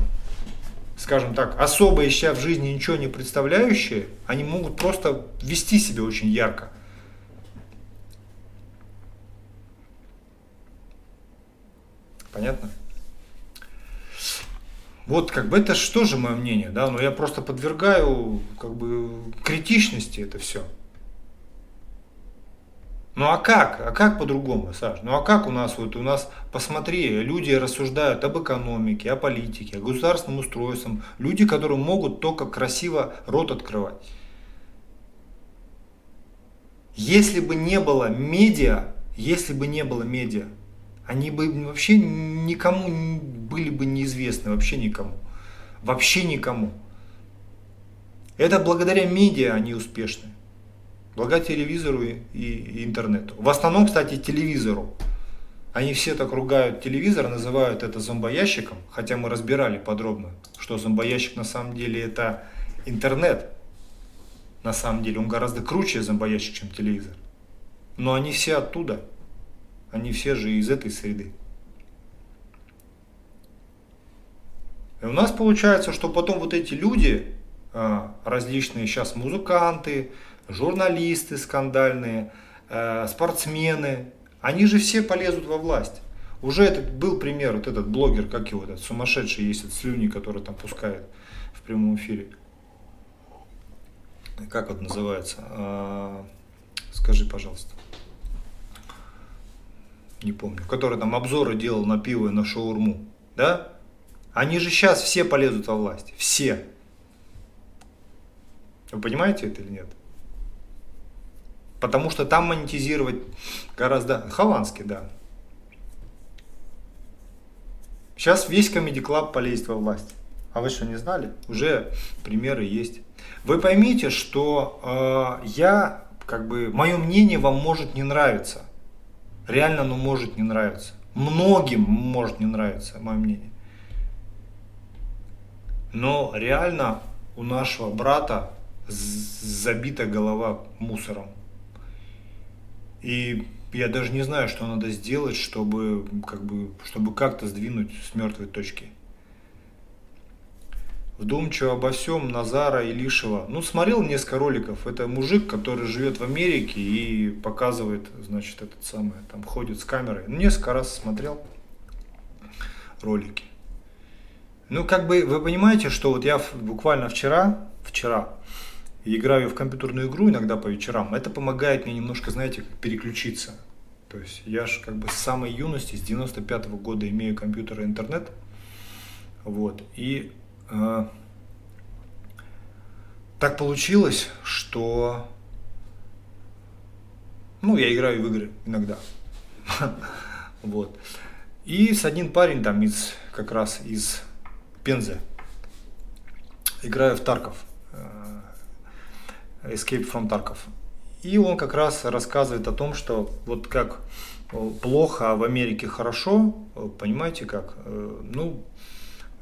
скажем 0.97 1.33
так, 1.33 1.59
особо 1.59 2.07
ища 2.07 2.35
в 2.35 2.39
жизни 2.39 2.67
ничего 2.67 2.95
не 2.95 3.07
представляющие, 3.07 4.05
они 4.27 4.43
могут 4.43 4.77
просто 4.77 5.25
вести 5.41 5.79
себя 5.79 6.03
очень 6.03 6.27
ярко. 6.27 6.69
Понятно? 12.31 12.69
Вот 15.07 15.31
как 15.31 15.49
бы 15.49 15.57
это 15.57 15.73
что 15.73 16.03
же 16.03 16.17
мое 16.17 16.35
мнение, 16.35 16.69
да, 16.69 16.91
но 16.91 17.01
я 17.01 17.09
просто 17.09 17.41
подвергаю 17.41 18.41
как 18.59 18.75
бы 18.75 19.33
критичности 19.43 20.21
это 20.21 20.37
все. 20.37 20.63
Ну 23.15 23.29
а 23.29 23.37
как? 23.37 23.79
А 23.79 23.91
как 23.91 24.19
по-другому, 24.19 24.73
Саш? 24.73 24.99
Ну 25.01 25.15
а 25.15 25.23
как 25.23 25.47
у 25.47 25.51
нас, 25.51 25.77
вот 25.77 25.95
у 25.95 26.03
нас, 26.03 26.29
посмотри, 26.51 27.21
люди 27.21 27.51
рассуждают 27.51 28.25
об 28.25 28.41
экономике, 28.41 29.09
о 29.09 29.15
политике, 29.15 29.77
о 29.77 29.81
государственном 29.81 30.39
устройстве. 30.39 31.01
Люди, 31.17 31.47
которые 31.47 31.77
могут 31.77 32.19
только 32.19 32.45
красиво 32.45 33.15
рот 33.25 33.51
открывать. 33.51 33.95
Если 36.95 37.39
бы 37.39 37.55
не 37.55 37.79
было 37.79 38.09
медиа, 38.09 38.93
если 39.15 39.53
бы 39.53 39.67
не 39.67 39.85
было 39.85 40.03
медиа, 40.03 40.47
они 41.05 41.31
бы 41.31 41.65
вообще 41.65 41.97
никому 41.97 43.19
были 43.21 43.69
бы 43.69 43.85
неизвестны, 43.85 44.51
вообще 44.51 44.75
никому. 44.75 45.13
Вообще 45.83 46.23
никому. 46.23 46.73
Это 48.37 48.59
благодаря 48.59 49.05
медиа 49.05 49.53
они 49.53 49.73
успешны. 49.73 50.34
Благодаря 51.15 51.43
телевизору 51.43 52.03
и, 52.03 52.19
и 52.33 52.83
интернету. 52.83 53.35
В 53.37 53.47
основном, 53.49 53.85
кстати, 53.85 54.17
телевизору. 54.17 54.93
Они 55.71 55.93
все 55.93 56.15
так 56.15 56.31
ругают 56.31 56.81
телевизор, 56.81 57.27
называют 57.27 57.83
это 57.83 57.99
зомбоящиком, 57.99 58.77
хотя 58.89 59.17
мы 59.17 59.29
разбирали 59.29 59.77
подробно, 59.77 60.31
что 60.57 60.77
зомбоящик 60.77 61.35
на 61.35 61.43
самом 61.43 61.75
деле 61.75 62.01
это 62.01 62.43
интернет. 62.85 63.49
На 64.63 64.73
самом 64.73 65.03
деле 65.03 65.19
он 65.19 65.27
гораздо 65.27 65.61
круче 65.61 66.01
зомбоящик, 66.01 66.55
чем 66.55 66.69
телевизор. 66.69 67.13
Но 67.97 68.13
они 68.13 68.31
все 68.31 68.55
оттуда. 68.55 69.01
Они 69.91 70.11
все 70.11 70.35
же 70.35 70.51
из 70.51 70.69
этой 70.69 70.91
среды. 70.91 71.31
И 75.01 75.05
у 75.05 75.11
нас 75.11 75.31
получается, 75.31 75.93
что 75.93 76.09
потом 76.09 76.39
вот 76.39 76.53
эти 76.53 76.73
люди, 76.73 77.35
а, 77.73 78.15
различные 78.25 78.87
сейчас 78.87 79.15
музыканты, 79.15 80.11
журналисты 80.47 81.37
скандальные, 81.37 82.31
а, 82.69 83.07
спортсмены, 83.07 84.11
они 84.41 84.65
же 84.65 84.79
все 84.79 85.01
полезут 85.01 85.45
во 85.45 85.57
власть. 85.57 86.01
Уже 86.41 86.63
этот 86.63 86.93
был 86.93 87.19
пример, 87.19 87.55
вот 87.55 87.67
этот 87.67 87.87
блогер, 87.87 88.27
как 88.27 88.51
его, 88.51 88.63
этот 88.63 88.79
сумасшедший 88.79 89.45
есть, 89.45 89.61
этот 89.61 89.73
слюни, 89.73 90.07
который 90.07 90.41
там 90.41 90.55
пускает 90.55 91.03
в 91.53 91.61
прямом 91.61 91.95
эфире. 91.95 92.27
Как 94.49 94.69
это 94.69 94.81
называется? 94.81 95.37
А, 95.39 96.25
скажи, 96.91 97.25
пожалуйста 97.25 97.73
не 100.25 100.33
помню, 100.33 100.61
который 100.67 100.99
там 100.99 101.15
обзоры 101.15 101.55
делал 101.55 101.85
на 101.85 101.99
пиво 101.99 102.27
и 102.27 102.31
на 102.31 102.43
шаурму, 102.43 103.05
да? 103.35 103.73
Они 104.33 104.59
же 104.59 104.69
сейчас 104.69 105.01
все 105.01 105.23
полезут 105.23 105.67
во 105.67 105.75
власть, 105.75 106.13
все. 106.17 106.65
Вы 108.91 108.99
понимаете 108.99 109.47
это 109.47 109.61
или 109.61 109.69
нет? 109.69 109.87
Потому 111.85 112.09
что 112.09 112.25
там 112.25 112.45
монетизировать 112.45 113.17
гораздо... 113.77 114.27
Хованский, 114.29 114.83
да. 114.83 115.03
Сейчас 118.17 118.49
весь 118.49 118.71
Club 118.71 119.31
полезет 119.31 119.67
во 119.67 119.75
власть. 119.75 120.15
А 120.53 120.61
вы 120.61 120.69
что, 120.69 120.85
не 120.85 120.95
знали? 120.95 121.31
Уже 121.47 121.91
примеры 122.23 122.63
есть. 122.63 123.01
Вы 123.43 123.59
поймите, 123.59 124.09
что 124.09 125.39
э, 125.43 125.47
я, 125.47 126.05
как 126.25 126.47
бы, 126.47 126.71
мое 126.73 126.97
мнение 126.97 127.37
вам 127.37 127.55
может 127.55 127.93
не 127.93 128.03
нравиться 128.03 128.63
реально 129.47 129.81
оно 129.81 129.97
может 129.97 130.37
не 130.37 130.43
нравиться. 130.43 130.93
Многим 131.13 131.81
может 131.81 132.39
не 132.39 132.45
нравиться, 132.45 132.99
мое 132.99 133.17
мнение. 133.17 133.51
Но 135.93 136.31
реально 136.35 137.01
у 137.37 137.43
нашего 137.43 137.89
брата 137.89 138.51
забита 138.87 140.05
голова 140.05 140.59
мусором. 140.79 141.27
И 143.05 143.47
я 143.71 143.87
даже 143.87 144.11
не 144.11 144.23
знаю, 144.23 144.49
что 144.49 144.65
надо 144.65 144.89
сделать, 144.89 145.35
чтобы 145.35 146.07
как 146.25 146.43
бы, 146.43 146.71
чтобы 146.85 147.13
как-то 147.13 147.45
сдвинуть 147.47 147.91
с 148.11 148.15
мертвой 148.15 148.47
точки. 148.47 148.87
Вдумчиво 151.19 151.73
обо 151.73 151.91
всем 151.91 152.29
Назара 152.29 152.83
Илишева. 152.89 153.45
Ну, 153.47 153.61
смотрел 153.61 154.01
несколько 154.01 154.39
роликов. 154.39 154.87
Это 154.87 155.07
мужик, 155.07 155.47
который 155.47 155.85
живет 155.85 156.19
в 156.19 156.23
Америке 156.23 156.81
и 156.81 157.29
показывает, 157.29 158.07
значит, 158.25 158.63
этот 158.63 158.83
самый, 158.83 159.13
там 159.31 159.43
ходит 159.43 159.79
с 159.79 159.85
камерой. 159.85 160.23
Ну, 160.27 160.37
несколько 160.37 160.73
раз 160.73 160.95
смотрел 160.95 161.39
ролики. 163.03 163.43
Ну, 164.69 164.83
как 164.83 165.05
бы, 165.05 165.23
вы 165.27 165.39
понимаете, 165.43 165.91
что 165.91 166.11
вот 166.11 166.25
я 166.25 166.41
буквально 166.55 167.07
вчера, 167.07 167.69
вчера, 167.83 168.33
играю 169.05 169.49
в 169.49 169.53
компьютерную 169.53 170.09
игру 170.09 170.29
иногда 170.29 170.57
по 170.57 170.67
вечерам. 170.67 171.13
Это 171.13 171.29
помогает 171.29 171.85
мне 171.85 171.93
немножко, 171.93 172.31
знаете, 172.31 172.63
переключиться. 172.81 173.55
То 174.09 174.17
есть 174.17 174.41
я 174.45 174.65
же 174.65 174.81
как 174.81 174.95
бы 174.95 175.07
с 175.07 175.13
самой 175.13 175.51
юности, 175.51 175.95
с 175.95 176.01
95 176.01 176.65
-го 176.65 176.77
года 176.77 177.07
имею 177.07 177.35
компьютер 177.35 177.81
и 177.81 177.83
интернет. 177.83 178.31
Вот. 179.43 179.83
И 179.95 180.31
а, 180.69 181.11
так 183.39 183.57
получилось, 183.57 184.29
что 184.43 185.29
Ну, 187.61 187.77
я 187.77 187.93
играю 187.93 188.21
в 188.21 188.27
игры 188.27 188.51
иногда. 188.65 188.97
Вот. 190.61 190.97
И 191.63 191.93
с 191.93 192.05
один 192.05 192.31
парень 192.31 192.63
там 192.63 192.81
из, 192.81 193.13
как 193.31 193.51
раз 193.51 193.81
из 193.85 194.21
Пензы. 194.83 195.19
Играю 196.81 197.15
в 197.15 197.19
Тарков. 197.19 197.65
Э, 199.65 199.73
Escape 199.73 200.09
from 200.09 200.29
Tarkov. 200.29 200.57
И 201.23 201.37
он 201.37 201.57
как 201.57 201.73
раз 201.73 202.05
рассказывает 202.05 202.67
о 202.67 202.71
том, 202.71 202.93
что 202.93 203.31
вот 203.45 203.67
как 203.67 204.01
плохо, 204.81 205.31
а 205.31 205.35
в 205.35 205.43
Америке 205.43 205.87
хорошо, 205.87 206.55
понимаете 206.99 207.45
как? 207.45 207.77
Э, 207.85 208.21
ну, 208.23 208.63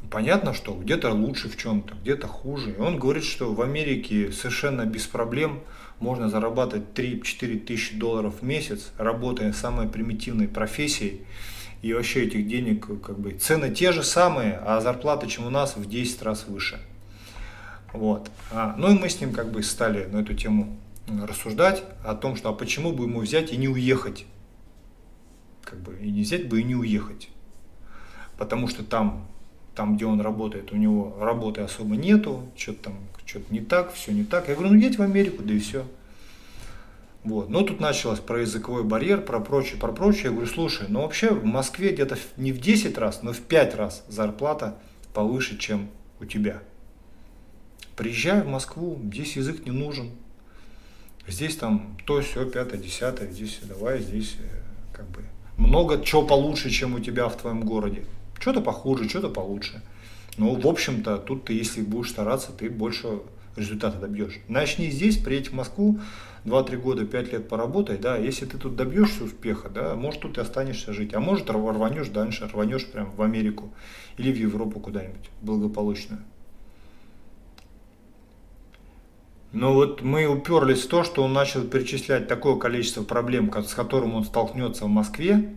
понятно, 0.09 0.53
что 0.53 0.73
где-то 0.73 1.11
лучше 1.11 1.49
в 1.49 1.57
чем-то, 1.57 1.95
где-то 2.01 2.27
хуже. 2.27 2.71
И 2.71 2.79
он 2.79 2.99
говорит, 2.99 3.23
что 3.23 3.53
в 3.53 3.61
Америке 3.61 4.31
совершенно 4.31 4.85
без 4.85 5.07
проблем 5.07 5.59
можно 5.99 6.29
зарабатывать 6.29 6.85
3-4 6.95 7.59
тысячи 7.59 7.95
долларов 7.95 8.35
в 8.41 8.45
месяц, 8.45 8.91
работая 8.97 9.53
самой 9.53 9.87
примитивной 9.87 10.47
профессией. 10.47 11.21
И 11.81 11.93
вообще 11.93 12.23
этих 12.23 12.47
денег, 12.47 12.87
как 13.01 13.19
бы, 13.19 13.31
цены 13.31 13.69
те 13.69 13.91
же 13.91 14.03
самые, 14.03 14.57
а 14.65 14.79
зарплата, 14.79 15.27
чем 15.27 15.47
у 15.47 15.49
нас, 15.49 15.75
в 15.75 15.85
10 15.89 16.21
раз 16.21 16.45
выше. 16.47 16.79
Вот. 17.93 18.29
А, 18.51 18.75
ну 18.77 18.91
и 18.91 18.99
мы 18.99 19.09
с 19.09 19.21
ним 19.21 19.33
как 19.33 19.51
бы 19.51 19.63
стали 19.63 20.05
на 20.05 20.17
эту 20.17 20.33
тему 20.33 20.77
рассуждать 21.07 21.83
о 22.03 22.15
том, 22.15 22.35
что 22.35 22.49
а 22.49 22.53
почему 22.53 22.91
бы 22.91 23.05
ему 23.05 23.21
взять 23.21 23.51
и 23.51 23.57
не 23.57 23.67
уехать 23.67 24.25
как 25.73 25.81
бы 25.81 25.97
и 25.99 26.11
не 26.11 26.21
взять 26.21 26.47
бы 26.47 26.61
и 26.61 26.63
не 26.63 26.75
уехать. 26.75 27.29
Потому 28.37 28.67
что 28.67 28.83
там, 28.83 29.25
там, 29.75 29.95
где 29.95 30.05
он 30.05 30.21
работает, 30.21 30.71
у 30.71 30.75
него 30.75 31.15
работы 31.19 31.61
особо 31.61 31.95
нету, 31.95 32.47
что-то 32.55 32.83
там, 32.85 32.99
что-то 33.25 33.51
не 33.51 33.61
так, 33.61 33.93
все 33.93 34.11
не 34.11 34.23
так. 34.23 34.49
Я 34.49 34.55
говорю, 34.55 34.73
ну 34.73 34.79
едь 34.79 34.97
в 34.97 35.01
Америку, 35.01 35.43
да 35.43 35.53
и 35.53 35.59
все. 35.59 35.85
Вот. 37.23 37.49
Но 37.49 37.61
тут 37.61 37.79
началось 37.79 38.19
про 38.19 38.41
языковой 38.41 38.83
барьер, 38.83 39.21
про 39.21 39.39
прочее, 39.39 39.79
про 39.79 39.91
прочее. 39.91 40.25
Я 40.25 40.31
говорю, 40.31 40.47
слушай, 40.47 40.87
ну 40.89 41.01
вообще 41.01 41.31
в 41.33 41.45
Москве 41.45 41.91
где-то 41.91 42.17
не 42.37 42.51
в 42.51 42.59
10 42.59 42.97
раз, 42.97 43.23
но 43.23 43.33
в 43.33 43.39
5 43.39 43.75
раз 43.75 44.03
зарплата 44.07 44.77
повыше, 45.13 45.57
чем 45.57 45.89
у 46.19 46.25
тебя. 46.25 46.61
Приезжай 47.95 48.41
в 48.41 48.47
Москву, 48.47 48.99
здесь 49.03 49.35
язык 49.35 49.65
не 49.65 49.71
нужен. 49.71 50.09
Здесь 51.27 51.55
там 51.55 51.97
то, 52.05 52.21
все, 52.21 52.49
пятое, 52.49 52.79
десятое, 52.79 53.31
здесь 53.31 53.59
давай, 53.63 54.01
здесь 54.01 54.35
э, 54.39 54.61
как 54.91 55.07
бы 55.09 55.21
много 55.57 56.03
чего 56.03 56.23
получше, 56.23 56.69
чем 56.69 56.95
у 56.95 56.99
тебя 56.99 57.29
в 57.29 57.37
твоем 57.37 57.61
городе. 57.61 58.03
Что-то 58.39 58.61
похуже, 58.61 59.07
что-то 59.07 59.29
получше. 59.29 59.81
Но, 60.37 60.53
в 60.55 60.67
общем-то, 60.67 61.17
тут 61.19 61.45
ты, 61.45 61.53
если 61.53 61.81
будешь 61.81 62.09
стараться, 62.09 62.51
ты 62.51 62.69
больше 62.69 63.21
результата 63.55 63.99
добьешь. 63.99 64.39
Начни 64.47 64.89
здесь, 64.89 65.17
приедь 65.17 65.51
в 65.51 65.53
Москву, 65.53 65.99
2-3 66.45 66.77
года, 66.77 67.05
5 67.05 67.31
лет 67.31 67.47
поработай, 67.47 67.97
да, 67.97 68.17
если 68.17 68.45
ты 68.45 68.57
тут 68.57 68.75
добьешься 68.75 69.23
успеха, 69.23 69.69
да, 69.69 69.95
может 69.95 70.21
тут 70.21 70.37
и 70.37 70.41
останешься 70.41 70.91
жить, 70.91 71.13
а 71.13 71.19
может 71.19 71.49
рванешь 71.49 72.09
дальше, 72.09 72.49
рванешь 72.51 72.87
прям 72.87 73.11
в 73.11 73.21
Америку 73.21 73.71
или 74.17 74.31
в 74.31 74.37
Европу 74.37 74.79
куда-нибудь 74.79 75.29
благополучную. 75.41 76.21
Но 79.53 79.71
вот 79.71 80.01
мы 80.01 80.25
уперлись 80.25 80.83
в 80.83 80.89
то, 80.89 81.03
что 81.03 81.23
он 81.23 81.31
начал 81.31 81.63
перечислять 81.63 82.27
такое 82.27 82.55
количество 82.55 83.03
проблем, 83.03 83.53
с 83.53 83.75
которым 83.75 84.15
он 84.15 84.25
столкнется 84.25 84.85
в 84.85 84.89
Москве, 84.89 85.53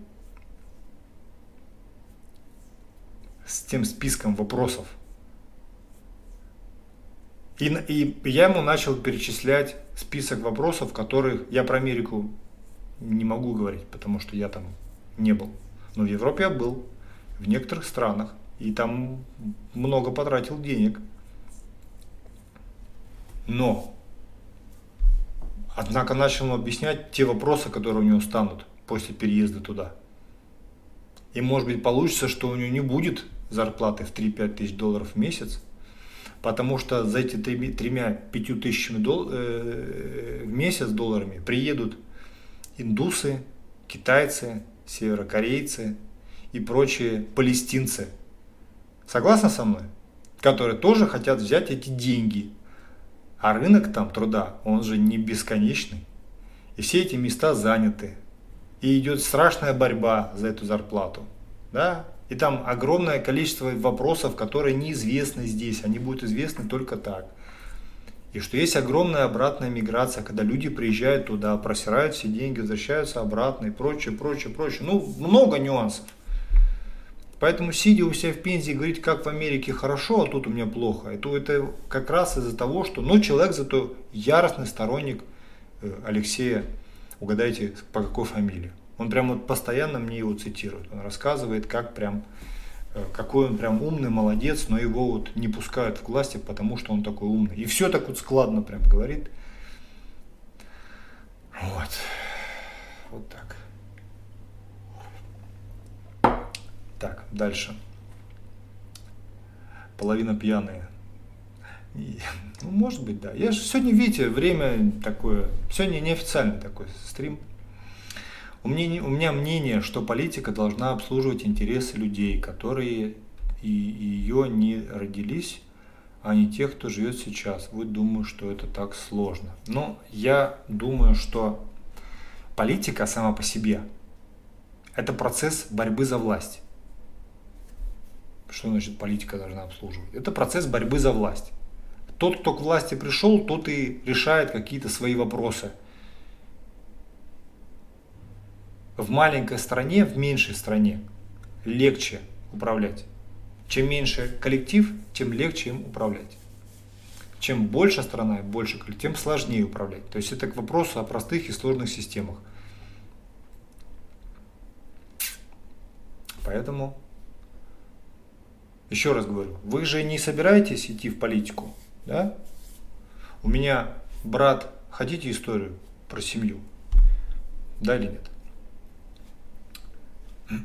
с 3.46 3.62
тем 3.62 3.86
списком 3.86 4.34
вопросов. 4.34 4.86
И, 7.58 7.68
и 7.88 8.28
я 8.28 8.50
ему 8.50 8.60
начал 8.60 8.94
перечислять 8.96 9.76
список 9.96 10.40
вопросов, 10.40 10.92
которых 10.92 11.50
я 11.50 11.64
про 11.64 11.78
Америку 11.78 12.30
не 13.00 13.24
могу 13.24 13.54
говорить, 13.54 13.86
потому 13.86 14.20
что 14.20 14.36
я 14.36 14.50
там 14.50 14.64
не 15.16 15.32
был. 15.32 15.50
Но 15.94 16.02
в 16.02 16.06
Европе 16.06 16.42
я 16.42 16.50
был, 16.50 16.84
в 17.38 17.48
некоторых 17.48 17.86
странах, 17.86 18.34
и 18.58 18.74
там 18.74 19.24
много 19.72 20.10
потратил 20.10 20.60
денег– 20.60 21.00
но, 23.46 23.94
однако 25.74 26.14
начал 26.14 26.52
объяснять 26.52 27.10
те 27.12 27.24
вопросы, 27.24 27.68
которые 27.70 28.00
у 28.00 28.06
него 28.06 28.20
станут 28.20 28.66
после 28.86 29.14
переезда 29.14 29.60
туда. 29.60 29.94
И 31.34 31.40
может 31.40 31.68
быть 31.68 31.82
получится, 31.82 32.28
что 32.28 32.48
у 32.48 32.56
него 32.56 32.68
не 32.68 32.80
будет 32.80 33.24
зарплаты 33.50 34.04
в 34.04 34.12
3-5 34.12 34.54
тысяч 34.54 34.76
долларов 34.76 35.12
в 35.14 35.16
месяц, 35.16 35.60
потому 36.42 36.78
что 36.78 37.04
за 37.04 37.20
эти 37.20 37.36
3-5 37.36 38.60
тысячами 38.60 38.98
дол- 38.98 39.28
э, 39.30 40.42
в 40.44 40.48
месяц 40.48 40.88
долларами 40.88 41.40
приедут 41.44 41.96
индусы, 42.78 43.42
китайцы, 43.86 44.62
северокорейцы 44.86 45.96
и 46.52 46.60
прочие 46.60 47.22
палестинцы. 47.22 48.08
Согласны 49.06 49.50
со 49.50 49.64
мной? 49.64 49.82
Которые 50.40 50.78
тоже 50.78 51.06
хотят 51.06 51.40
взять 51.40 51.70
эти 51.70 51.88
деньги 51.88 52.50
а 53.38 53.54
рынок 53.54 53.92
там 53.92 54.10
труда, 54.10 54.54
он 54.64 54.82
же 54.82 54.96
не 54.96 55.18
бесконечный. 55.18 56.04
И 56.76 56.82
все 56.82 57.02
эти 57.02 57.16
места 57.16 57.54
заняты. 57.54 58.16
И 58.80 58.98
идет 58.98 59.22
страшная 59.22 59.72
борьба 59.72 60.32
за 60.36 60.48
эту 60.48 60.66
зарплату. 60.66 61.24
Да? 61.72 62.04
И 62.28 62.34
там 62.34 62.62
огромное 62.66 63.20
количество 63.20 63.70
вопросов, 63.70 64.36
которые 64.36 64.74
неизвестны 64.74 65.46
здесь. 65.46 65.84
Они 65.84 65.98
будут 65.98 66.24
известны 66.24 66.68
только 66.68 66.96
так. 66.96 67.26
И 68.32 68.40
что 68.40 68.58
есть 68.58 68.76
огромная 68.76 69.24
обратная 69.24 69.70
миграция, 69.70 70.22
когда 70.22 70.42
люди 70.42 70.68
приезжают 70.68 71.26
туда, 71.26 71.56
просирают 71.56 72.14
все 72.14 72.28
деньги, 72.28 72.60
возвращаются 72.60 73.20
обратно 73.20 73.66
и 73.66 73.70
прочее, 73.70 74.14
прочее, 74.14 74.52
прочее. 74.52 74.82
Ну, 74.82 75.14
много 75.18 75.58
нюансов. 75.58 76.04
Поэтому 77.38 77.72
сидя 77.72 78.04
у 78.04 78.12
себя 78.14 78.32
в 78.32 78.38
Пензе 78.38 78.72
говорить, 78.72 79.02
как 79.02 79.26
в 79.26 79.28
Америке 79.28 79.72
хорошо, 79.72 80.22
а 80.22 80.26
тут 80.26 80.46
у 80.46 80.50
меня 80.50 80.66
плохо, 80.66 81.10
это, 81.10 81.36
это 81.36 81.70
как 81.88 82.08
раз 82.08 82.38
из-за 82.38 82.56
того, 82.56 82.84
что, 82.84 83.02
ну, 83.02 83.20
человек 83.20 83.54
зато 83.54 83.94
яростный 84.12 84.66
сторонник 84.66 85.22
э, 85.82 85.92
Алексея, 86.06 86.64
угадайте, 87.20 87.74
по 87.92 88.02
какой 88.02 88.24
фамилии. 88.24 88.72
Он 88.96 89.10
прям 89.10 89.28
вот 89.28 89.46
постоянно 89.46 89.98
мне 89.98 90.18
его 90.18 90.32
цитирует, 90.34 90.90
он 90.90 91.00
рассказывает, 91.00 91.66
как 91.66 91.94
прям, 91.94 92.24
э, 92.94 93.04
какой 93.12 93.48
он 93.48 93.58
прям 93.58 93.82
умный, 93.82 94.08
молодец, 94.08 94.68
но 94.70 94.78
его 94.78 95.12
вот 95.12 95.36
не 95.36 95.48
пускают 95.48 95.98
в 95.98 96.08
власти, 96.08 96.38
потому 96.38 96.78
что 96.78 96.94
он 96.94 97.02
такой 97.02 97.28
умный. 97.28 97.56
И 97.56 97.66
все 97.66 97.90
так 97.90 98.08
вот 98.08 98.16
складно 98.16 98.62
прям 98.62 98.82
говорит. 98.84 99.28
Вот. 101.60 101.90
Вот 103.10 103.28
так. 103.28 103.55
Так, 106.98 107.24
дальше. 107.32 107.76
Половина 109.98 110.34
пьяные. 110.34 110.88
Ну, 111.94 112.70
может 112.70 113.04
быть, 113.04 113.20
да. 113.20 113.32
Я 113.32 113.52
же 113.52 113.60
сегодня, 113.60 113.92
видите, 113.92 114.28
время 114.28 114.92
такое, 115.02 115.48
сегодня 115.70 116.00
неофициальный 116.00 116.60
такой 116.60 116.86
стрим. 117.04 117.38
У 118.62 118.68
меня, 118.68 119.02
у 119.02 119.08
меня 119.08 119.32
мнение, 119.32 119.80
что 119.80 120.02
политика 120.02 120.52
должна 120.52 120.90
обслуживать 120.90 121.46
интересы 121.46 121.96
людей, 121.96 122.40
которые 122.40 123.14
и 123.62 123.70
ее 123.70 124.48
не 124.48 124.82
родились, 124.90 125.60
а 126.22 126.34
не 126.34 126.50
тех, 126.50 126.72
кто 126.72 126.88
живет 126.88 127.16
сейчас. 127.18 127.68
Вы 127.72 127.84
думаете, 127.84 128.28
что 128.28 128.50
это 128.50 128.66
так 128.66 128.94
сложно. 128.94 129.50
Но 129.66 129.98
я 130.10 130.58
думаю, 130.68 131.14
что 131.14 131.64
политика 132.56 133.06
сама 133.06 133.32
по 133.32 133.42
себе– 133.42 133.82
это 134.96 135.12
процесс 135.12 135.68
борьбы 135.70 136.04
за 136.04 136.18
власть. 136.18 136.60
Что 138.50 138.68
значит 138.68 138.98
политика 138.98 139.38
должна 139.38 139.64
обслуживать? 139.64 140.14
Это 140.14 140.32
процесс 140.32 140.66
борьбы 140.66 140.98
за 140.98 141.12
власть. 141.12 141.52
Тот, 142.18 142.40
кто 142.40 142.54
к 142.54 142.60
власти 142.60 142.94
пришел, 142.94 143.44
тот 143.44 143.68
и 143.68 144.00
решает 144.06 144.50
какие-то 144.50 144.88
свои 144.88 145.14
вопросы. 145.14 145.72
В 148.96 149.10
маленькой 149.10 149.58
стране, 149.58 150.04
в 150.04 150.16
меньшей 150.16 150.54
стране 150.54 151.00
легче 151.64 152.20
управлять. 152.52 153.04
Чем 153.68 153.90
меньше 153.90 154.38
коллектив, 154.40 154.90
тем 155.12 155.32
легче 155.32 155.70
им 155.70 155.82
управлять. 155.82 156.38
Чем 157.38 157.66
больше 157.66 158.02
страна, 158.02 158.40
больше 158.42 158.80
тем 158.98 159.14
сложнее 159.14 159.64
управлять. 159.64 160.08
То 160.08 160.16
есть 160.16 160.32
это 160.32 160.46
к 160.46 160.56
вопросу 160.56 160.98
о 161.00 161.04
простых 161.04 161.48
и 161.48 161.52
сложных 161.52 161.90
системах. 161.90 162.38
Поэтому 166.44 166.96
еще 168.90 169.12
раз 169.12 169.26
говорю, 169.26 169.56
вы 169.64 169.84
же 169.84 170.02
не 170.02 170.18
собираетесь 170.18 170.90
идти 170.90 171.08
в 171.08 171.18
политику, 171.18 171.74
да? 172.04 172.36
У 173.42 173.48
меня 173.48 173.94
брат, 174.24 174.72
хотите 174.90 175.30
историю 175.30 175.78
про 176.08 176.20
семью? 176.20 176.60
Да 177.80 177.96
или 177.96 178.06
нет? 178.06 178.30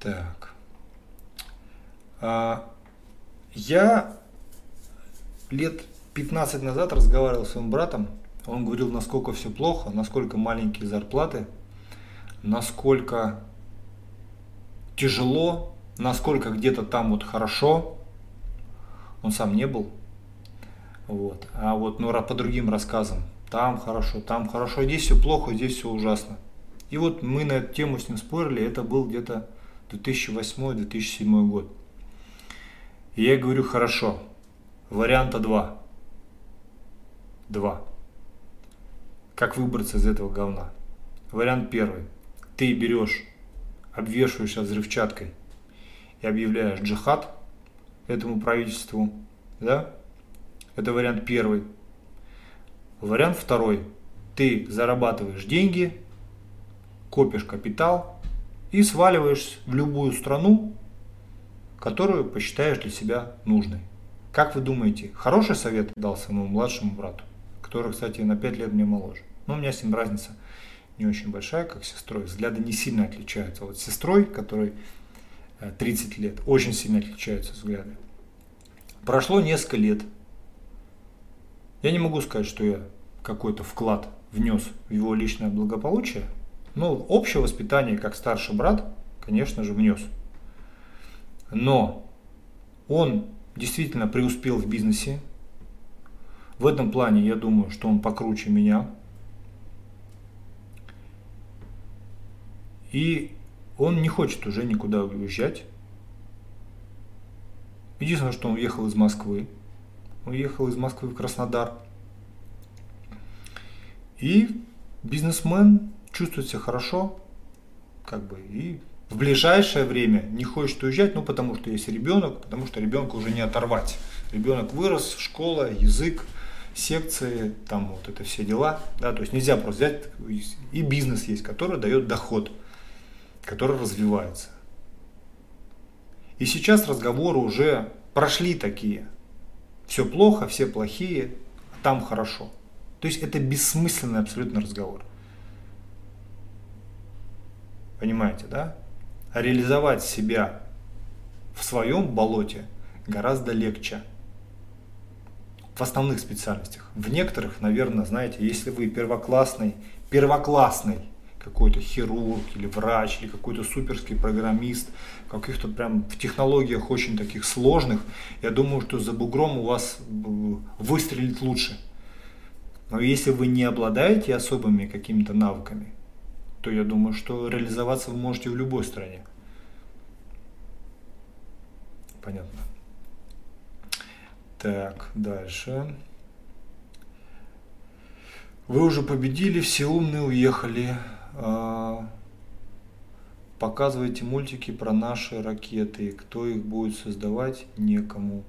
Так. 0.00 0.54
А, 2.20 2.70
я 3.52 4.16
лет 5.50 5.82
15 6.14 6.62
назад 6.62 6.92
разговаривал 6.92 7.44
с 7.44 7.50
своим 7.50 7.68
братом. 7.70 8.08
Он 8.46 8.64
говорил, 8.64 8.92
насколько 8.92 9.32
все 9.32 9.50
плохо, 9.50 9.90
насколько 9.90 10.36
маленькие 10.36 10.86
зарплаты, 10.86 11.46
насколько 12.44 13.40
тяжело, 14.98 15.76
насколько 15.96 16.50
где-то 16.50 16.82
там 16.82 17.12
вот 17.12 17.22
хорошо. 17.22 17.96
Он 19.22 19.32
сам 19.32 19.54
не 19.54 19.66
был. 19.66 19.90
Вот. 21.06 21.48
А 21.54 21.74
вот 21.74 22.00
ну, 22.00 22.12
по 22.22 22.34
другим 22.34 22.68
рассказам, 22.68 23.22
там 23.50 23.78
хорошо, 23.78 24.20
там 24.20 24.48
хорошо, 24.48 24.84
здесь 24.84 25.02
все 25.02 25.20
плохо, 25.20 25.54
здесь 25.54 25.76
все 25.76 25.88
ужасно. 25.88 26.36
И 26.90 26.98
вот 26.98 27.22
мы 27.22 27.44
на 27.44 27.52
эту 27.52 27.72
тему 27.72 27.98
с 27.98 28.08
ним 28.08 28.18
спорили, 28.18 28.62
это 28.62 28.82
был 28.82 29.06
где-то 29.06 29.48
2008-2007 29.90 31.48
год. 31.48 31.72
И 33.16 33.24
я 33.24 33.36
говорю, 33.36 33.62
хорошо, 33.62 34.18
варианта 34.90 35.38
два. 35.38 35.78
Два. 37.48 37.82
Как 39.34 39.56
выбраться 39.56 39.96
из 39.96 40.06
этого 40.06 40.28
говна? 40.28 40.70
Вариант 41.30 41.70
первый. 41.70 42.04
Ты 42.56 42.74
берешь, 42.74 43.24
обвешиваешься 43.98 44.62
взрывчаткой 44.62 45.32
и 46.20 46.26
объявляешь 46.26 46.80
джихад 46.80 47.28
этому 48.06 48.40
правительству, 48.40 49.12
да? 49.58 49.90
Это 50.76 50.92
вариант 50.92 51.26
первый. 51.26 51.64
Вариант 53.00 53.36
второй. 53.36 53.82
Ты 54.36 54.66
зарабатываешь 54.70 55.44
деньги, 55.44 56.00
копишь 57.10 57.42
капитал 57.42 58.20
и 58.70 58.84
сваливаешь 58.84 59.58
в 59.66 59.74
любую 59.74 60.12
страну, 60.12 60.76
которую 61.80 62.24
посчитаешь 62.24 62.78
для 62.78 62.90
себя 62.90 63.32
нужной. 63.44 63.80
Как 64.32 64.54
вы 64.54 64.60
думаете, 64.60 65.10
хороший 65.14 65.56
совет 65.56 65.92
дал 65.96 66.16
своему 66.16 66.46
младшему 66.46 66.92
брату, 66.92 67.24
который, 67.62 67.90
кстати, 67.90 68.20
на 68.20 68.36
5 68.36 68.56
лет 68.58 68.72
мне 68.72 68.84
моложе? 68.84 69.22
Но 69.48 69.54
у 69.54 69.56
меня 69.56 69.72
с 69.72 69.82
ним 69.82 69.94
разница 69.94 70.36
не 70.98 71.06
очень 71.06 71.30
большая, 71.30 71.64
как 71.64 71.84
сестрой. 71.84 72.24
Взгляды 72.24 72.62
не 72.62 72.72
сильно 72.72 73.04
отличаются. 73.04 73.64
Вот 73.64 73.78
с 73.78 73.82
сестрой, 73.82 74.24
которой 74.24 74.72
30 75.78 76.18
э, 76.18 76.22
лет, 76.22 76.40
очень 76.46 76.72
сильно 76.72 76.98
отличаются 76.98 77.52
взгляды. 77.52 77.96
Прошло 79.04 79.40
несколько 79.40 79.76
лет. 79.76 80.02
Я 81.82 81.92
не 81.92 81.98
могу 81.98 82.20
сказать, 82.20 82.46
что 82.46 82.64
я 82.64 82.80
какой-то 83.22 83.62
вклад 83.62 84.08
внес 84.32 84.68
в 84.88 84.92
его 84.92 85.14
личное 85.14 85.48
благополучие, 85.48 86.24
но 86.74 86.94
общее 86.94 87.42
воспитание, 87.42 87.96
как 87.96 88.14
старший 88.14 88.54
брат, 88.54 88.92
конечно 89.20 89.62
же, 89.62 89.72
внес. 89.72 90.00
Но 91.50 92.10
он 92.88 93.26
действительно 93.56 94.08
преуспел 94.08 94.58
в 94.58 94.66
бизнесе. 94.66 95.20
В 96.58 96.66
этом 96.66 96.90
плане 96.90 97.26
я 97.26 97.36
думаю, 97.36 97.70
что 97.70 97.88
он 97.88 98.00
покруче 98.00 98.50
меня. 98.50 98.90
И 102.92 103.32
он 103.76 104.02
не 104.02 104.08
хочет 104.08 104.46
уже 104.46 104.64
никуда 104.64 105.04
уезжать. 105.04 105.64
Единственное, 108.00 108.32
что 108.32 108.48
он 108.48 108.54
уехал 108.54 108.86
из 108.86 108.94
Москвы. 108.94 109.48
Он 110.24 110.32
уехал 110.32 110.68
из 110.68 110.76
Москвы 110.76 111.08
в 111.08 111.14
Краснодар. 111.14 111.74
И 114.18 114.62
бизнесмен 115.02 115.92
чувствует 116.12 116.48
себя 116.48 116.58
хорошо, 116.58 117.20
как 118.04 118.26
бы, 118.26 118.40
и 118.40 118.80
в 119.10 119.16
ближайшее 119.16 119.84
время 119.84 120.20
не 120.30 120.44
хочет 120.44 120.82
уезжать, 120.82 121.14
ну, 121.14 121.22
потому 121.22 121.54
что 121.54 121.70
есть 121.70 121.88
ребенок, 121.88 122.42
потому 122.42 122.66
что 122.66 122.80
ребенка 122.80 123.14
уже 123.14 123.30
не 123.30 123.40
оторвать. 123.40 123.98
Ребенок 124.32 124.72
вырос, 124.72 125.16
школа, 125.16 125.70
язык, 125.72 126.24
секции, 126.74 127.54
там 127.68 127.88
вот 127.88 128.08
это 128.08 128.24
все 128.24 128.44
дела, 128.44 128.80
да, 129.00 129.12
то 129.12 129.20
есть 129.20 129.32
нельзя 129.32 129.56
просто 129.56 129.84
взять, 129.84 130.04
и 130.72 130.82
бизнес 130.82 131.24
есть, 131.24 131.42
который 131.42 131.78
дает 131.78 132.06
доход, 132.06 132.50
который 133.48 133.78
развивается. 133.78 134.50
И 136.38 136.44
сейчас 136.44 136.86
разговоры 136.86 137.38
уже 137.38 137.90
прошли 138.12 138.54
такие. 138.54 139.08
Все 139.86 140.04
плохо, 140.04 140.46
все 140.46 140.66
плохие, 140.66 141.34
а 141.72 141.82
там 141.82 142.04
хорошо. 142.04 142.52
То 143.00 143.08
есть 143.08 143.22
это 143.22 143.40
бессмысленный 143.40 144.20
абсолютно 144.20 144.60
разговор. 144.60 145.02
Понимаете, 147.98 148.44
да? 148.46 148.76
реализовать 149.32 150.04
себя 150.04 150.60
в 151.56 151.64
своем 151.64 152.14
болоте 152.14 152.66
гораздо 153.06 153.52
легче. 153.52 154.02
В 155.74 155.80
основных 155.80 156.20
специальностях. 156.20 156.90
В 156.94 157.10
некоторых, 157.10 157.62
наверное, 157.62 158.04
знаете, 158.04 158.36
если 158.40 158.68
вы 158.68 158.88
первоклассный, 158.88 159.74
первоклассный 160.10 161.08
какой-то 161.48 161.80
хирург 161.80 162.42
или 162.54 162.66
врач, 162.66 163.18
или 163.20 163.28
какой-то 163.28 163.64
суперский 163.64 164.16
программист, 164.16 164.90
каких-то 165.30 165.68
прям 165.68 166.02
в 166.02 166.18
технологиях 166.18 166.90
очень 166.90 167.16
таких 167.16 167.44
сложных, 167.44 168.00
я 168.42 168.50
думаю, 168.50 168.80
что 168.82 168.98
за 168.98 169.12
бугром 169.12 169.58
у 169.58 169.64
вас 169.64 169.98
выстрелит 170.78 171.40
лучше. 171.40 171.78
Но 172.90 173.00
если 173.00 173.30
вы 173.30 173.46
не 173.46 173.64
обладаете 173.64 174.34
особыми 174.34 174.86
какими-то 174.86 175.34
навыками, 175.34 175.92
то 176.62 176.70
я 176.70 176.84
думаю, 176.84 177.12
что 177.14 177.48
реализоваться 177.48 178.10
вы 178.10 178.16
можете 178.16 178.50
в 178.50 178.56
любой 178.56 178.84
стране. 178.84 179.24
Понятно. 182.22 182.60
Так, 184.58 185.10
дальше. 185.14 185.94
Вы 188.66 188.82
уже 188.82 189.02
победили, 189.02 189.60
все 189.60 189.86
умные 189.86 190.22
уехали. 190.22 190.96
А, 191.40 192.10
показывайте 193.60 194.24
мультики 194.24 194.72
про 194.72 194.92
наши 194.92 195.40
ракеты. 195.40 196.12
Кто 196.12 196.46
их 196.46 196.64
будет 196.64 196.96
создавать, 196.96 197.66
некому. 197.76 198.44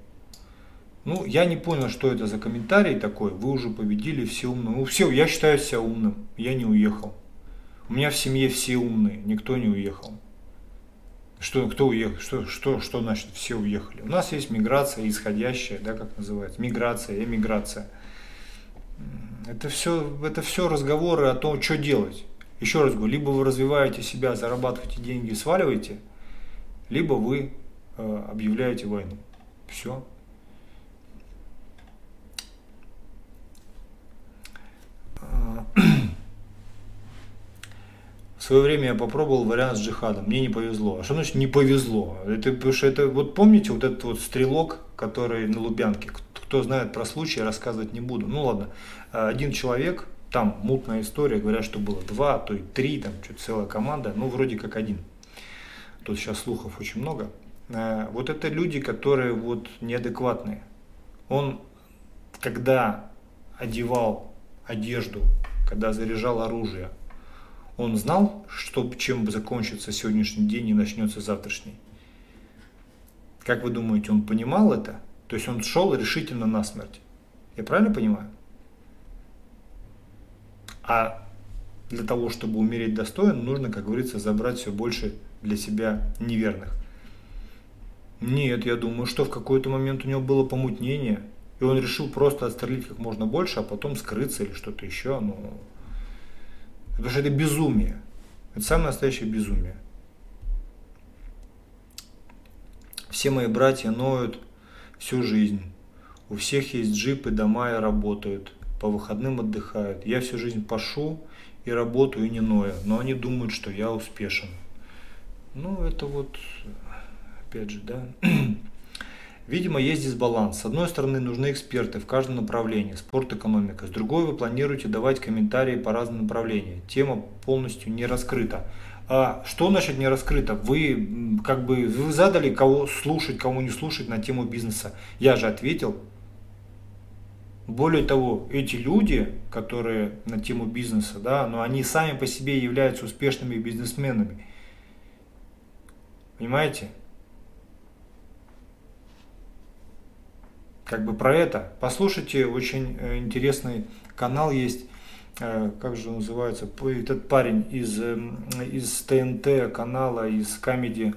Ну, 1.04 1.24
я 1.24 1.44
не 1.44 1.56
понял, 1.56 1.88
что 1.88 2.12
это 2.12 2.26
за 2.26 2.38
комментарий 2.38 2.98
такой. 2.98 3.30
Вы 3.30 3.50
уже 3.50 3.70
победили, 3.70 4.24
все 4.24 4.48
умные. 4.48 4.76
Ну, 4.76 4.84
все, 4.84 5.10
я 5.10 5.26
считаю 5.28 5.58
себя 5.58 5.80
умным. 5.80 6.26
Я 6.36 6.54
не 6.54 6.64
уехал. 6.64 7.14
У 7.88 7.94
меня 7.94 8.10
в 8.10 8.16
семье 8.16 8.48
все 8.48 8.76
умные, 8.76 9.16
никто 9.16 9.56
не 9.56 9.68
уехал. 9.68 10.12
Что, 11.38 11.68
кто 11.68 11.88
уехал? 11.88 12.18
Что, 12.18 12.46
что, 12.46 12.80
что 12.80 13.00
значит 13.00 13.30
все 13.32 13.56
уехали? 13.56 14.02
У 14.02 14.06
нас 14.06 14.32
есть 14.32 14.50
миграция 14.50 15.08
исходящая, 15.08 15.78
да, 15.78 15.94
как 15.94 16.16
называется, 16.16 16.60
миграция, 16.60 17.24
эмиграция. 17.24 17.88
Это 19.48 19.68
все, 19.68 20.18
это 20.24 20.42
все 20.42 20.68
разговоры 20.68 21.26
о 21.28 21.34
том, 21.34 21.62
что 21.62 21.78
делать. 21.78 22.26
Еще 22.60 22.82
раз 22.84 22.94
говорю, 22.94 23.12
либо 23.12 23.30
вы 23.30 23.44
развиваете 23.44 24.02
себя, 24.02 24.36
зарабатываете 24.36 25.00
деньги, 25.00 25.32
сваливаете, 25.32 25.98
либо 26.90 27.14
вы 27.14 27.52
э, 27.96 28.24
объявляете 28.30 28.86
войну. 28.86 29.16
Все. 29.66 30.04
В 38.36 38.42
свое 38.42 38.62
время 38.62 38.84
я 38.88 38.94
попробовал 38.94 39.44
вариант 39.44 39.78
с 39.78 39.80
джихадом, 39.80 40.26
мне 40.26 40.40
не 40.40 40.50
повезло. 40.50 40.98
А 41.00 41.04
что 41.04 41.14
значит 41.14 41.36
не 41.36 41.46
повезло? 41.46 42.18
Это, 42.26 42.52
потому 42.52 42.72
что 42.74 42.86
это, 42.86 43.06
вот 43.08 43.34
помните 43.34 43.72
вот 43.72 43.84
этот 43.84 44.04
вот 44.04 44.20
стрелок, 44.20 44.80
который 44.96 45.46
на 45.48 45.60
Лубянке, 45.60 46.10
кто 46.10 46.62
знает 46.62 46.92
про 46.92 47.06
случай, 47.06 47.40
рассказывать 47.40 47.94
не 47.94 48.00
буду. 48.00 48.26
Ну 48.26 48.42
ладно, 48.44 48.68
один 49.12 49.52
человек, 49.52 50.08
там 50.30 50.58
мутная 50.62 51.00
история, 51.00 51.38
говорят, 51.38 51.64
что 51.64 51.78
было 51.78 52.00
два, 52.02 52.38
то 52.38 52.54
и 52.54 52.62
три, 52.62 53.00
там 53.00 53.12
что-то 53.22 53.40
целая 53.40 53.66
команда, 53.66 54.12
ну 54.14 54.28
вроде 54.28 54.56
как 54.56 54.76
один. 54.76 54.98
Тут 56.04 56.18
сейчас 56.18 56.38
слухов 56.38 56.78
очень 56.80 57.00
много. 57.00 57.30
Э, 57.68 58.08
вот 58.12 58.30
это 58.30 58.48
люди, 58.48 58.80
которые 58.80 59.32
вот 59.32 59.68
неадекватные. 59.80 60.62
Он, 61.28 61.60
когда 62.40 63.10
одевал 63.58 64.32
одежду, 64.66 65.22
когда 65.68 65.92
заряжал 65.92 66.42
оружие, 66.42 66.90
он 67.76 67.96
знал, 67.96 68.46
что, 68.48 68.92
чем 68.94 69.28
закончится 69.30 69.90
сегодняшний 69.90 70.46
день 70.46 70.68
и 70.68 70.74
начнется 70.74 71.20
завтрашний? 71.20 71.74
Как 73.40 73.64
вы 73.64 73.70
думаете, 73.70 74.12
он 74.12 74.22
понимал 74.22 74.72
это? 74.72 75.00
То 75.28 75.36
есть 75.36 75.48
он 75.48 75.62
шел 75.62 75.94
решительно 75.94 76.46
на 76.46 76.62
смерть. 76.62 77.00
Я 77.56 77.64
правильно 77.64 77.92
понимаю? 77.92 78.28
А 80.90 81.22
для 81.88 82.02
того, 82.02 82.30
чтобы 82.30 82.58
умереть 82.58 82.94
достойно, 82.94 83.34
нужно, 83.34 83.70
как 83.70 83.84
говорится, 83.84 84.18
забрать 84.18 84.58
все 84.58 84.72
больше 84.72 85.14
для 85.40 85.56
себя 85.56 86.12
неверных. 86.18 86.74
Нет, 88.20 88.66
я 88.66 88.74
думаю, 88.74 89.06
что 89.06 89.24
в 89.24 89.30
какой-то 89.30 89.70
момент 89.70 90.04
у 90.04 90.08
него 90.08 90.20
было 90.20 90.44
помутнение, 90.44 91.22
и 91.60 91.64
он 91.64 91.78
решил 91.78 92.08
просто 92.10 92.46
отстрелить 92.46 92.88
как 92.88 92.98
можно 92.98 93.24
больше, 93.24 93.60
а 93.60 93.62
потом 93.62 93.94
скрыться 93.94 94.42
или 94.42 94.52
что-то 94.52 94.84
еще. 94.84 95.20
Ну, 95.20 95.60
Потому 96.90 97.08
что 97.08 97.20
это 97.20 97.30
безумие. 97.30 98.02
Это 98.56 98.64
самое 98.64 98.88
настоящее 98.88 99.30
безумие. 99.30 99.76
Все 103.10 103.30
мои 103.30 103.46
братья 103.46 103.92
ноют 103.92 104.40
всю 104.98 105.22
жизнь. 105.22 105.62
У 106.28 106.34
всех 106.34 106.74
есть 106.74 106.92
джипы, 106.96 107.30
дома 107.30 107.70
и 107.70 107.74
работают. 107.74 108.52
По 108.80 108.88
выходным 108.88 109.38
отдыхают. 109.38 110.06
Я 110.06 110.20
всю 110.20 110.38
жизнь 110.38 110.64
пашу 110.64 111.20
и 111.64 111.70
работаю, 111.70 112.26
и 112.26 112.30
не 112.30 112.40
ною, 112.40 112.72
но 112.84 112.98
они 112.98 113.14
думают, 113.14 113.52
что 113.52 113.70
я 113.70 113.92
успешен. 113.92 114.48
Ну, 115.54 115.84
это 115.84 116.06
вот, 116.06 116.36
опять 117.46 117.70
же, 117.70 117.80
да. 117.80 118.02
Видимо, 119.46 119.80
есть 119.80 120.04
дисбаланс. 120.04 120.60
С 120.60 120.64
одной 120.64 120.88
стороны, 120.88 121.20
нужны 121.20 121.50
эксперты 121.50 121.98
в 121.98 122.06
каждом 122.06 122.36
направлении, 122.36 122.94
спорт, 122.94 123.32
экономика. 123.32 123.86
С 123.86 123.90
другой, 123.90 124.24
вы 124.24 124.36
планируете 124.36 124.88
давать 124.88 125.20
комментарии 125.20 125.76
по 125.76 125.92
разным 125.92 126.22
направлениям. 126.22 126.80
Тема 126.88 127.24
полностью 127.44 127.92
не 127.92 128.06
раскрыта. 128.06 128.66
А 129.08 129.42
что 129.44 129.68
значит 129.68 129.98
не 129.98 130.06
раскрыто? 130.06 130.54
Вы 130.54 131.36
как 131.44 131.66
бы 131.66 131.86
вы 131.86 132.12
задали 132.12 132.54
кого 132.54 132.86
слушать, 132.86 133.38
кого 133.38 133.60
не 133.60 133.70
слушать 133.70 134.08
на 134.08 134.18
тему 134.18 134.44
бизнеса. 134.44 134.94
Я 135.18 135.34
же 135.34 135.48
ответил. 135.48 135.96
Более 137.70 138.04
того, 138.04 138.48
эти 138.50 138.76
люди, 138.76 139.32
которые 139.50 140.12
на 140.26 140.40
тему 140.40 140.66
бизнеса, 140.66 141.18
да, 141.18 141.46
но 141.46 141.62
они 141.62 141.82
сами 141.82 142.16
по 142.16 142.26
себе 142.26 142.58
являются 142.58 143.04
успешными 143.04 143.56
бизнесменами. 143.56 144.44
Понимаете? 146.38 146.88
как 150.90 151.04
бы 151.04 151.14
про 151.14 151.36
это. 151.36 151.72
Послушайте, 151.78 152.46
очень 152.46 152.96
э, 152.98 153.18
интересный 153.18 153.84
канал 154.16 154.50
есть, 154.50 154.86
э, 155.38 155.70
как 155.80 155.94
же 155.94 156.10
называется, 156.10 156.66
этот 156.66 157.28
парень 157.28 157.64
из, 157.70 158.00
эм, 158.02 158.44
из 158.72 159.00
ТНТ 159.02 159.72
канала, 159.72 160.28
из 160.28 160.58
комедии 160.58 161.14
а, 161.14 161.16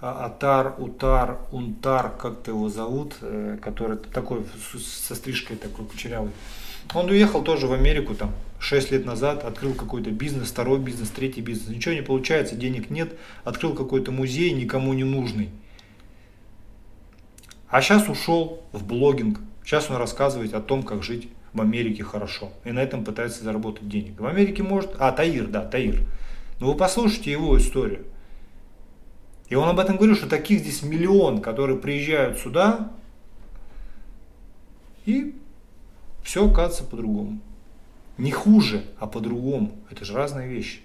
Атар, 0.00 0.74
Утар, 0.78 1.38
Унтар, 1.52 2.10
как-то 2.16 2.50
его 2.50 2.68
зовут, 2.68 3.14
э, 3.22 3.56
который 3.62 3.96
такой 3.96 4.44
со 4.78 5.14
стрижкой 5.14 5.56
такой 5.56 5.86
кучерявый. 5.86 6.32
Он 6.94 7.06
уехал 7.08 7.42
тоже 7.42 7.66
в 7.66 7.72
Америку 7.72 8.14
там 8.14 8.32
6 8.60 8.92
лет 8.92 9.06
назад, 9.06 9.44
открыл 9.44 9.74
какой-то 9.74 10.10
бизнес, 10.10 10.48
второй 10.48 10.78
бизнес, 10.78 11.08
третий 11.10 11.40
бизнес. 11.40 11.74
Ничего 11.74 11.94
не 11.94 12.02
получается, 12.02 12.56
денег 12.56 12.90
нет, 12.90 13.14
открыл 13.44 13.74
какой-то 13.74 14.12
музей, 14.12 14.52
никому 14.52 14.92
не 14.92 15.04
нужный. 15.04 15.50
А 17.68 17.80
сейчас 17.80 18.08
ушел 18.08 18.62
в 18.72 18.84
блогинг. 18.86 19.40
Сейчас 19.64 19.90
он 19.90 19.96
рассказывает 19.96 20.54
о 20.54 20.60
том, 20.60 20.82
как 20.82 21.02
жить 21.02 21.28
в 21.52 21.60
Америке 21.60 22.04
хорошо. 22.04 22.52
И 22.64 22.70
на 22.70 22.80
этом 22.80 23.04
пытается 23.04 23.42
заработать 23.42 23.88
денег. 23.88 24.20
В 24.20 24.26
Америке 24.26 24.62
может... 24.62 24.94
А, 24.98 25.10
Таир, 25.10 25.48
да, 25.48 25.62
Таир. 25.62 26.02
Но 26.60 26.68
вы 26.70 26.76
послушайте 26.76 27.32
его 27.32 27.58
историю. 27.58 28.04
И 29.48 29.54
он 29.54 29.68
об 29.68 29.78
этом 29.78 29.96
говорил, 29.96 30.16
что 30.16 30.28
таких 30.28 30.60
здесь 30.60 30.82
миллион, 30.82 31.40
которые 31.40 31.78
приезжают 31.78 32.38
сюда, 32.38 32.90
и 35.04 35.38
все 36.22 36.48
оказывается 36.48 36.84
по-другому. 36.84 37.38
Не 38.18 38.32
хуже, 38.32 38.84
а 38.98 39.06
по-другому. 39.06 39.72
Это 39.90 40.04
же 40.04 40.14
разные 40.14 40.48
вещи. 40.48 40.80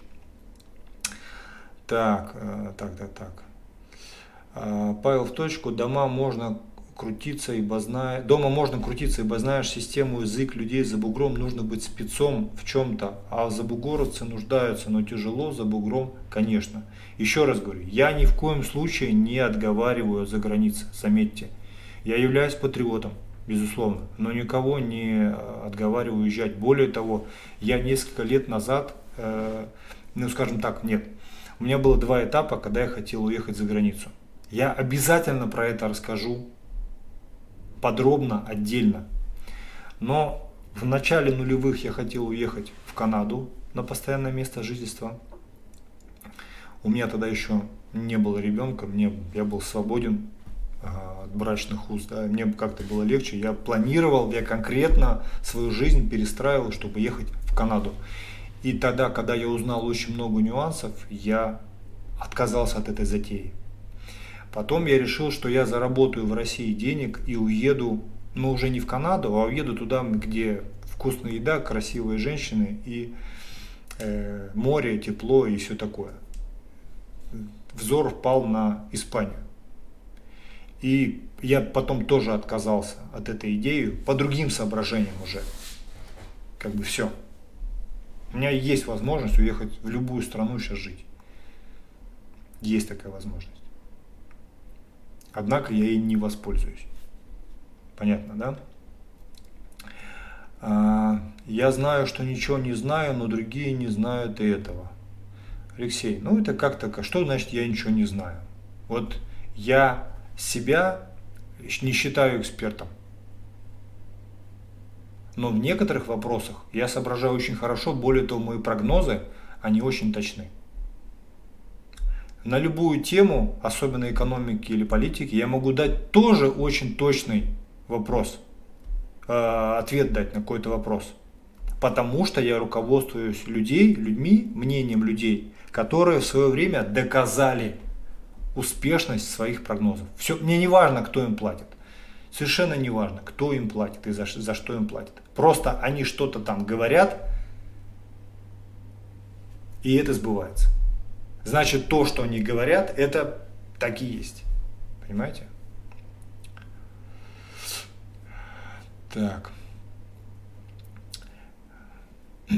Так, 1.87 2.31
э, 2.35 2.73
так, 2.77 2.95
так, 2.97 3.13
так. 3.13 3.43
А, 4.53 4.93
Павел 4.95 5.25
в 5.25 5.31
точку. 5.31 5.71
Дома 5.71 6.07
можно 6.07 6.59
крутиться, 7.01 7.53
ибо 7.53 7.79
зная... 7.79 8.21
Дома 8.21 8.49
можно 8.49 8.79
крутиться, 8.79 9.21
ибо 9.21 9.39
знаешь 9.39 9.69
систему, 9.69 10.21
язык 10.21 10.53
людей 10.53 10.83
за 10.83 10.97
бугром, 10.97 11.33
нужно 11.33 11.63
быть 11.63 11.83
спецом 11.83 12.51
в 12.55 12.63
чем-то, 12.63 13.15
а 13.31 13.49
забугоровцы 13.49 14.23
нуждаются, 14.23 14.91
но 14.91 15.01
тяжело 15.01 15.51
за 15.51 15.63
бугром, 15.63 16.13
конечно. 16.29 16.85
Еще 17.17 17.45
раз 17.45 17.59
говорю, 17.59 17.81
я 17.81 18.11
ни 18.13 18.25
в 18.25 18.35
коем 18.35 18.63
случае 18.63 19.13
не 19.13 19.39
отговариваю 19.39 20.27
за 20.27 20.37
границей, 20.37 20.85
заметьте. 20.93 21.47
Я 22.03 22.17
являюсь 22.17 22.53
патриотом, 22.53 23.13
безусловно, 23.47 24.01
но 24.19 24.31
никого 24.31 24.77
не 24.77 25.23
э, 25.23 25.65
отговариваю 25.65 26.21
уезжать. 26.21 26.55
Более 26.55 26.87
того, 26.87 27.25
я 27.61 27.81
несколько 27.81 28.21
лет 28.21 28.47
назад, 28.47 28.93
э, 29.17 29.65
ну 30.13 30.29
скажем 30.29 30.61
так, 30.61 30.83
нет, 30.83 31.03
у 31.59 31.63
меня 31.63 31.79
было 31.79 31.97
два 31.97 32.23
этапа, 32.23 32.57
когда 32.57 32.81
я 32.83 32.87
хотел 32.87 33.23
уехать 33.23 33.57
за 33.57 33.63
границу. 33.63 34.09
Я 34.51 34.71
обязательно 34.71 35.47
про 35.47 35.65
это 35.65 35.87
расскажу 35.87 36.45
подробно, 37.81 38.45
отдельно. 38.47 39.07
Но 39.99 40.51
в 40.75 40.85
начале 40.85 41.35
нулевых 41.35 41.83
я 41.83 41.91
хотел 41.91 42.27
уехать 42.27 42.71
в 42.85 42.93
Канаду 42.93 43.49
на 43.73 43.83
постоянное 43.83 44.31
место 44.31 44.63
жительства. 44.63 45.19
У 46.83 46.89
меня 46.89 47.07
тогда 47.07 47.27
еще 47.27 47.61
не 47.93 48.17
было 48.17 48.39
ребенка, 48.39 48.87
мне, 48.87 49.13
я 49.33 49.43
был 49.43 49.61
свободен 49.61 50.29
э, 50.81 50.87
от 51.23 51.35
брачных 51.35 51.91
уз, 51.91 52.05
да, 52.05 52.23
мне 52.23 52.45
как-то 52.45 52.83
было 52.83 53.03
легче. 53.03 53.39
Я 53.39 53.53
планировал, 53.53 54.31
я 54.31 54.41
конкретно 54.41 55.23
свою 55.43 55.71
жизнь 55.71 56.09
перестраивал, 56.09 56.71
чтобы 56.71 56.99
ехать 56.99 57.27
в 57.43 57.55
Канаду. 57.55 57.93
И 58.63 58.73
тогда, 58.73 59.09
когда 59.09 59.35
я 59.35 59.47
узнал 59.47 59.85
очень 59.85 60.13
много 60.13 60.41
нюансов, 60.41 60.91
я 61.09 61.61
отказался 62.19 62.77
от 62.77 62.89
этой 62.89 63.05
затеи. 63.05 63.53
Потом 64.51 64.85
я 64.85 64.99
решил, 64.99 65.31
что 65.31 65.47
я 65.47 65.65
заработаю 65.65 66.25
в 66.25 66.33
России 66.33 66.73
денег 66.73 67.21
и 67.25 67.37
уеду, 67.37 68.03
но 68.35 68.51
уже 68.51 68.69
не 68.69 68.79
в 68.79 68.85
Канаду, 68.85 69.33
а 69.35 69.45
уеду 69.45 69.75
туда, 69.75 70.03
где 70.03 70.63
вкусная 70.83 71.33
еда, 71.33 71.59
красивые 71.59 72.19
женщины 72.19 72.79
и 72.85 73.13
э, 73.99 74.49
море, 74.53 74.99
тепло 74.99 75.47
и 75.47 75.55
все 75.55 75.75
такое. 75.75 76.13
Взор 77.73 78.09
впал 78.09 78.45
на 78.45 78.85
Испанию. 78.91 79.39
И 80.81 81.23
я 81.41 81.61
потом 81.61 82.05
тоже 82.05 82.33
отказался 82.33 82.95
от 83.13 83.29
этой 83.29 83.55
идеи 83.55 83.89
по 83.89 84.13
другим 84.13 84.49
соображениям 84.49 85.15
уже. 85.23 85.41
Как 86.59 86.73
бы 86.73 86.83
все. 86.83 87.11
У 88.33 88.37
меня 88.37 88.49
есть 88.49 88.85
возможность 88.85 89.39
уехать 89.39 89.79
в 89.81 89.89
любую 89.89 90.23
страну 90.23 90.59
сейчас 90.59 90.77
жить. 90.77 91.05
Есть 92.61 92.89
такая 92.89 93.11
возможность. 93.11 93.60
Однако 95.33 95.73
я 95.73 95.85
ей 95.85 95.97
не 95.97 96.15
воспользуюсь. 96.15 96.85
Понятно, 97.97 98.33
да? 98.35 98.59
А, 100.59 101.21
я 101.45 101.71
знаю, 101.71 102.07
что 102.07 102.23
ничего 102.23 102.57
не 102.57 102.73
знаю, 102.73 103.15
но 103.15 103.27
другие 103.27 103.73
не 103.73 103.87
знают 103.87 104.39
и 104.39 104.47
этого. 104.47 104.91
Алексей, 105.77 106.19
ну 106.21 106.39
это 106.39 106.53
как-то, 106.53 107.01
что 107.03 107.23
значит 107.25 107.49
я 107.49 107.67
ничего 107.67 107.91
не 107.91 108.05
знаю? 108.05 108.39
Вот 108.87 109.17
я 109.55 110.07
себя 110.37 111.09
не 111.81 111.91
считаю 111.91 112.41
экспертом. 112.41 112.87
Но 115.35 115.49
в 115.49 115.57
некоторых 115.57 116.07
вопросах 116.07 116.65
я 116.73 116.87
соображаю 116.87 117.33
очень 117.33 117.55
хорошо, 117.55 117.93
более 117.93 118.27
того, 118.27 118.41
мои 118.41 118.59
прогнозы, 118.59 119.21
они 119.61 119.81
очень 119.81 120.11
точны. 120.11 120.49
На 122.43 122.57
любую 122.57 123.01
тему, 123.01 123.59
особенно 123.61 124.09
экономики 124.09 124.71
или 124.71 124.83
политики, 124.83 125.35
я 125.35 125.45
могу 125.45 125.73
дать 125.73 126.11
тоже 126.11 126.49
очень 126.49 126.95
точный 126.95 127.45
вопрос, 127.87 128.39
э, 129.27 129.75
ответ 129.77 130.11
дать 130.11 130.33
на 130.33 130.41
какой-то 130.41 130.69
вопрос. 130.69 131.13
Потому 131.79 132.25
что 132.25 132.41
я 132.41 132.57
руководствуюсь 132.57 133.45
людей, 133.47 133.93
людьми, 133.93 134.51
мнением 134.55 135.03
людей, 135.03 135.53
которые 135.69 136.19
в 136.19 136.25
свое 136.25 136.47
время 136.47 136.83
доказали 136.83 137.75
успешность 138.55 139.29
своих 139.29 139.63
прогнозов. 139.63 140.07
Все, 140.17 140.35
мне 140.35 140.57
не 140.57 140.67
важно, 140.67 141.03
кто 141.03 141.23
им 141.23 141.35
платит. 141.35 141.67
Совершенно 142.31 142.73
не 142.73 142.89
важно, 142.89 143.21
кто 143.23 143.53
им 143.53 143.69
платит 143.69 144.07
и 144.07 144.11
за, 144.11 144.25
за 144.25 144.55
что 144.55 144.73
им 144.73 144.87
платит. 144.87 145.13
Просто 145.35 145.79
они 145.79 146.05
что-то 146.05 146.39
там 146.39 146.65
говорят, 146.65 147.21
и 149.83 149.95
это 149.95 150.13
сбывается 150.13 150.69
значит 151.51 151.89
то, 151.89 152.05
что 152.05 152.23
они 152.23 152.39
говорят, 152.39 152.97
это 152.97 153.45
так 153.77 154.01
и 154.01 154.05
есть. 154.05 154.43
Понимаете? 155.05 155.43
Так. 159.13 159.51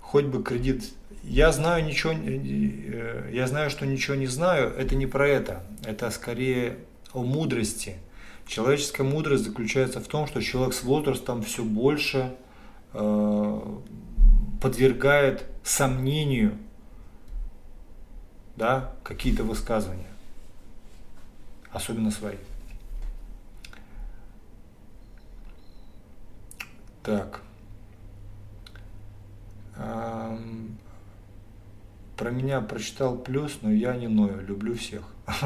Хоть 0.00 0.26
бы 0.26 0.42
кредит. 0.42 0.84
Я 1.22 1.50
знаю 1.52 1.84
ничего, 1.84 2.12
э, 2.12 3.30
я 3.32 3.46
знаю, 3.46 3.70
что 3.70 3.86
ничего 3.86 4.16
не 4.16 4.26
знаю. 4.26 4.74
Это 4.76 4.94
не 4.94 5.06
про 5.06 5.26
это. 5.26 5.62
Это 5.84 6.10
скорее 6.10 6.76
о 7.14 7.22
мудрости. 7.22 7.96
Человеческая 8.46 9.04
мудрость 9.04 9.44
заключается 9.44 10.00
в 10.00 10.08
том, 10.08 10.26
что 10.26 10.42
человек 10.42 10.74
с 10.74 10.82
возрастом 10.82 11.42
все 11.42 11.64
больше 11.64 12.34
э, 12.92 13.60
подвергает 14.60 15.46
сомнению 15.64 16.58
да, 18.60 18.92
какие-то 19.02 19.42
высказывания, 19.42 20.12
особенно 21.72 22.10
свои. 22.10 22.36
Так. 27.02 27.40
Про 32.18 32.30
меня 32.30 32.60
прочитал 32.60 33.16
плюс, 33.16 33.60
но 33.62 33.72
я 33.72 33.96
не 33.96 34.08
ною, 34.08 34.44
люблю 34.46 34.76
всех. 34.76 35.02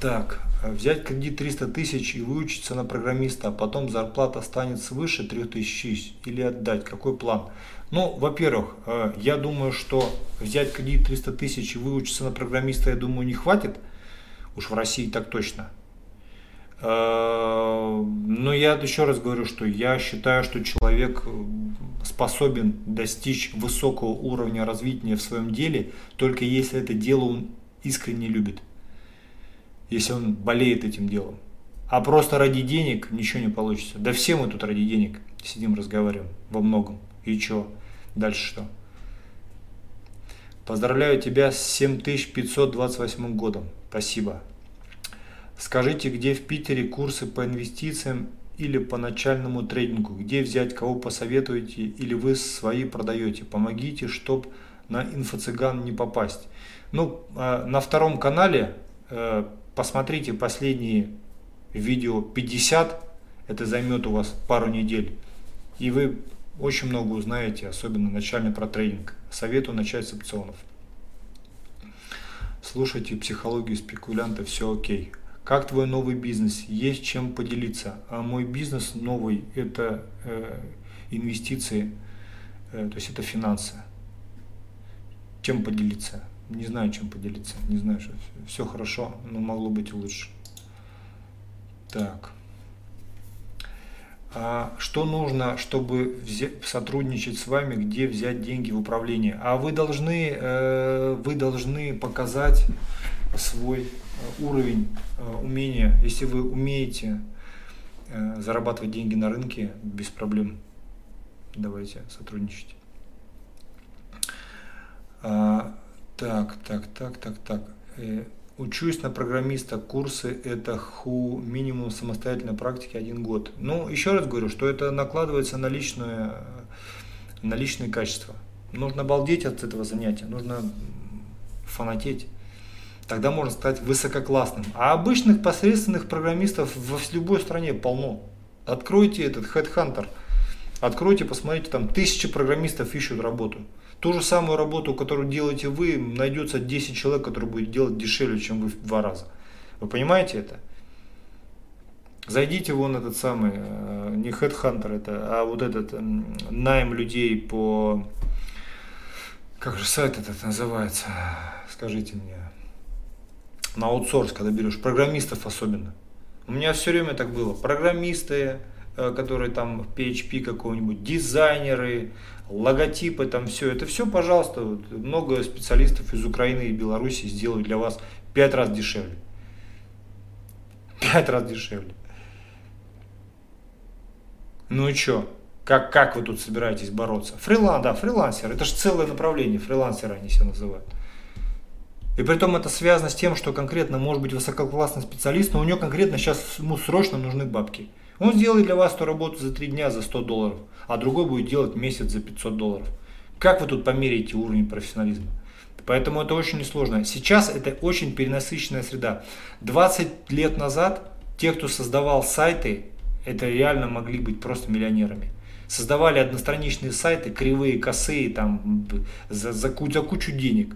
Так, 0.00 0.40
взять 0.62 1.04
кредит 1.04 1.36
300 1.38 1.66
тысяч 1.68 2.14
и 2.14 2.22
выучиться 2.22 2.76
на 2.76 2.84
программиста, 2.84 3.48
а 3.48 3.50
потом 3.50 3.90
зарплата 3.90 4.40
станет 4.40 4.80
свыше 4.80 5.26
3000 5.26 6.14
или 6.26 6.42
отдать? 6.42 6.84
Какой 6.84 7.16
план? 7.16 7.50
Ну, 7.90 8.16
во-первых, 8.16 8.76
э, 8.86 9.12
я 9.16 9.36
думаю, 9.36 9.72
что 9.72 10.14
взять 10.38 10.72
кредит 10.72 11.06
300 11.06 11.32
тысяч 11.32 11.74
и 11.74 11.78
выучиться 11.78 12.22
на 12.22 12.30
программиста, 12.30 12.90
я 12.90 12.96
думаю, 12.96 13.26
не 13.26 13.34
хватит. 13.34 13.80
Уж 14.56 14.70
в 14.70 14.74
России 14.74 15.10
так 15.10 15.28
точно. 15.28 15.70
Э, 16.80 18.04
но 18.26 18.52
я 18.52 18.74
еще 18.74 19.04
раз 19.04 19.18
говорю, 19.18 19.44
что 19.44 19.64
я 19.64 19.98
считаю, 19.98 20.44
что 20.44 20.62
человек 20.62 21.24
способен 22.04 22.78
достичь 22.86 23.52
высокого 23.54 24.10
уровня 24.10 24.64
развития 24.64 25.16
в 25.16 25.22
своем 25.22 25.52
деле, 25.52 25.90
только 26.16 26.44
если 26.44 26.80
это 26.80 26.94
дело 26.94 27.24
он 27.24 27.48
искренне 27.82 28.28
любит. 28.28 28.62
Если 29.88 30.12
он 30.12 30.34
болеет 30.34 30.84
этим 30.84 31.08
делом. 31.08 31.36
А 31.88 32.00
просто 32.00 32.38
ради 32.38 32.62
денег 32.62 33.10
ничего 33.10 33.40
не 33.42 33.48
получится. 33.48 33.98
Да 33.98 34.12
все 34.12 34.36
мы 34.36 34.46
тут 34.46 34.62
ради 34.62 34.84
денег 34.84 35.20
сидим, 35.42 35.74
разговариваем 35.74 36.28
во 36.50 36.60
многом. 36.60 37.00
И 37.24 37.36
что? 37.38 37.68
Дальше 38.20 38.46
что? 38.48 38.66
Поздравляю 40.66 41.18
тебя 41.20 41.50
с 41.50 41.58
7528 41.58 43.34
годом. 43.34 43.64
Спасибо. 43.88 44.42
Скажите, 45.56 46.10
где 46.10 46.34
в 46.34 46.42
Питере 46.42 46.84
курсы 46.84 47.24
по 47.24 47.46
инвестициям 47.46 48.28
или 48.58 48.76
по 48.76 48.98
начальному 48.98 49.62
трейдингу? 49.62 50.12
Где 50.16 50.42
взять, 50.42 50.74
кого 50.74 50.96
посоветуете 50.96 51.82
или 51.82 52.12
вы 52.12 52.36
свои 52.36 52.84
продаете? 52.84 53.46
Помогите, 53.46 54.06
чтобы 54.06 54.50
на 54.90 55.02
инфо-цыган 55.02 55.82
не 55.82 55.92
попасть. 55.92 56.46
Ну, 56.92 57.22
а, 57.36 57.64
на 57.64 57.80
втором 57.80 58.18
канале 58.18 58.74
э, 59.08 59.44
посмотрите 59.74 60.34
последние 60.34 61.08
видео 61.72 62.20
50, 62.20 63.02
это 63.48 63.64
займет 63.64 64.06
у 64.06 64.12
вас 64.12 64.28
пару 64.46 64.68
недель, 64.68 65.16
и 65.78 65.90
вы 65.90 66.18
очень 66.60 66.88
много 66.88 67.12
узнаете, 67.12 67.68
особенно 67.68 68.10
начальный 68.10 68.52
про 68.52 68.66
трейдинг. 68.66 69.14
Советую 69.30 69.76
начать 69.76 70.06
с 70.06 70.12
опционов. 70.12 70.56
Слушайте 72.62 73.16
психологию 73.16 73.76
спекулянта, 73.76 74.44
все 74.44 74.72
окей. 74.72 75.12
Как 75.44 75.66
твой 75.66 75.86
новый 75.86 76.14
бизнес? 76.14 76.60
Есть 76.68 77.02
чем 77.02 77.32
поделиться. 77.32 77.96
А 78.08 78.22
мой 78.22 78.44
бизнес 78.44 78.94
новый– 78.94 79.44
это 79.54 80.06
э, 80.24 80.60
инвестиции, 81.10 81.92
э, 82.72 82.88
то 82.88 82.94
есть 82.96 83.10
это 83.10 83.22
финансы. 83.22 83.74
Чем 85.42 85.64
поделиться? 85.64 86.22
Не 86.50 86.66
знаю, 86.66 86.92
чем 86.92 87.08
поделиться. 87.08 87.54
Не 87.68 87.78
знаю, 87.78 88.00
что 88.00 88.12
все 88.46 88.66
хорошо, 88.66 89.16
но 89.30 89.40
могло 89.40 89.70
быть 89.70 89.92
лучше. 89.92 90.28
Так. 91.88 92.32
А 94.32 94.72
что 94.78 95.04
нужно, 95.04 95.58
чтобы 95.58 96.20
сотрудничать 96.64 97.38
с 97.38 97.48
вами, 97.48 97.74
где 97.74 98.06
взять 98.06 98.42
деньги 98.42 98.70
в 98.70 98.78
управление? 98.78 99.40
А 99.42 99.56
вы 99.56 99.72
должны, 99.72 100.30
э, 100.30 101.14
вы 101.14 101.34
должны 101.34 101.98
показать 101.98 102.64
свой 103.36 103.80
э, 103.80 104.42
уровень 104.42 104.88
э, 105.18 105.34
умения. 105.42 105.98
Если 106.02 106.26
вы 106.26 106.48
умеете 106.48 107.20
зарабатывать 108.38 108.90
деньги 108.90 109.14
на 109.14 109.28
рынке 109.30 109.70
без 109.84 110.08
проблем, 110.08 110.58
давайте 111.54 112.02
сотрудничать. 112.08 112.74
А, 115.22 115.76
так, 116.16 116.56
так, 116.66 116.88
так, 116.88 117.18
так, 117.18 117.38
так. 117.38 117.62
Учусь 118.60 119.00
на 119.00 119.08
программиста, 119.08 119.78
курсы 119.78 120.38
это 120.44 120.76
ху 120.76 121.40
минимум 121.42 121.90
самостоятельной 121.90 122.52
практики 122.52 122.94
один 122.94 123.22
год. 123.22 123.52
Ну, 123.56 123.88
еще 123.88 124.12
раз 124.12 124.26
говорю, 124.26 124.50
что 124.50 124.68
это 124.68 124.90
накладывается 124.90 125.56
на 125.56 125.68
личное, 125.68 126.34
на 127.40 127.54
личные 127.54 127.88
качества. 127.90 128.34
Нужно 128.74 129.00
обалдеть 129.00 129.46
от 129.46 129.64
этого 129.64 129.84
занятия, 129.84 130.26
нужно 130.26 130.60
фанатеть. 131.64 132.26
Тогда 133.08 133.30
можно 133.30 133.50
стать 133.50 133.80
высококлассным. 133.80 134.66
А 134.74 134.92
обычных 134.92 135.42
посредственных 135.42 136.06
программистов 136.06 136.76
в 136.76 137.14
любой 137.14 137.40
стране 137.40 137.72
полно. 137.72 138.28
Откройте 138.66 139.22
этот 139.22 139.46
Headhunter, 139.46 140.06
откройте, 140.82 141.24
посмотрите, 141.24 141.70
там 141.70 141.88
тысячи 141.88 142.28
программистов 142.28 142.94
ищут 142.94 143.20
работу. 143.20 143.60
Ту 144.00 144.14
же 144.14 144.22
самую 144.22 144.56
работу, 144.56 144.94
которую 144.94 145.28
делаете 145.28 145.68
вы, 145.68 145.98
найдется 145.98 146.58
10 146.58 146.96
человек, 146.96 147.24
которые 147.24 147.50
будут 147.50 147.70
делать 147.70 147.98
дешевле, 147.98 148.40
чем 148.40 148.60
вы 148.60 148.68
в 148.68 148.82
два 148.82 149.02
раза. 149.02 149.26
Вы 149.78 149.88
понимаете 149.88 150.38
это? 150.38 150.58
Зайдите 152.26 152.72
вон 152.72 152.96
этот 152.96 153.16
самый, 153.16 153.52
э, 153.54 154.14
не 154.16 154.30
Headhunter 154.30 154.96
это, 154.96 155.40
а 155.40 155.44
вот 155.44 155.62
этот 155.62 155.94
найм 156.50 156.94
людей 156.94 157.36
по... 157.40 158.06
Как 159.58 159.76
же 159.76 159.84
сайт 159.84 160.16
этот 160.16 160.42
называется? 160.42 161.06
Скажите 161.70 162.14
мне. 162.14 162.36
На 163.76 163.88
аутсорс, 163.88 164.32
когда 164.32 164.50
берешь, 164.50 164.80
программистов 164.80 165.46
особенно. 165.46 165.92
У 166.46 166.52
меня 166.52 166.72
все 166.72 166.92
время 166.92 167.12
так 167.14 167.32
было. 167.34 167.52
Программисты, 167.52 168.60
которые 168.96 169.50
там 169.50 169.86
PHP 169.96 170.40
какого-нибудь, 170.40 171.02
дизайнеры, 171.02 172.12
логотипы, 172.48 173.26
там 173.26 173.46
все. 173.46 173.70
Это 173.70 173.86
все, 173.86 174.06
пожалуйста, 174.06 174.62
вот, 174.62 174.90
много 174.90 175.42
специалистов 175.42 176.12
из 176.12 176.24
Украины 176.24 176.62
и 176.62 176.72
Беларуси 176.72 177.26
сделают 177.26 177.66
для 177.66 177.76
вас 177.78 178.00
пять 178.34 178.54
раз 178.54 178.70
дешевле. 178.70 179.16
Пять 181.00 181.28
раз 181.28 181.44
дешевле. 181.44 181.94
Ну 184.68 184.88
и 184.88 184.94
что? 184.94 185.28
Как, 185.64 185.92
как 185.92 186.16
вы 186.16 186.22
тут 186.22 186.40
собираетесь 186.40 186.90
бороться? 186.90 187.36
Фрилан, 187.38 187.82
да, 187.82 187.94
фрилансер. 187.94 188.50
Это 188.50 188.64
же 188.64 188.74
целое 188.74 189.06
направление, 189.06 189.58
фрилансеры 189.58 190.16
они 190.16 190.28
себя 190.28 190.46
называют. 190.46 190.86
И 192.18 192.22
при 192.22 192.34
этом 192.34 192.56
это 192.56 192.68
связано 192.68 193.08
с 193.08 193.14
тем, 193.14 193.36
что 193.36 193.52
конкретно 193.52 193.98
может 193.98 194.22
быть 194.22 194.32
высококлассный 194.32 195.02
специалист, 195.02 195.52
но 195.52 195.60
у 195.60 195.64
него 195.64 195.78
конкретно 195.78 196.18
сейчас 196.18 196.58
ему 196.58 196.76
срочно 196.76 197.18
нужны 197.18 197.44
бабки. 197.44 197.88
Он 198.20 198.34
сделает 198.34 198.66
для 198.66 198.76
вас 198.76 198.94
эту 198.94 199.06
работу 199.06 199.38
за 199.38 199.50
3 199.50 199.66
дня 199.68 199.90
за 199.90 200.02
100 200.02 200.22
долларов, 200.22 200.58
а 200.86 200.98
другой 200.98 201.24
будет 201.24 201.48
делать 201.48 201.74
месяц 201.74 202.10
за 202.10 202.20
500 202.20 202.56
долларов. 202.56 202.86
Как 203.38 203.62
вы 203.62 203.66
тут 203.66 203.82
померяете 203.82 204.36
уровень 204.36 204.68
профессионализма? 204.68 205.26
Поэтому 205.86 206.20
это 206.20 206.34
очень 206.34 206.58
несложно. 206.58 207.04
Сейчас 207.06 207.48
это 207.48 207.70
очень 207.80 208.14
перенасыщенная 208.14 208.82
среда. 208.82 209.24
20 209.62 210.30
лет 210.30 210.58
назад 210.58 211.10
те, 211.38 211.52
кто 211.52 211.66
создавал 211.66 212.22
сайты, 212.22 212.84
это 213.24 213.48
реально 213.48 213.88
могли 213.88 214.18
быть 214.18 214.38
просто 214.40 214.70
миллионерами. 214.70 215.30
Создавали 215.66 216.18
одностраничные 216.18 216.92
сайты, 216.92 217.30
кривые, 217.30 217.78
косые, 217.78 218.28
там, 218.28 218.86
за, 219.30 219.52
за, 219.52 219.70
за 219.70 220.02
кучу 220.02 220.32
денег. 220.32 220.74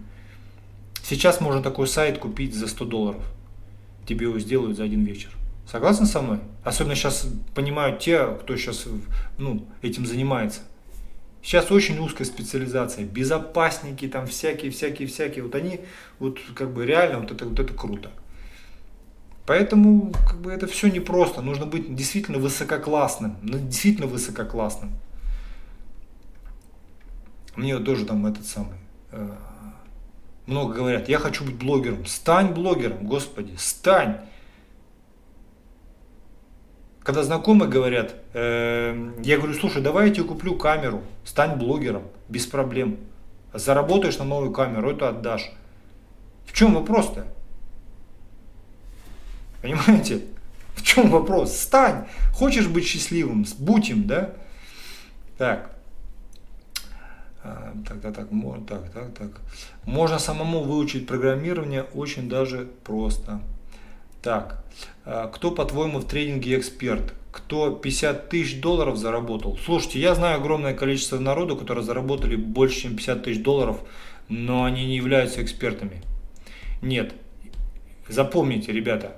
Сейчас 1.03 1.39
можно 1.39 1.61
такой 1.61 1.87
сайт 1.87 2.17
купить 2.17 2.55
за 2.55 2.67
100 2.67 2.85
долларов. 2.85 3.23
Тебе 4.07 4.25
его 4.25 4.39
сделают 4.39 4.77
за 4.77 4.85
один 4.85 5.03
вечер. 5.03 5.29
Согласны 5.69 6.05
со 6.05 6.21
мной? 6.21 6.39
Особенно 6.63 6.95
сейчас 6.95 7.27
понимают 7.53 7.99
те, 7.99 8.27
кто 8.27 8.55
сейчас 8.55 8.85
ну, 9.37 9.67
этим 9.81 10.05
занимается. 10.05 10.61
Сейчас 11.41 11.69
очень 11.71 11.99
узкая 11.99 12.25
специализация, 12.25 13.05
безопасники 13.05 14.07
там 14.07 14.25
всякие, 14.25 14.71
всякие, 14.71 15.07
всякие. 15.07 15.43
Вот 15.43 15.53
они, 15.53 15.81
вот 16.17 16.39
как 16.55 16.73
бы 16.73 16.85
реально, 16.85 17.19
вот 17.19 17.31
это, 17.31 17.45
вот 17.45 17.59
это 17.59 17.73
круто. 17.73 18.11
Поэтому 19.45 20.11
как 20.27 20.41
бы 20.41 20.51
это 20.51 20.65
все 20.65 20.87
непросто. 20.87 21.41
Нужно 21.41 21.67
быть 21.67 21.95
действительно 21.95 22.39
высококлассным. 22.39 23.37
Ну, 23.43 23.59
действительно 23.59 24.07
высококлассным. 24.07 24.91
Мне 27.55 27.75
вот 27.77 27.85
тоже 27.85 28.05
там 28.05 28.25
этот 28.25 28.45
самый. 28.45 28.77
Э, 29.11 29.35
много 30.47 30.73
говорят, 30.73 31.09
я 31.09 31.19
хочу 31.19 31.45
быть 31.45 31.55
блогером. 31.55 32.05
Стань 32.05 32.53
блогером, 32.53 33.05
господи, 33.05 33.53
стань 33.57 34.17
когда 37.05 37.21
знакомые 37.21 37.69
говорят, 37.69 38.15
э, 38.33 39.11
я 39.23 39.37
говорю, 39.37 39.53
слушай, 39.53 39.79
давай 39.79 40.07
я 40.07 40.13
тебе 40.13 40.23
куплю 40.23 40.55
камеру, 40.57 41.03
стань 41.23 41.55
блогером, 41.55 42.01
без 42.29 42.47
проблем. 42.47 42.97
Заработаешь 43.53 44.17
на 44.17 44.25
новую 44.25 44.51
камеру, 44.51 44.89
это 44.89 45.09
отдашь. 45.09 45.51
В 46.47 46.53
чем 46.53 46.73
вопрос-то? 46.73 47.27
Понимаете? 49.61 50.23
В 50.73 50.81
чем 50.81 51.11
вопрос? 51.11 51.55
Стань! 51.55 52.07
Хочешь 52.33 52.67
быть 52.67 52.87
счастливым? 52.87 53.45
Будь 53.59 53.87
им, 53.89 54.07
да? 54.07 54.33
Так. 55.37 55.75
А, 57.43 57.71
так, 57.87 58.01
так, 58.01 58.15
так, 58.15 58.29
так, 58.67 58.91
так, 58.91 59.13
так. 59.13 59.29
Можно 59.83 60.17
самому 60.17 60.63
выучить 60.63 61.05
программирование 61.05 61.83
очень 61.83 62.27
даже 62.27 62.67
просто. 62.83 63.41
Так, 64.25 64.57
а, 65.05 65.27
кто, 65.27 65.51
по-твоему, 65.51 65.99
в 65.99 66.07
трейдинге 66.07 66.57
эксперт? 66.57 67.13
Кто 67.31 67.69
50 67.69 68.27
тысяч 68.27 68.59
долларов 68.59 68.97
заработал? 68.97 69.55
Слушайте, 69.63 69.99
я 69.99 70.15
знаю 70.15 70.37
огромное 70.37 70.73
количество 70.73 71.19
народу, 71.19 71.55
которые 71.55 71.83
заработали 71.83 72.35
больше, 72.35 72.81
чем 72.81 72.95
50 72.95 73.23
тысяч 73.23 73.43
долларов, 73.43 73.81
но 74.27 74.63
они 74.63 74.87
не 74.87 74.95
являются 74.95 75.43
экспертами. 75.43 76.01
Нет. 76.81 77.13
Запомните, 78.09 78.71
ребята, 78.71 79.15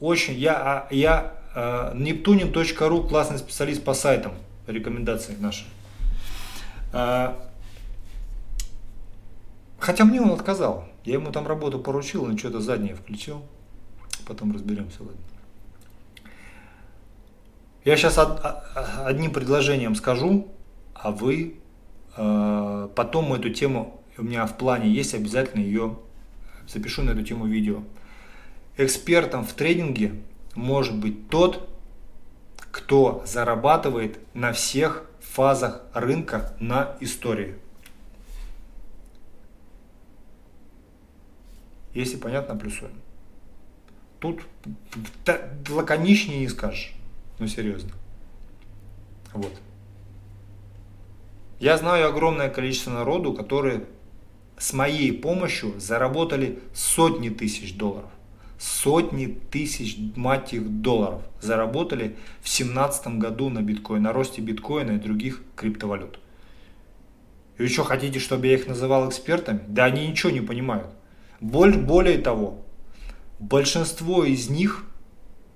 очень, 0.00 0.38
я, 0.38 0.54
а, 0.56 0.88
я 0.90 1.34
э, 1.54 1.92
Neptunin.ru 1.94 3.06
классный 3.06 3.36
специалист 3.36 3.84
по 3.84 3.92
сайтам, 3.92 4.32
рекомендации 4.66 5.36
наши. 5.38 5.66
Э, 6.94 7.34
хотя 9.78 10.06
мне 10.06 10.22
он 10.22 10.30
отказал. 10.30 10.88
Я 11.04 11.14
ему 11.14 11.30
там 11.30 11.46
работу 11.46 11.78
поручил, 11.78 12.24
он 12.24 12.38
что-то 12.38 12.60
заднее 12.60 12.94
включил. 12.94 13.44
Потом 14.26 14.52
разберемся 14.52 15.02
этом. 15.06 15.20
Я 17.84 17.96
сейчас 17.96 18.16
од, 18.16 18.40
одним 19.04 19.30
предложением 19.30 19.94
скажу, 19.94 20.48
а 20.94 21.10
вы 21.10 21.56
э, 22.16 22.88
потом 22.94 23.34
эту 23.34 23.50
тему, 23.50 24.00
у 24.16 24.22
меня 24.22 24.46
в 24.46 24.56
плане 24.56 24.90
есть, 24.90 25.14
обязательно 25.14 25.60
ее 25.60 25.98
запишу 26.66 27.02
на 27.02 27.10
эту 27.10 27.22
тему 27.22 27.46
видео. 27.46 27.82
Экспертом 28.78 29.44
в 29.44 29.52
трейдинге 29.52 30.14
может 30.54 30.96
быть 30.98 31.28
тот, 31.28 31.68
кто 32.70 33.22
зарабатывает 33.26 34.18
на 34.32 34.52
всех 34.52 35.04
фазах 35.20 35.82
рынка 35.92 36.56
на 36.60 36.96
истории. 37.00 37.56
Если 41.92 42.16
понятно, 42.16 42.56
плюсуем. 42.56 43.03
Тут 44.24 44.40
лаконичнее 45.68 46.40
не 46.40 46.48
скажешь. 46.48 46.94
Ну, 47.38 47.46
серьезно. 47.46 47.90
Вот. 49.34 49.52
Я 51.60 51.76
знаю 51.76 52.08
огромное 52.08 52.48
количество 52.48 52.90
народу, 52.90 53.34
которые 53.34 53.84
с 54.56 54.72
моей 54.72 55.12
помощью 55.12 55.78
заработали 55.78 56.58
сотни 56.72 57.28
тысяч 57.28 57.76
долларов. 57.76 58.08
Сотни 58.58 59.26
тысяч, 59.26 59.98
мать 60.16 60.54
их, 60.54 60.80
долларов 60.80 61.20
заработали 61.42 62.16
в 62.40 62.48
семнадцатом 62.48 63.18
году 63.18 63.50
на 63.50 63.60
биткоин, 63.60 64.04
на 64.04 64.14
росте 64.14 64.40
биткоина 64.40 64.92
и 64.92 64.98
других 64.98 65.42
криптовалют. 65.54 66.18
И 67.58 67.62
вы 67.62 67.68
что, 67.68 67.84
хотите, 67.84 68.20
чтобы 68.20 68.46
я 68.46 68.54
их 68.54 68.68
называл 68.68 69.06
экспертами? 69.06 69.60
Да 69.66 69.84
они 69.84 70.08
ничего 70.08 70.32
не 70.32 70.40
понимают. 70.40 70.88
Более 71.42 72.16
того, 72.16 72.63
большинство 73.44 74.24
из 74.24 74.48
них, 74.48 74.84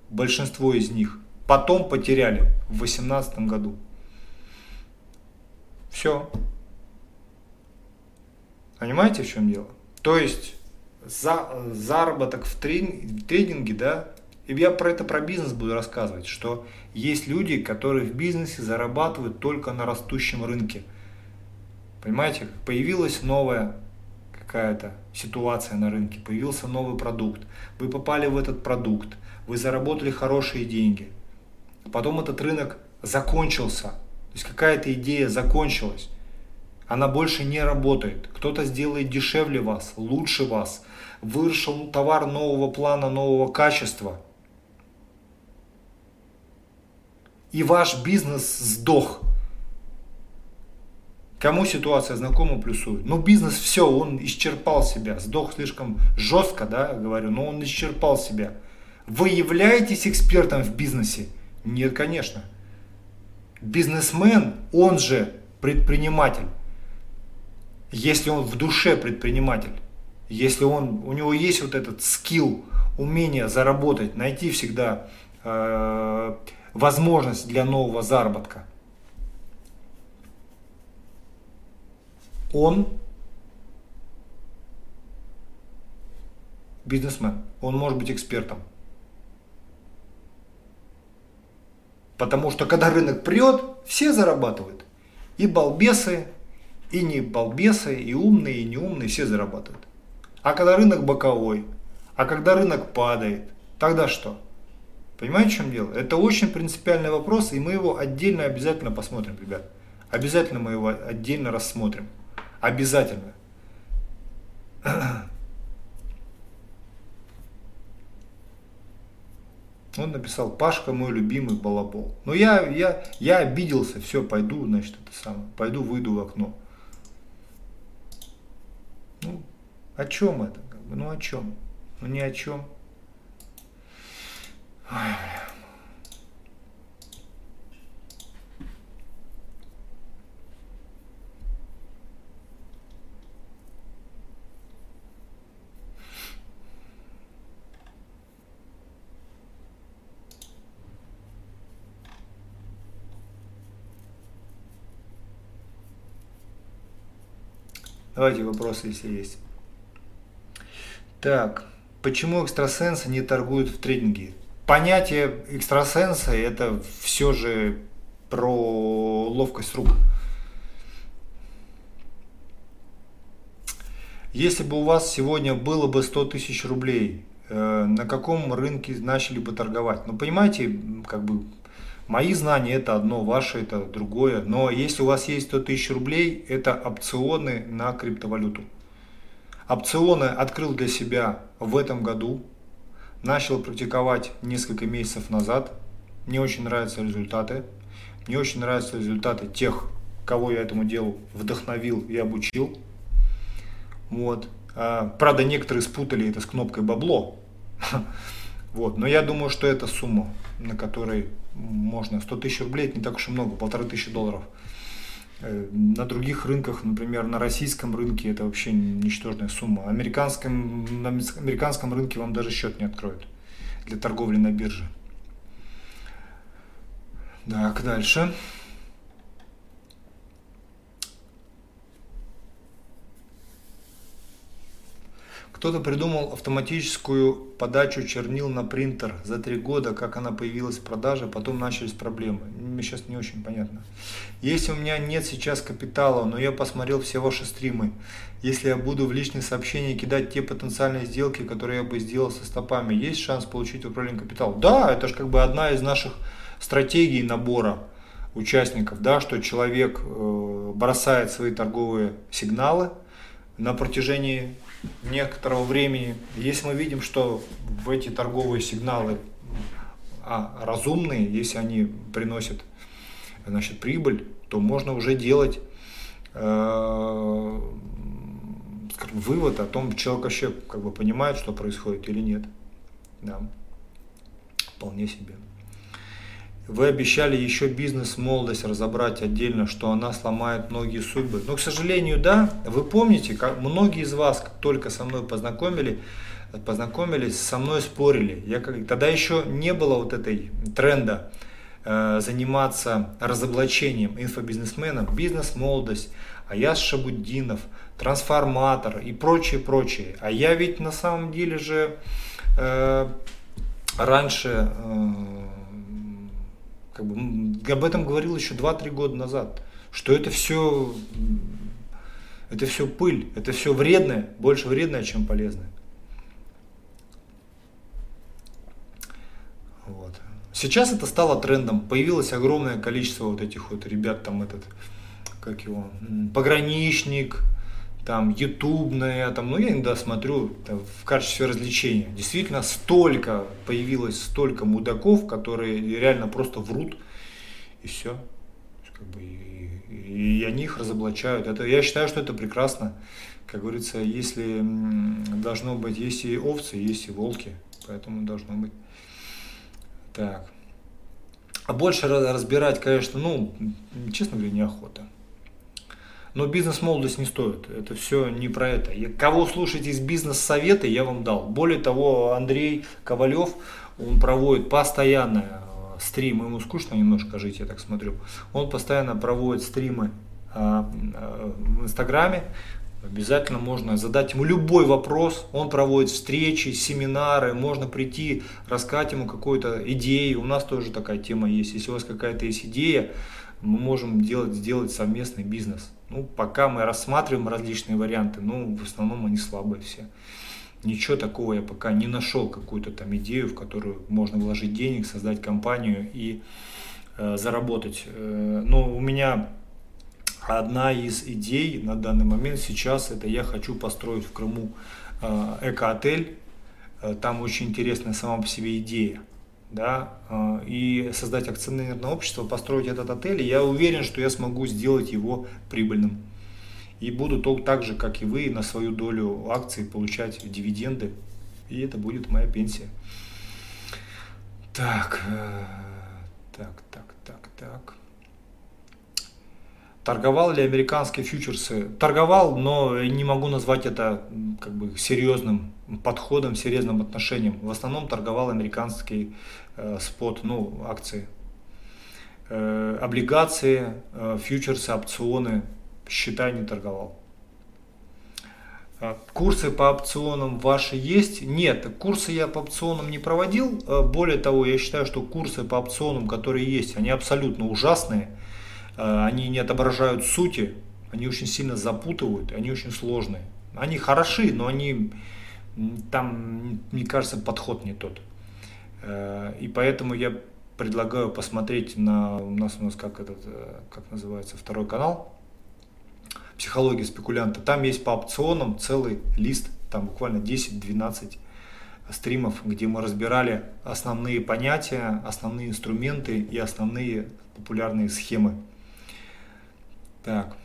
большинство 0.09 0.73
из 0.73 0.91
них 0.91 1.19
потом 1.47 1.89
потеряли 1.89 2.53
в 2.69 2.77
2018 2.77 3.39
году. 3.39 3.75
Все. 5.89 6.29
Понимаете, 8.77 9.23
в 9.23 9.27
чем 9.27 9.51
дело? 9.51 9.67
То 10.01 10.17
есть 10.17 10.55
за, 11.03 11.49
заработок 11.73 12.45
в, 12.45 12.55
трейдинге, 12.55 13.07
в 13.07 13.25
трейдинге, 13.25 13.73
да, 13.73 14.07
и 14.45 14.53
я 14.53 14.71
про 14.71 14.91
это 14.91 15.03
про 15.03 15.19
бизнес 15.19 15.53
буду 15.53 15.73
рассказывать, 15.73 16.27
что 16.27 16.67
есть 16.93 17.27
люди, 17.27 17.61
которые 17.61 18.05
в 18.05 18.15
бизнесе 18.15 18.61
зарабатывают 18.61 19.39
только 19.39 19.73
на 19.73 19.85
растущем 19.85 20.45
рынке. 20.45 20.83
Понимаете, 22.01 22.47
появилась 22.65 23.23
новая 23.23 23.75
какая-то 24.31 24.93
ситуация 25.19 25.77
на 25.77 25.91
рынке, 25.91 26.19
появился 26.19 26.67
новый 26.67 26.97
продукт, 26.97 27.41
вы 27.79 27.89
попали 27.89 28.27
в 28.27 28.37
этот 28.37 28.63
продукт, 28.63 29.17
вы 29.47 29.57
заработали 29.57 30.11
хорошие 30.11 30.65
деньги– 30.65 31.11
потом 31.91 32.19
этот 32.19 32.39
рынок 32.41 32.77
закончился, 33.01 33.83
то 33.83 34.33
есть 34.33 34.45
какая-то 34.45 34.93
идея 34.93 35.27
закончилась, 35.27 36.09
она 36.87 37.07
больше 37.07 37.43
не 37.43 37.61
работает. 37.63 38.29
Кто-то 38.33 38.65
сделает 38.65 39.09
дешевле 39.09 39.61
вас, 39.61 39.93
лучше 39.95 40.45
вас, 40.45 40.83
вышел 41.21 41.87
товар 41.87 42.25
нового 42.25 42.71
плана, 42.71 43.09
нового 43.09 43.51
качества. 43.51 44.19
И 47.51 47.63
ваш 47.63 48.03
бизнес 48.03 48.59
сдох. 48.59 49.21
Кому 51.39 51.65
ситуация 51.65 52.17
знакома, 52.17 52.61
плюсует. 52.61 53.05
Ну, 53.05 53.17
бизнес 53.17 53.53
все, 53.53 53.89
он 53.89 54.17
исчерпал 54.23 54.83
себя. 54.83 55.19
Сдох 55.19 55.53
слишком 55.53 55.97
жестко, 56.17 56.65
да, 56.65 56.93
говорю, 56.93 57.31
но 57.31 57.45
он 57.45 57.63
исчерпал 57.63 58.17
себя. 58.17 58.53
Вы 59.07 59.29
являетесь 59.29 60.05
экспертом 60.05 60.63
в 60.63 60.75
бизнесе? 60.75 61.27
Нет, 61.63 61.95
конечно. 61.95 62.43
Бизнесмен, 63.61 64.55
он 64.73 64.99
же 64.99 65.33
предприниматель. 65.61 66.45
Если 67.91 68.29
он 68.29 68.43
в 68.43 68.55
душе 68.57 68.97
предприниматель, 68.97 69.71
если 70.27 70.65
он, 70.65 71.03
у 71.05 71.13
него 71.13 71.33
есть 71.33 71.61
вот 71.61 71.73
этот 71.73 72.03
скилл, 72.03 72.65
умение 72.97 73.47
заработать, 73.47 74.15
найти 74.15 74.51
всегда 74.51 75.07
э, 75.43 76.35
возможность 76.73 77.47
для 77.47 77.65
нового 77.65 78.01
заработка, 78.01 78.65
он 82.53 82.87
бизнесмен, 86.85 87.43
он 87.61 87.75
может 87.75 87.97
быть 87.97 88.11
экспертом. 88.11 88.59
Потому 92.17 92.51
что 92.51 92.65
когда 92.65 92.89
рынок 92.89 93.23
прет, 93.23 93.61
все 93.85 94.11
зарабатывают. 94.11 94.83
И 95.37 95.47
балбесы, 95.47 96.27
и 96.91 97.01
не 97.01 97.21
балбесы, 97.21 97.95
и 97.95 98.13
умные, 98.13 98.57
и 98.57 98.65
неумные, 98.65 99.07
все 99.07 99.25
зарабатывают. 99.25 99.87
А 100.41 100.53
когда 100.53 100.75
рынок 100.75 101.05
боковой, 101.05 101.65
а 102.15 102.25
когда 102.25 102.55
рынок 102.55 102.93
падает, 102.93 103.49
тогда 103.77 104.09
что? 104.09 104.37
Понимаете, 105.17 105.49
в 105.49 105.53
чем 105.53 105.71
дело? 105.71 105.93
Это 105.93 106.17
очень 106.17 106.49
принципиальный 106.49 107.11
вопрос, 107.11 107.53
и 107.53 107.59
мы 107.59 107.71
его 107.71 107.97
отдельно 107.97 108.43
обязательно 108.43 108.91
посмотрим, 108.91 109.37
ребят. 109.39 109.69
Обязательно 110.09 110.59
мы 110.59 110.71
его 110.71 110.87
отдельно 110.87 111.51
рассмотрим. 111.51 112.07
Обязательно. 112.61 113.33
Он 119.97 120.11
написал, 120.11 120.49
Пашка 120.51 120.93
мой 120.93 121.11
любимый 121.11 121.55
балабол. 121.55 122.15
Но 122.23 122.33
я, 122.33 122.61
я, 122.67 123.03
я 123.19 123.37
обиделся, 123.39 123.99
все, 123.99 124.23
пойду, 124.23 124.65
значит, 124.65 124.95
это 125.03 125.17
самое, 125.17 125.49
пойду 125.57 125.83
выйду 125.83 126.13
в 126.13 126.19
окно. 126.19 126.55
Ну, 129.21 129.41
о 129.97 130.05
чем 130.05 130.43
это? 130.43 130.61
Ну, 130.89 131.09
о 131.09 131.17
чем? 131.17 131.55
Ну, 131.99 132.07
ни 132.07 132.19
о 132.19 132.31
чем. 132.31 132.65
Ой, 134.89 134.97
Давайте 158.19 158.43
вопросы, 158.43 158.87
если 158.87 159.07
есть. 159.07 159.37
Так, 161.21 161.63
почему 162.01 162.43
экстрасенсы 162.43 163.07
не 163.07 163.21
торгуют 163.21 163.69
в 163.69 163.77
трейдинге? 163.77 164.33
Понятие 164.67 165.45
экстрасенса 165.47 166.35
это 166.35 166.83
все 166.99 167.31
же 167.31 167.79
про 168.29 169.25
ловкость 169.29 169.73
рук. 169.73 169.87
Если 174.33 174.63
бы 174.63 174.81
у 174.81 174.83
вас 174.83 175.09
сегодня 175.09 175.55
было 175.55 175.87
бы 175.87 176.03
100 176.03 176.25
тысяч 176.25 176.65
рублей, 176.65 177.23
э, 177.47 177.85
на 177.85 178.05
каком 178.05 178.53
рынке 178.53 178.97
начали 178.99 179.39
бы 179.39 179.53
торговать? 179.53 180.07
Ну, 180.07 180.17
понимаете, 180.17 180.77
как 181.07 181.23
бы 181.23 181.45
Мои 182.09 182.33
знания 182.33 182.73
это 182.73 182.95
одно, 182.95 183.23
ваши 183.23 183.59
это 183.59 183.85
другое. 183.85 184.41
Но 184.41 184.71
если 184.71 185.03
у 185.03 185.05
вас 185.05 185.27
есть 185.27 185.45
100 185.49 185.59
тысяч 185.59 185.91
рублей, 185.91 186.43
это 186.49 186.73
опционы 186.73 187.67
на 187.69 187.93
криптовалюту. 187.93 188.63
Опционы 189.67 190.23
открыл 190.23 190.73
для 190.73 190.87
себя 190.87 191.41
в 191.59 191.77
этом 191.77 192.01
году. 192.01 192.41
Начал 193.21 193.61
практиковать 193.61 194.31
несколько 194.41 194.87
месяцев 194.87 195.29
назад. 195.29 195.71
Мне 196.25 196.41
очень 196.41 196.63
нравятся 196.63 197.03
результаты. 197.03 197.61
Мне 198.25 198.39
очень 198.39 198.61
нравятся 198.61 198.97
результаты 198.97 199.45
тех, 199.45 199.83
кого 200.25 200.49
я 200.49 200.61
этому 200.61 200.85
делу 200.85 201.19
вдохновил 201.35 201.99
и 201.99 202.17
обучил. 202.17 202.75
Вот. 204.09 204.47
А, 204.75 205.15
правда, 205.19 205.43
некоторые 205.43 205.83
спутали 205.83 206.27
это 206.27 206.41
с 206.41 206.47
кнопкой 206.47 206.81
бабло. 206.81 207.37
Вот. 208.73 208.97
Но 208.99 209.07
я 209.07 209.23
думаю, 209.23 209.49
что 209.49 209.65
это 209.65 209.87
сумма, 209.87 210.31
на 210.59 210.75
которой 210.75 211.29
можно. 211.55 212.21
100 212.21 212.37
тысяч 212.37 212.61
рублей 212.61 212.87
это 212.87 212.97
не 212.97 213.03
так 213.03 213.15
уж 213.15 213.27
и 213.27 213.31
много, 213.31 213.55
полторы 213.55 213.85
тысячи 213.85 214.11
долларов. 214.11 214.43
Э, 215.41 215.67
на 215.71 216.05
других 216.05 216.45
рынках, 216.45 216.83
например, 216.83 217.25
на 217.25 217.39
российском 217.39 217.95
рынке 217.95 218.29
это 218.29 218.43
вообще 218.43 218.71
ничтожная 218.71 219.47
сумма. 219.47 219.87
Американском, 219.89 221.01
на 221.01 221.09
американском 221.09 221.93
рынке 221.93 222.19
вам 222.19 222.33
даже 222.33 222.51
счет 222.51 222.79
не 222.79 222.85
откроют. 222.85 223.25
для 223.85 223.97
торговли 223.97 224.37
на 224.37 224.51
бирже. 224.51 224.87
Так, 227.49 227.83
дальше. 227.83 228.33
Кто-то 235.59 235.81
придумал 235.81 236.31
автоматическую 236.31 237.33
подачу 237.33 238.07
чернил 238.07 238.47
на 238.47 238.63
принтер 238.63 239.15
за 239.25 239.39
три 239.39 239.57
года, 239.57 239.93
как 239.93 240.15
она 240.15 240.31
появилась 240.31 240.77
в 240.77 240.83
продаже, 240.83 241.27
потом 241.27 241.59
начались 241.59 241.91
проблемы. 241.91 242.39
Мне 242.57 242.81
сейчас 242.81 243.09
не 243.09 243.17
очень 243.17 243.43
понятно. 243.43 243.83
Если 244.41 244.71
у 244.71 244.75
меня 244.75 244.97
нет 244.97 245.25
сейчас 245.25 245.61
капитала, 245.61 246.23
но 246.23 246.37
я 246.37 246.53
посмотрел 246.53 247.01
все 247.01 247.19
ваши 247.19 247.43
стримы, 247.43 247.91
если 248.41 248.69
я 248.69 248.77
буду 248.77 249.05
в 249.05 249.11
личные 249.11 249.41
сообщения 249.41 249.95
кидать 249.95 250.31
те 250.31 250.41
потенциальные 250.41 251.05
сделки, 251.05 251.41
которые 251.41 251.79
я 251.79 251.83
бы 251.83 251.99
сделал 251.99 252.31
со 252.31 252.45
стопами, 252.45 252.93
есть 252.93 253.19
шанс 253.19 253.43
получить 253.43 253.83
управление 253.83 254.21
капиталом? 254.21 254.61
Да, 254.61 254.89
это 254.93 255.09
же 255.09 255.13
как 255.13 255.27
бы 255.27 255.43
одна 255.43 255.71
из 255.71 255.81
наших 255.81 256.13
стратегий 256.61 257.21
набора 257.21 257.79
участников, 258.33 259.01
да, 259.01 259.19
что 259.19 259.41
человек 259.41 259.99
э, 260.01 260.71
бросает 260.73 261.31
свои 261.31 261.53
торговые 261.53 262.13
сигналы 262.31 262.91
на 263.57 263.73
протяжении 263.73 264.55
некоторого 265.03 265.63
времени, 265.63 266.15
если 266.35 266.67
мы 266.67 266.73
видим, 266.73 267.01
что 267.01 267.43
в 267.83 267.89
эти 267.89 268.09
торговые 268.09 268.61
сигналы 268.61 269.17
а, 270.23 270.59
разумные, 270.61 271.25
если 271.25 271.57
они 271.57 271.91
приносят 272.13 272.61
значит, 273.45 273.79
прибыль, 273.79 274.27
то 274.49 274.59
можно 274.59 274.93
уже 274.93 275.15
делать 275.15 275.59
э, 276.33 277.61
скажем, 278.93 279.19
вывод 279.19 279.59
о 279.59 279.65
том, 279.65 279.95
человек 279.95 280.23
вообще 280.23 280.51
как 280.51 280.81
бы 280.81 280.91
понимает, 280.91 281.37
что 281.37 281.53
происходит 281.53 282.07
или 282.09 282.19
нет. 282.19 282.43
Да. 283.21 283.41
Вполне 284.75 285.07
себе. 285.07 285.35
Вы 286.69 286.85
обещали 286.85 287.35
еще 287.35 287.67
бизнес-молодость 287.67 288.63
разобрать 288.63 289.23
отдельно, 289.23 289.65
что 289.65 289.89
она 289.89 290.13
сломает 290.13 290.69
многие 290.69 290.99
судьбы. 290.99 291.41
Но, 291.47 291.55
к 291.55 291.59
сожалению, 291.59 292.19
да, 292.19 292.53
вы 292.63 292.83
помните, 292.83 293.33
как 293.33 293.59
многие 293.59 294.03
из 294.03 294.13
вас, 294.13 294.39
как 294.39 294.53
только 294.59 294.91
со 294.91 295.03
мной 295.03 295.23
познакомили, 295.23 295.97
познакомились, 296.65 297.39
со 297.39 297.57
мной 297.57 297.81
спорили. 297.81 298.43
Я 298.45 298.59
как, 298.59 298.85
тогда 298.85 299.07
еще 299.07 299.43
не 299.47 299.73
было 299.73 299.95
вот 299.95 300.13
этой 300.13 300.51
тренда 300.75 301.31
э, 301.85 302.19
заниматься 302.21 303.15
разоблачением 303.19 304.19
инфобизнесменов, 304.19 305.15
бизнес-молодость, 305.15 306.09
Аяс 306.49 306.77
Шабуддинов, 306.77 307.61
трансформатор 307.97 308.99
и 308.99 309.11
прочее, 309.11 309.59
прочее. 309.59 310.17
А 310.19 310.29
я 310.29 310.53
ведь 310.53 310.79
на 310.79 310.91
самом 310.91 311.31
деле 311.31 311.57
же 311.57 311.97
э, 312.59 313.07
раньше 313.97 314.71
э, 314.71 315.48
как 316.99 317.07
бы, 317.07 317.71
об 317.71 317.85
этом 317.85 318.05
говорил 318.05 318.35
еще 318.35 318.55
2-3 318.55 318.91
года 318.91 319.15
назад, 319.15 319.61
что 319.89 320.11
это 320.11 320.29
все, 320.29 320.93
это 322.49 322.65
все 322.65 322.87
пыль, 322.87 323.29
это 323.37 323.53
все 323.53 323.73
вредное, 323.73 324.31
больше 324.37 324.67
вредное, 324.67 325.03
чем 325.03 325.25
полезное. 325.25 325.69
Вот. 329.87 330.13
Сейчас 330.51 330.91
это 330.91 331.05
стало 331.05 331.41
трендом, 331.41 331.79
появилось 331.79 332.33
огромное 332.33 332.77
количество 332.77 333.27
вот 333.27 333.39
этих 333.39 333.71
вот 333.71 333.87
ребят, 333.87 334.23
там 334.23 334.41
этот, 334.41 334.65
как 335.39 335.61
его, 335.61 335.89
пограничник, 336.33 337.43
там 338.05 338.31
ютубная, 338.31 339.29
там, 339.31 339.51
ну 339.51 339.57
я 339.57 339.69
иногда 339.69 339.95
смотрю 339.95 340.49
там, 340.65 340.79
в 340.79 341.05
качестве 341.05 341.45
развлечения. 341.45 342.09
Действительно, 342.15 342.61
столько 342.63 343.45
появилось, 343.65 344.21
столько 344.21 344.65
мудаков, 344.65 345.27
которые 345.27 345.79
реально 345.79 346.27
просто 346.27 346.59
врут, 346.59 346.97
и 347.83 347.87
все. 347.87 348.17
Как 348.93 349.05
бы, 349.07 349.21
и, 349.21 349.81
и, 349.89 350.39
и 350.39 350.43
они 350.43 350.63
их 350.63 350.77
разоблачают. 350.77 351.47
Это, 351.47 351.63
я 351.65 351.81
считаю, 351.81 352.07
что 352.07 352.19
это 352.19 352.33
прекрасно. 352.33 352.95
Как 353.45 353.61
говорится, 353.61 353.97
если 353.97 354.61
должно 355.41 355.75
быть, 355.75 355.97
есть 355.97 356.23
и 356.23 356.37
овцы, 356.37 356.77
есть 356.77 357.07
и 357.07 357.11
волки, 357.11 357.55
поэтому 357.87 358.25
должно 358.25 358.53
быть. 358.53 358.71
Так. 360.13 360.49
А 361.65 361.73
больше 361.73 362.07
разбирать, 362.07 362.79
конечно, 362.79 363.19
ну, 363.19 363.53
честно 364.11 364.37
говоря, 364.37 364.53
неохота. 364.53 365.08
Но 366.33 366.45
бизнес-молодость 366.45 367.17
не 367.17 367.25
стоит. 367.25 367.69
Это 367.69 367.95
все 367.95 368.29
не 368.29 368.49
про 368.49 368.69
это. 368.69 368.91
Кого 369.17 369.45
слушать 369.45 369.87
из 369.87 369.99
бизнес-совета, 369.99 370.87
я 370.87 371.03
вам 371.03 371.23
дал. 371.23 371.47
Более 371.47 371.79
того, 371.79 372.33
Андрей 372.33 372.85
Ковалев, 373.03 373.55
он 373.97 374.19
проводит 374.19 374.69
постоянно 374.69 375.39
э, 375.39 375.99
стримы, 375.99 376.45
ему 376.45 376.59
скучно 376.59 376.95
немножко 376.95 377.39
жить, 377.39 377.59
я 377.59 377.65
так 377.65 377.79
смотрю. 377.79 378.15
Он 378.53 378.69
постоянно 378.69 379.15
проводит 379.15 379.63
стримы 379.63 380.11
э, 380.53 380.83
э, 381.15 381.51
в 381.57 381.83
Инстаграме. 381.83 382.43
Обязательно 383.03 383.59
можно 383.59 383.97
задать 383.97 384.33
ему 384.33 384.43
любой 384.43 384.85
вопрос. 384.85 385.47
Он 385.53 385.69
проводит 385.69 386.11
встречи, 386.11 386.69
семинары. 386.73 387.53
Можно 387.53 387.87
прийти, 387.87 388.43
рассказать 388.67 389.13
ему 389.13 389.25
какую-то 389.25 389.81
идею. 389.93 390.41
У 390.41 390.45
нас 390.45 390.63
тоже 390.65 390.91
такая 390.91 391.17
тема 391.17 391.49
есть. 391.49 391.73
Если 391.73 391.89
у 391.89 391.93
вас 391.93 392.03
какая-то 392.03 392.45
есть 392.45 392.65
идея, 392.65 393.11
мы 393.61 393.79
можем 393.79 394.21
делать, 394.21 394.53
сделать 394.53 394.91
совместный 394.91 395.43
бизнес. 395.43 395.89
Ну, 396.09 396.23
пока 396.23 396.69
мы 396.69 396.85
рассматриваем 396.85 397.47
различные 397.47 397.95
варианты, 397.95 398.41
ну, 398.41 398.75
в 398.75 398.83
основном 398.83 399.27
они 399.27 399.37
слабые 399.37 399.81
все. 399.81 400.07
Ничего 400.83 401.17
такого 401.17 401.53
я 401.53 401.61
пока 401.61 401.91
не 401.91 402.07
нашел, 402.07 402.49
какую-то 402.49 402.91
там 402.91 403.15
идею, 403.17 403.49
в 403.49 403.53
которую 403.53 404.01
можно 404.09 404.37
вложить 404.37 404.73
денег, 404.73 405.05
создать 405.05 405.41
компанию 405.41 406.09
и 406.13 406.41
э, 407.17 407.37
заработать. 407.37 408.05
Э, 408.07 408.63
но 408.65 408.91
у 408.91 408.99
меня 408.99 409.49
одна 410.41 410.91
из 410.91 411.23
идей 411.27 411.81
на 411.83 411.95
данный 411.95 412.25
момент 412.25 412.59
сейчас, 412.59 413.11
это 413.11 413.27
я 413.27 413.43
хочу 413.43 413.75
построить 413.75 414.25
в 414.25 414.31
Крыму 414.31 414.71
э, 415.21 415.57
эко-отель. 415.61 416.37
Э, 417.01 417.13
там 417.13 417.41
очень 417.41 417.67
интересная 417.67 418.13
сама 418.13 418.41
по 418.41 418.47
себе 418.47 418.79
идея 418.79 419.21
да, 419.71 420.13
а, 420.29 420.63
и 420.65 421.11
создать 421.13 421.47
акционерное 421.47 422.09
общество, 422.09 422.43
построить 422.43 422.87
этот 422.87 423.09
отель, 423.09 423.41
и 423.41 423.47
я 423.47 423.63
уверен, 423.63 424.03
что 424.03 424.21
я 424.21 424.29
смогу 424.29 424.65
сделать 424.65 425.11
его 425.11 425.47
прибыльным. 425.69 426.23
И 426.99 427.11
буду 427.11 427.41
так 427.61 427.83
же, 427.83 427.95
как 427.95 428.21
и 428.21 428.25
вы, 428.25 428.49
на 428.49 428.61
свою 428.61 428.91
долю 428.91 429.49
акций 429.51 429.85
получать 429.85 430.39
дивиденды, 430.51 431.13
и 431.69 431.81
это 431.81 431.97
будет 431.97 432.29
моя 432.29 432.47
пенсия. 432.47 432.89
Так, 434.73 435.23
э, 435.29 435.63
так, 436.55 436.81
так, 436.91 437.13
так, 437.25 437.49
так. 437.57 437.95
Торговал 440.09 440.51
ли 440.51 440.63
американские 440.63 441.23
фьючерсы? 441.23 441.87
Торговал, 441.99 442.57
но 442.57 442.99
не 443.03 443.23
могу 443.23 443.47
назвать 443.47 443.85
это 443.85 444.23
как 444.59 444.73
бы 444.73 444.97
серьезным 444.97 445.71
подходом, 446.03 446.55
серьезным 446.55 447.03
отношением. 447.03 447.59
В 447.61 447.69
основном 447.69 448.07
торговал 448.07 448.49
американский 448.49 449.35
э, 449.77 449.99
спот, 450.01 450.39
ну, 450.41 450.83
акции. 450.89 451.27
Э, 452.49 452.97
облигации, 452.99 453.93
э, 454.13 454.39
фьючерсы, 454.43 454.91
опционы, 454.91 455.61
счета 456.07 456.49
не 456.49 456.65
торговал. 456.65 457.15
Э, 459.01 459.13
курсы 459.33 459.69
по 459.69 459.91
опционам 459.91 460.57
ваши 460.57 460.95
есть? 460.95 461.43
Нет, 461.43 461.85
курсы 461.99 462.31
я 462.31 462.47
по 462.47 462.57
опционам 462.57 463.11
не 463.11 463.19
проводил. 463.19 463.79
Э, 463.85 464.01
более 464.01 464.39
того, 464.39 464.65
я 464.65 464.79
считаю, 464.79 465.05
что 465.05 465.21
курсы 465.21 465.63
по 465.63 465.75
опционам, 465.75 466.27
которые 466.27 466.65
есть, 466.65 466.97
они 466.97 467.11
абсолютно 467.11 467.67
ужасные. 467.67 468.29
Э, 468.99 469.25
они 469.25 469.47
не 469.47 469.59
отображают 469.59 470.25
сути, 470.25 470.73
они 471.11 471.27
очень 471.27 471.47
сильно 471.47 471.77
запутывают, 471.77 472.51
они 472.51 472.69
очень 472.69 472.91
сложные. 472.91 473.43
Они 473.75 473.97
хороши, 473.97 474.53
но 474.53 474.67
они 474.67 475.13
там, 476.11 476.79
мне 476.91 477.05
кажется, 477.05 477.37
подход 477.37 477.85
не 477.85 477.93
тот. 477.93 478.19
Э, 479.01 479.53
и 479.59 479.69
поэтому 479.69 480.13
я 480.13 480.37
предлагаю 480.77 481.29
посмотреть 481.29 481.97
на 481.97 482.37
у 482.37 482.51
нас 482.51 482.77
у 482.79 482.83
нас 482.83 482.95
как 482.95 483.19
этот 483.19 483.39
э, 483.45 483.79
как 483.89 484.03
называется 484.11 484.57
второй 484.57 484.85
канал 484.85 485.33
психология 486.57 487.05
спекулянта. 487.05 487.61
Там 487.61 487.83
есть 487.83 488.03
по 488.03 488.11
опционам 488.11 488.77
целый 488.77 489.19
лист, 489.37 489.69
там 489.89 490.07
буквально 490.07 490.39
10-12 490.39 491.37
стримов, 492.11 492.65
где 492.65 492.85
мы 492.87 493.01
разбирали 493.01 493.63
основные 493.85 494.41
понятия, 494.41 495.21
основные 495.25 495.69
инструменты 495.69 496.37
и 496.39 496.57
основные 496.57 497.29
популярные 497.55 498.09
схемы. 498.09 498.55
Так. 500.29 500.55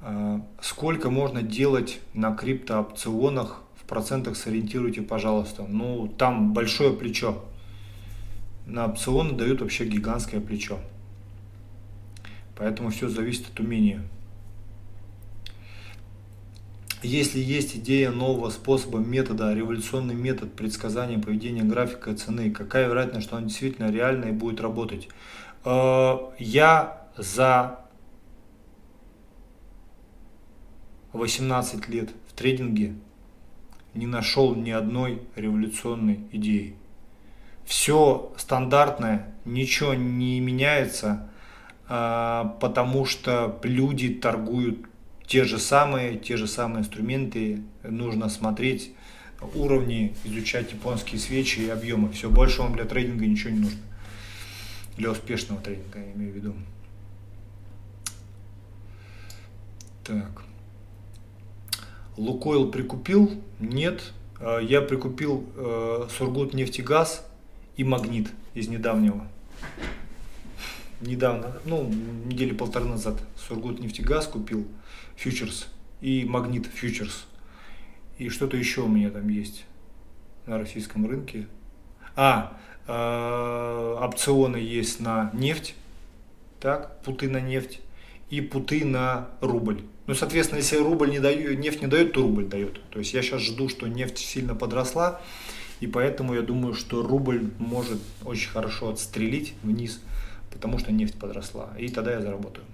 А, 0.00 0.40
сколько 0.62 1.10
можно 1.10 1.42
делать 1.42 2.00
на 2.14 2.34
криптоопционах 2.34 3.60
в 3.76 3.84
процентах 3.84 4.38
сориентируйте, 4.38 5.02
пожалуйста. 5.02 5.66
Ну, 5.68 6.08
там 6.08 6.54
большое 6.54 6.94
плечо. 6.94 7.44
На 8.64 8.86
опционы 8.86 9.32
дают 9.32 9.60
вообще 9.60 9.84
гигантское 9.84 10.40
плечо. 10.40 10.78
Поэтому 12.56 12.88
все 12.88 13.10
зависит 13.10 13.50
от 13.50 13.60
умения. 13.60 14.00
Если 17.02 17.40
есть 17.40 17.76
идея 17.76 18.10
нового 18.10 18.48
способа, 18.48 19.00
метода, 19.00 19.52
революционный 19.52 20.14
метод 20.14 20.54
предсказания 20.54 21.18
поведения 21.18 21.62
графика 21.62 22.16
цены, 22.16 22.50
какая 22.50 22.88
вероятность, 22.88 23.26
что 23.26 23.36
он 23.36 23.48
действительно 23.48 23.90
реально 23.90 24.26
и 24.26 24.32
будет 24.32 24.62
работать? 24.62 25.10
Э, 25.66 26.16
я 26.38 27.03
за 27.16 27.80
18 31.12 31.88
лет 31.88 32.10
в 32.28 32.32
трейдинге 32.32 32.94
не 33.94 34.06
нашел 34.06 34.54
ни 34.54 34.70
одной 34.70 35.22
революционной 35.36 36.20
идеи. 36.32 36.74
Все 37.64 38.32
стандартное, 38.36 39.34
ничего 39.44 39.94
не 39.94 40.40
меняется, 40.40 41.30
а, 41.88 42.56
потому 42.60 43.06
что 43.06 43.58
люди 43.62 44.08
торгуют 44.08 44.86
те 45.26 45.44
же 45.44 45.58
самые, 45.58 46.18
те 46.18 46.36
же 46.36 46.46
самые 46.46 46.80
инструменты. 46.80 47.62
Нужно 47.82 48.28
смотреть 48.28 48.92
уровни, 49.54 50.14
изучать 50.24 50.72
японские 50.72 51.20
свечи 51.20 51.60
и 51.60 51.68
объемы. 51.68 52.10
Все, 52.10 52.28
больше 52.28 52.60
вам 52.62 52.74
для 52.74 52.84
трейдинга 52.84 53.26
ничего 53.26 53.50
не 53.50 53.60
нужно. 53.60 53.80
Для 54.96 55.10
успешного 55.10 55.60
трейдинга, 55.60 55.98
я 56.00 56.12
имею 56.12 56.32
в 56.32 56.36
виду. 56.36 56.54
Так. 60.04 60.42
Лукойл 62.18 62.70
прикупил? 62.70 63.42
Нет. 63.58 64.12
А, 64.38 64.58
я 64.58 64.82
прикупил 64.82 65.48
э, 65.56 66.08
Сургут 66.16 66.52
нефтегаз 66.52 67.26
и 67.76 67.84
Магнит 67.84 68.30
из 68.52 68.68
недавнего. 68.68 69.26
Недавно, 71.00 71.56
ну, 71.64 71.84
недели 72.26 72.52
полторы 72.52 72.84
назад 72.84 73.20
Сургут 73.36 73.80
нефтегаз 73.80 74.26
купил, 74.26 74.66
фьючерс 75.16 75.68
и 76.00 76.24
Магнит 76.24 76.66
фьючерс. 76.66 77.26
И 78.18 78.28
что-то 78.28 78.56
еще 78.58 78.82
у 78.82 78.88
меня 78.88 79.10
там 79.10 79.26
есть 79.28 79.64
на 80.46 80.58
российском 80.58 81.06
рынке. 81.06 81.48
А, 82.14 82.58
э, 82.86 83.96
опционы 84.02 84.58
есть 84.58 85.00
на 85.00 85.30
нефть, 85.32 85.74
так, 86.60 87.02
путы 87.02 87.30
на 87.30 87.40
нефть 87.40 87.80
и 88.30 88.42
путы 88.42 88.84
на 88.84 89.30
рубль. 89.40 89.82
Ну, 90.06 90.14
соответственно, 90.14 90.58
если 90.58 90.76
рубль 90.76 91.10
не 91.10 91.18
дает, 91.18 91.58
нефть 91.58 91.80
не 91.80 91.86
дает, 91.86 92.12
то 92.12 92.22
рубль 92.22 92.44
дает. 92.44 92.78
То 92.90 92.98
есть 92.98 93.14
я 93.14 93.22
сейчас 93.22 93.40
жду, 93.40 93.68
что 93.68 93.86
нефть 93.86 94.18
сильно 94.18 94.54
подросла, 94.54 95.20
и 95.80 95.86
поэтому 95.86 96.34
я 96.34 96.42
думаю, 96.42 96.74
что 96.74 97.02
рубль 97.02 97.50
может 97.58 97.98
очень 98.24 98.50
хорошо 98.50 98.90
отстрелить 98.90 99.54
вниз, 99.62 100.00
потому 100.52 100.78
что 100.78 100.92
нефть 100.92 101.18
подросла. 101.18 101.70
И 101.78 101.88
тогда 101.88 102.12
я 102.12 102.20
заработаю. 102.20 102.64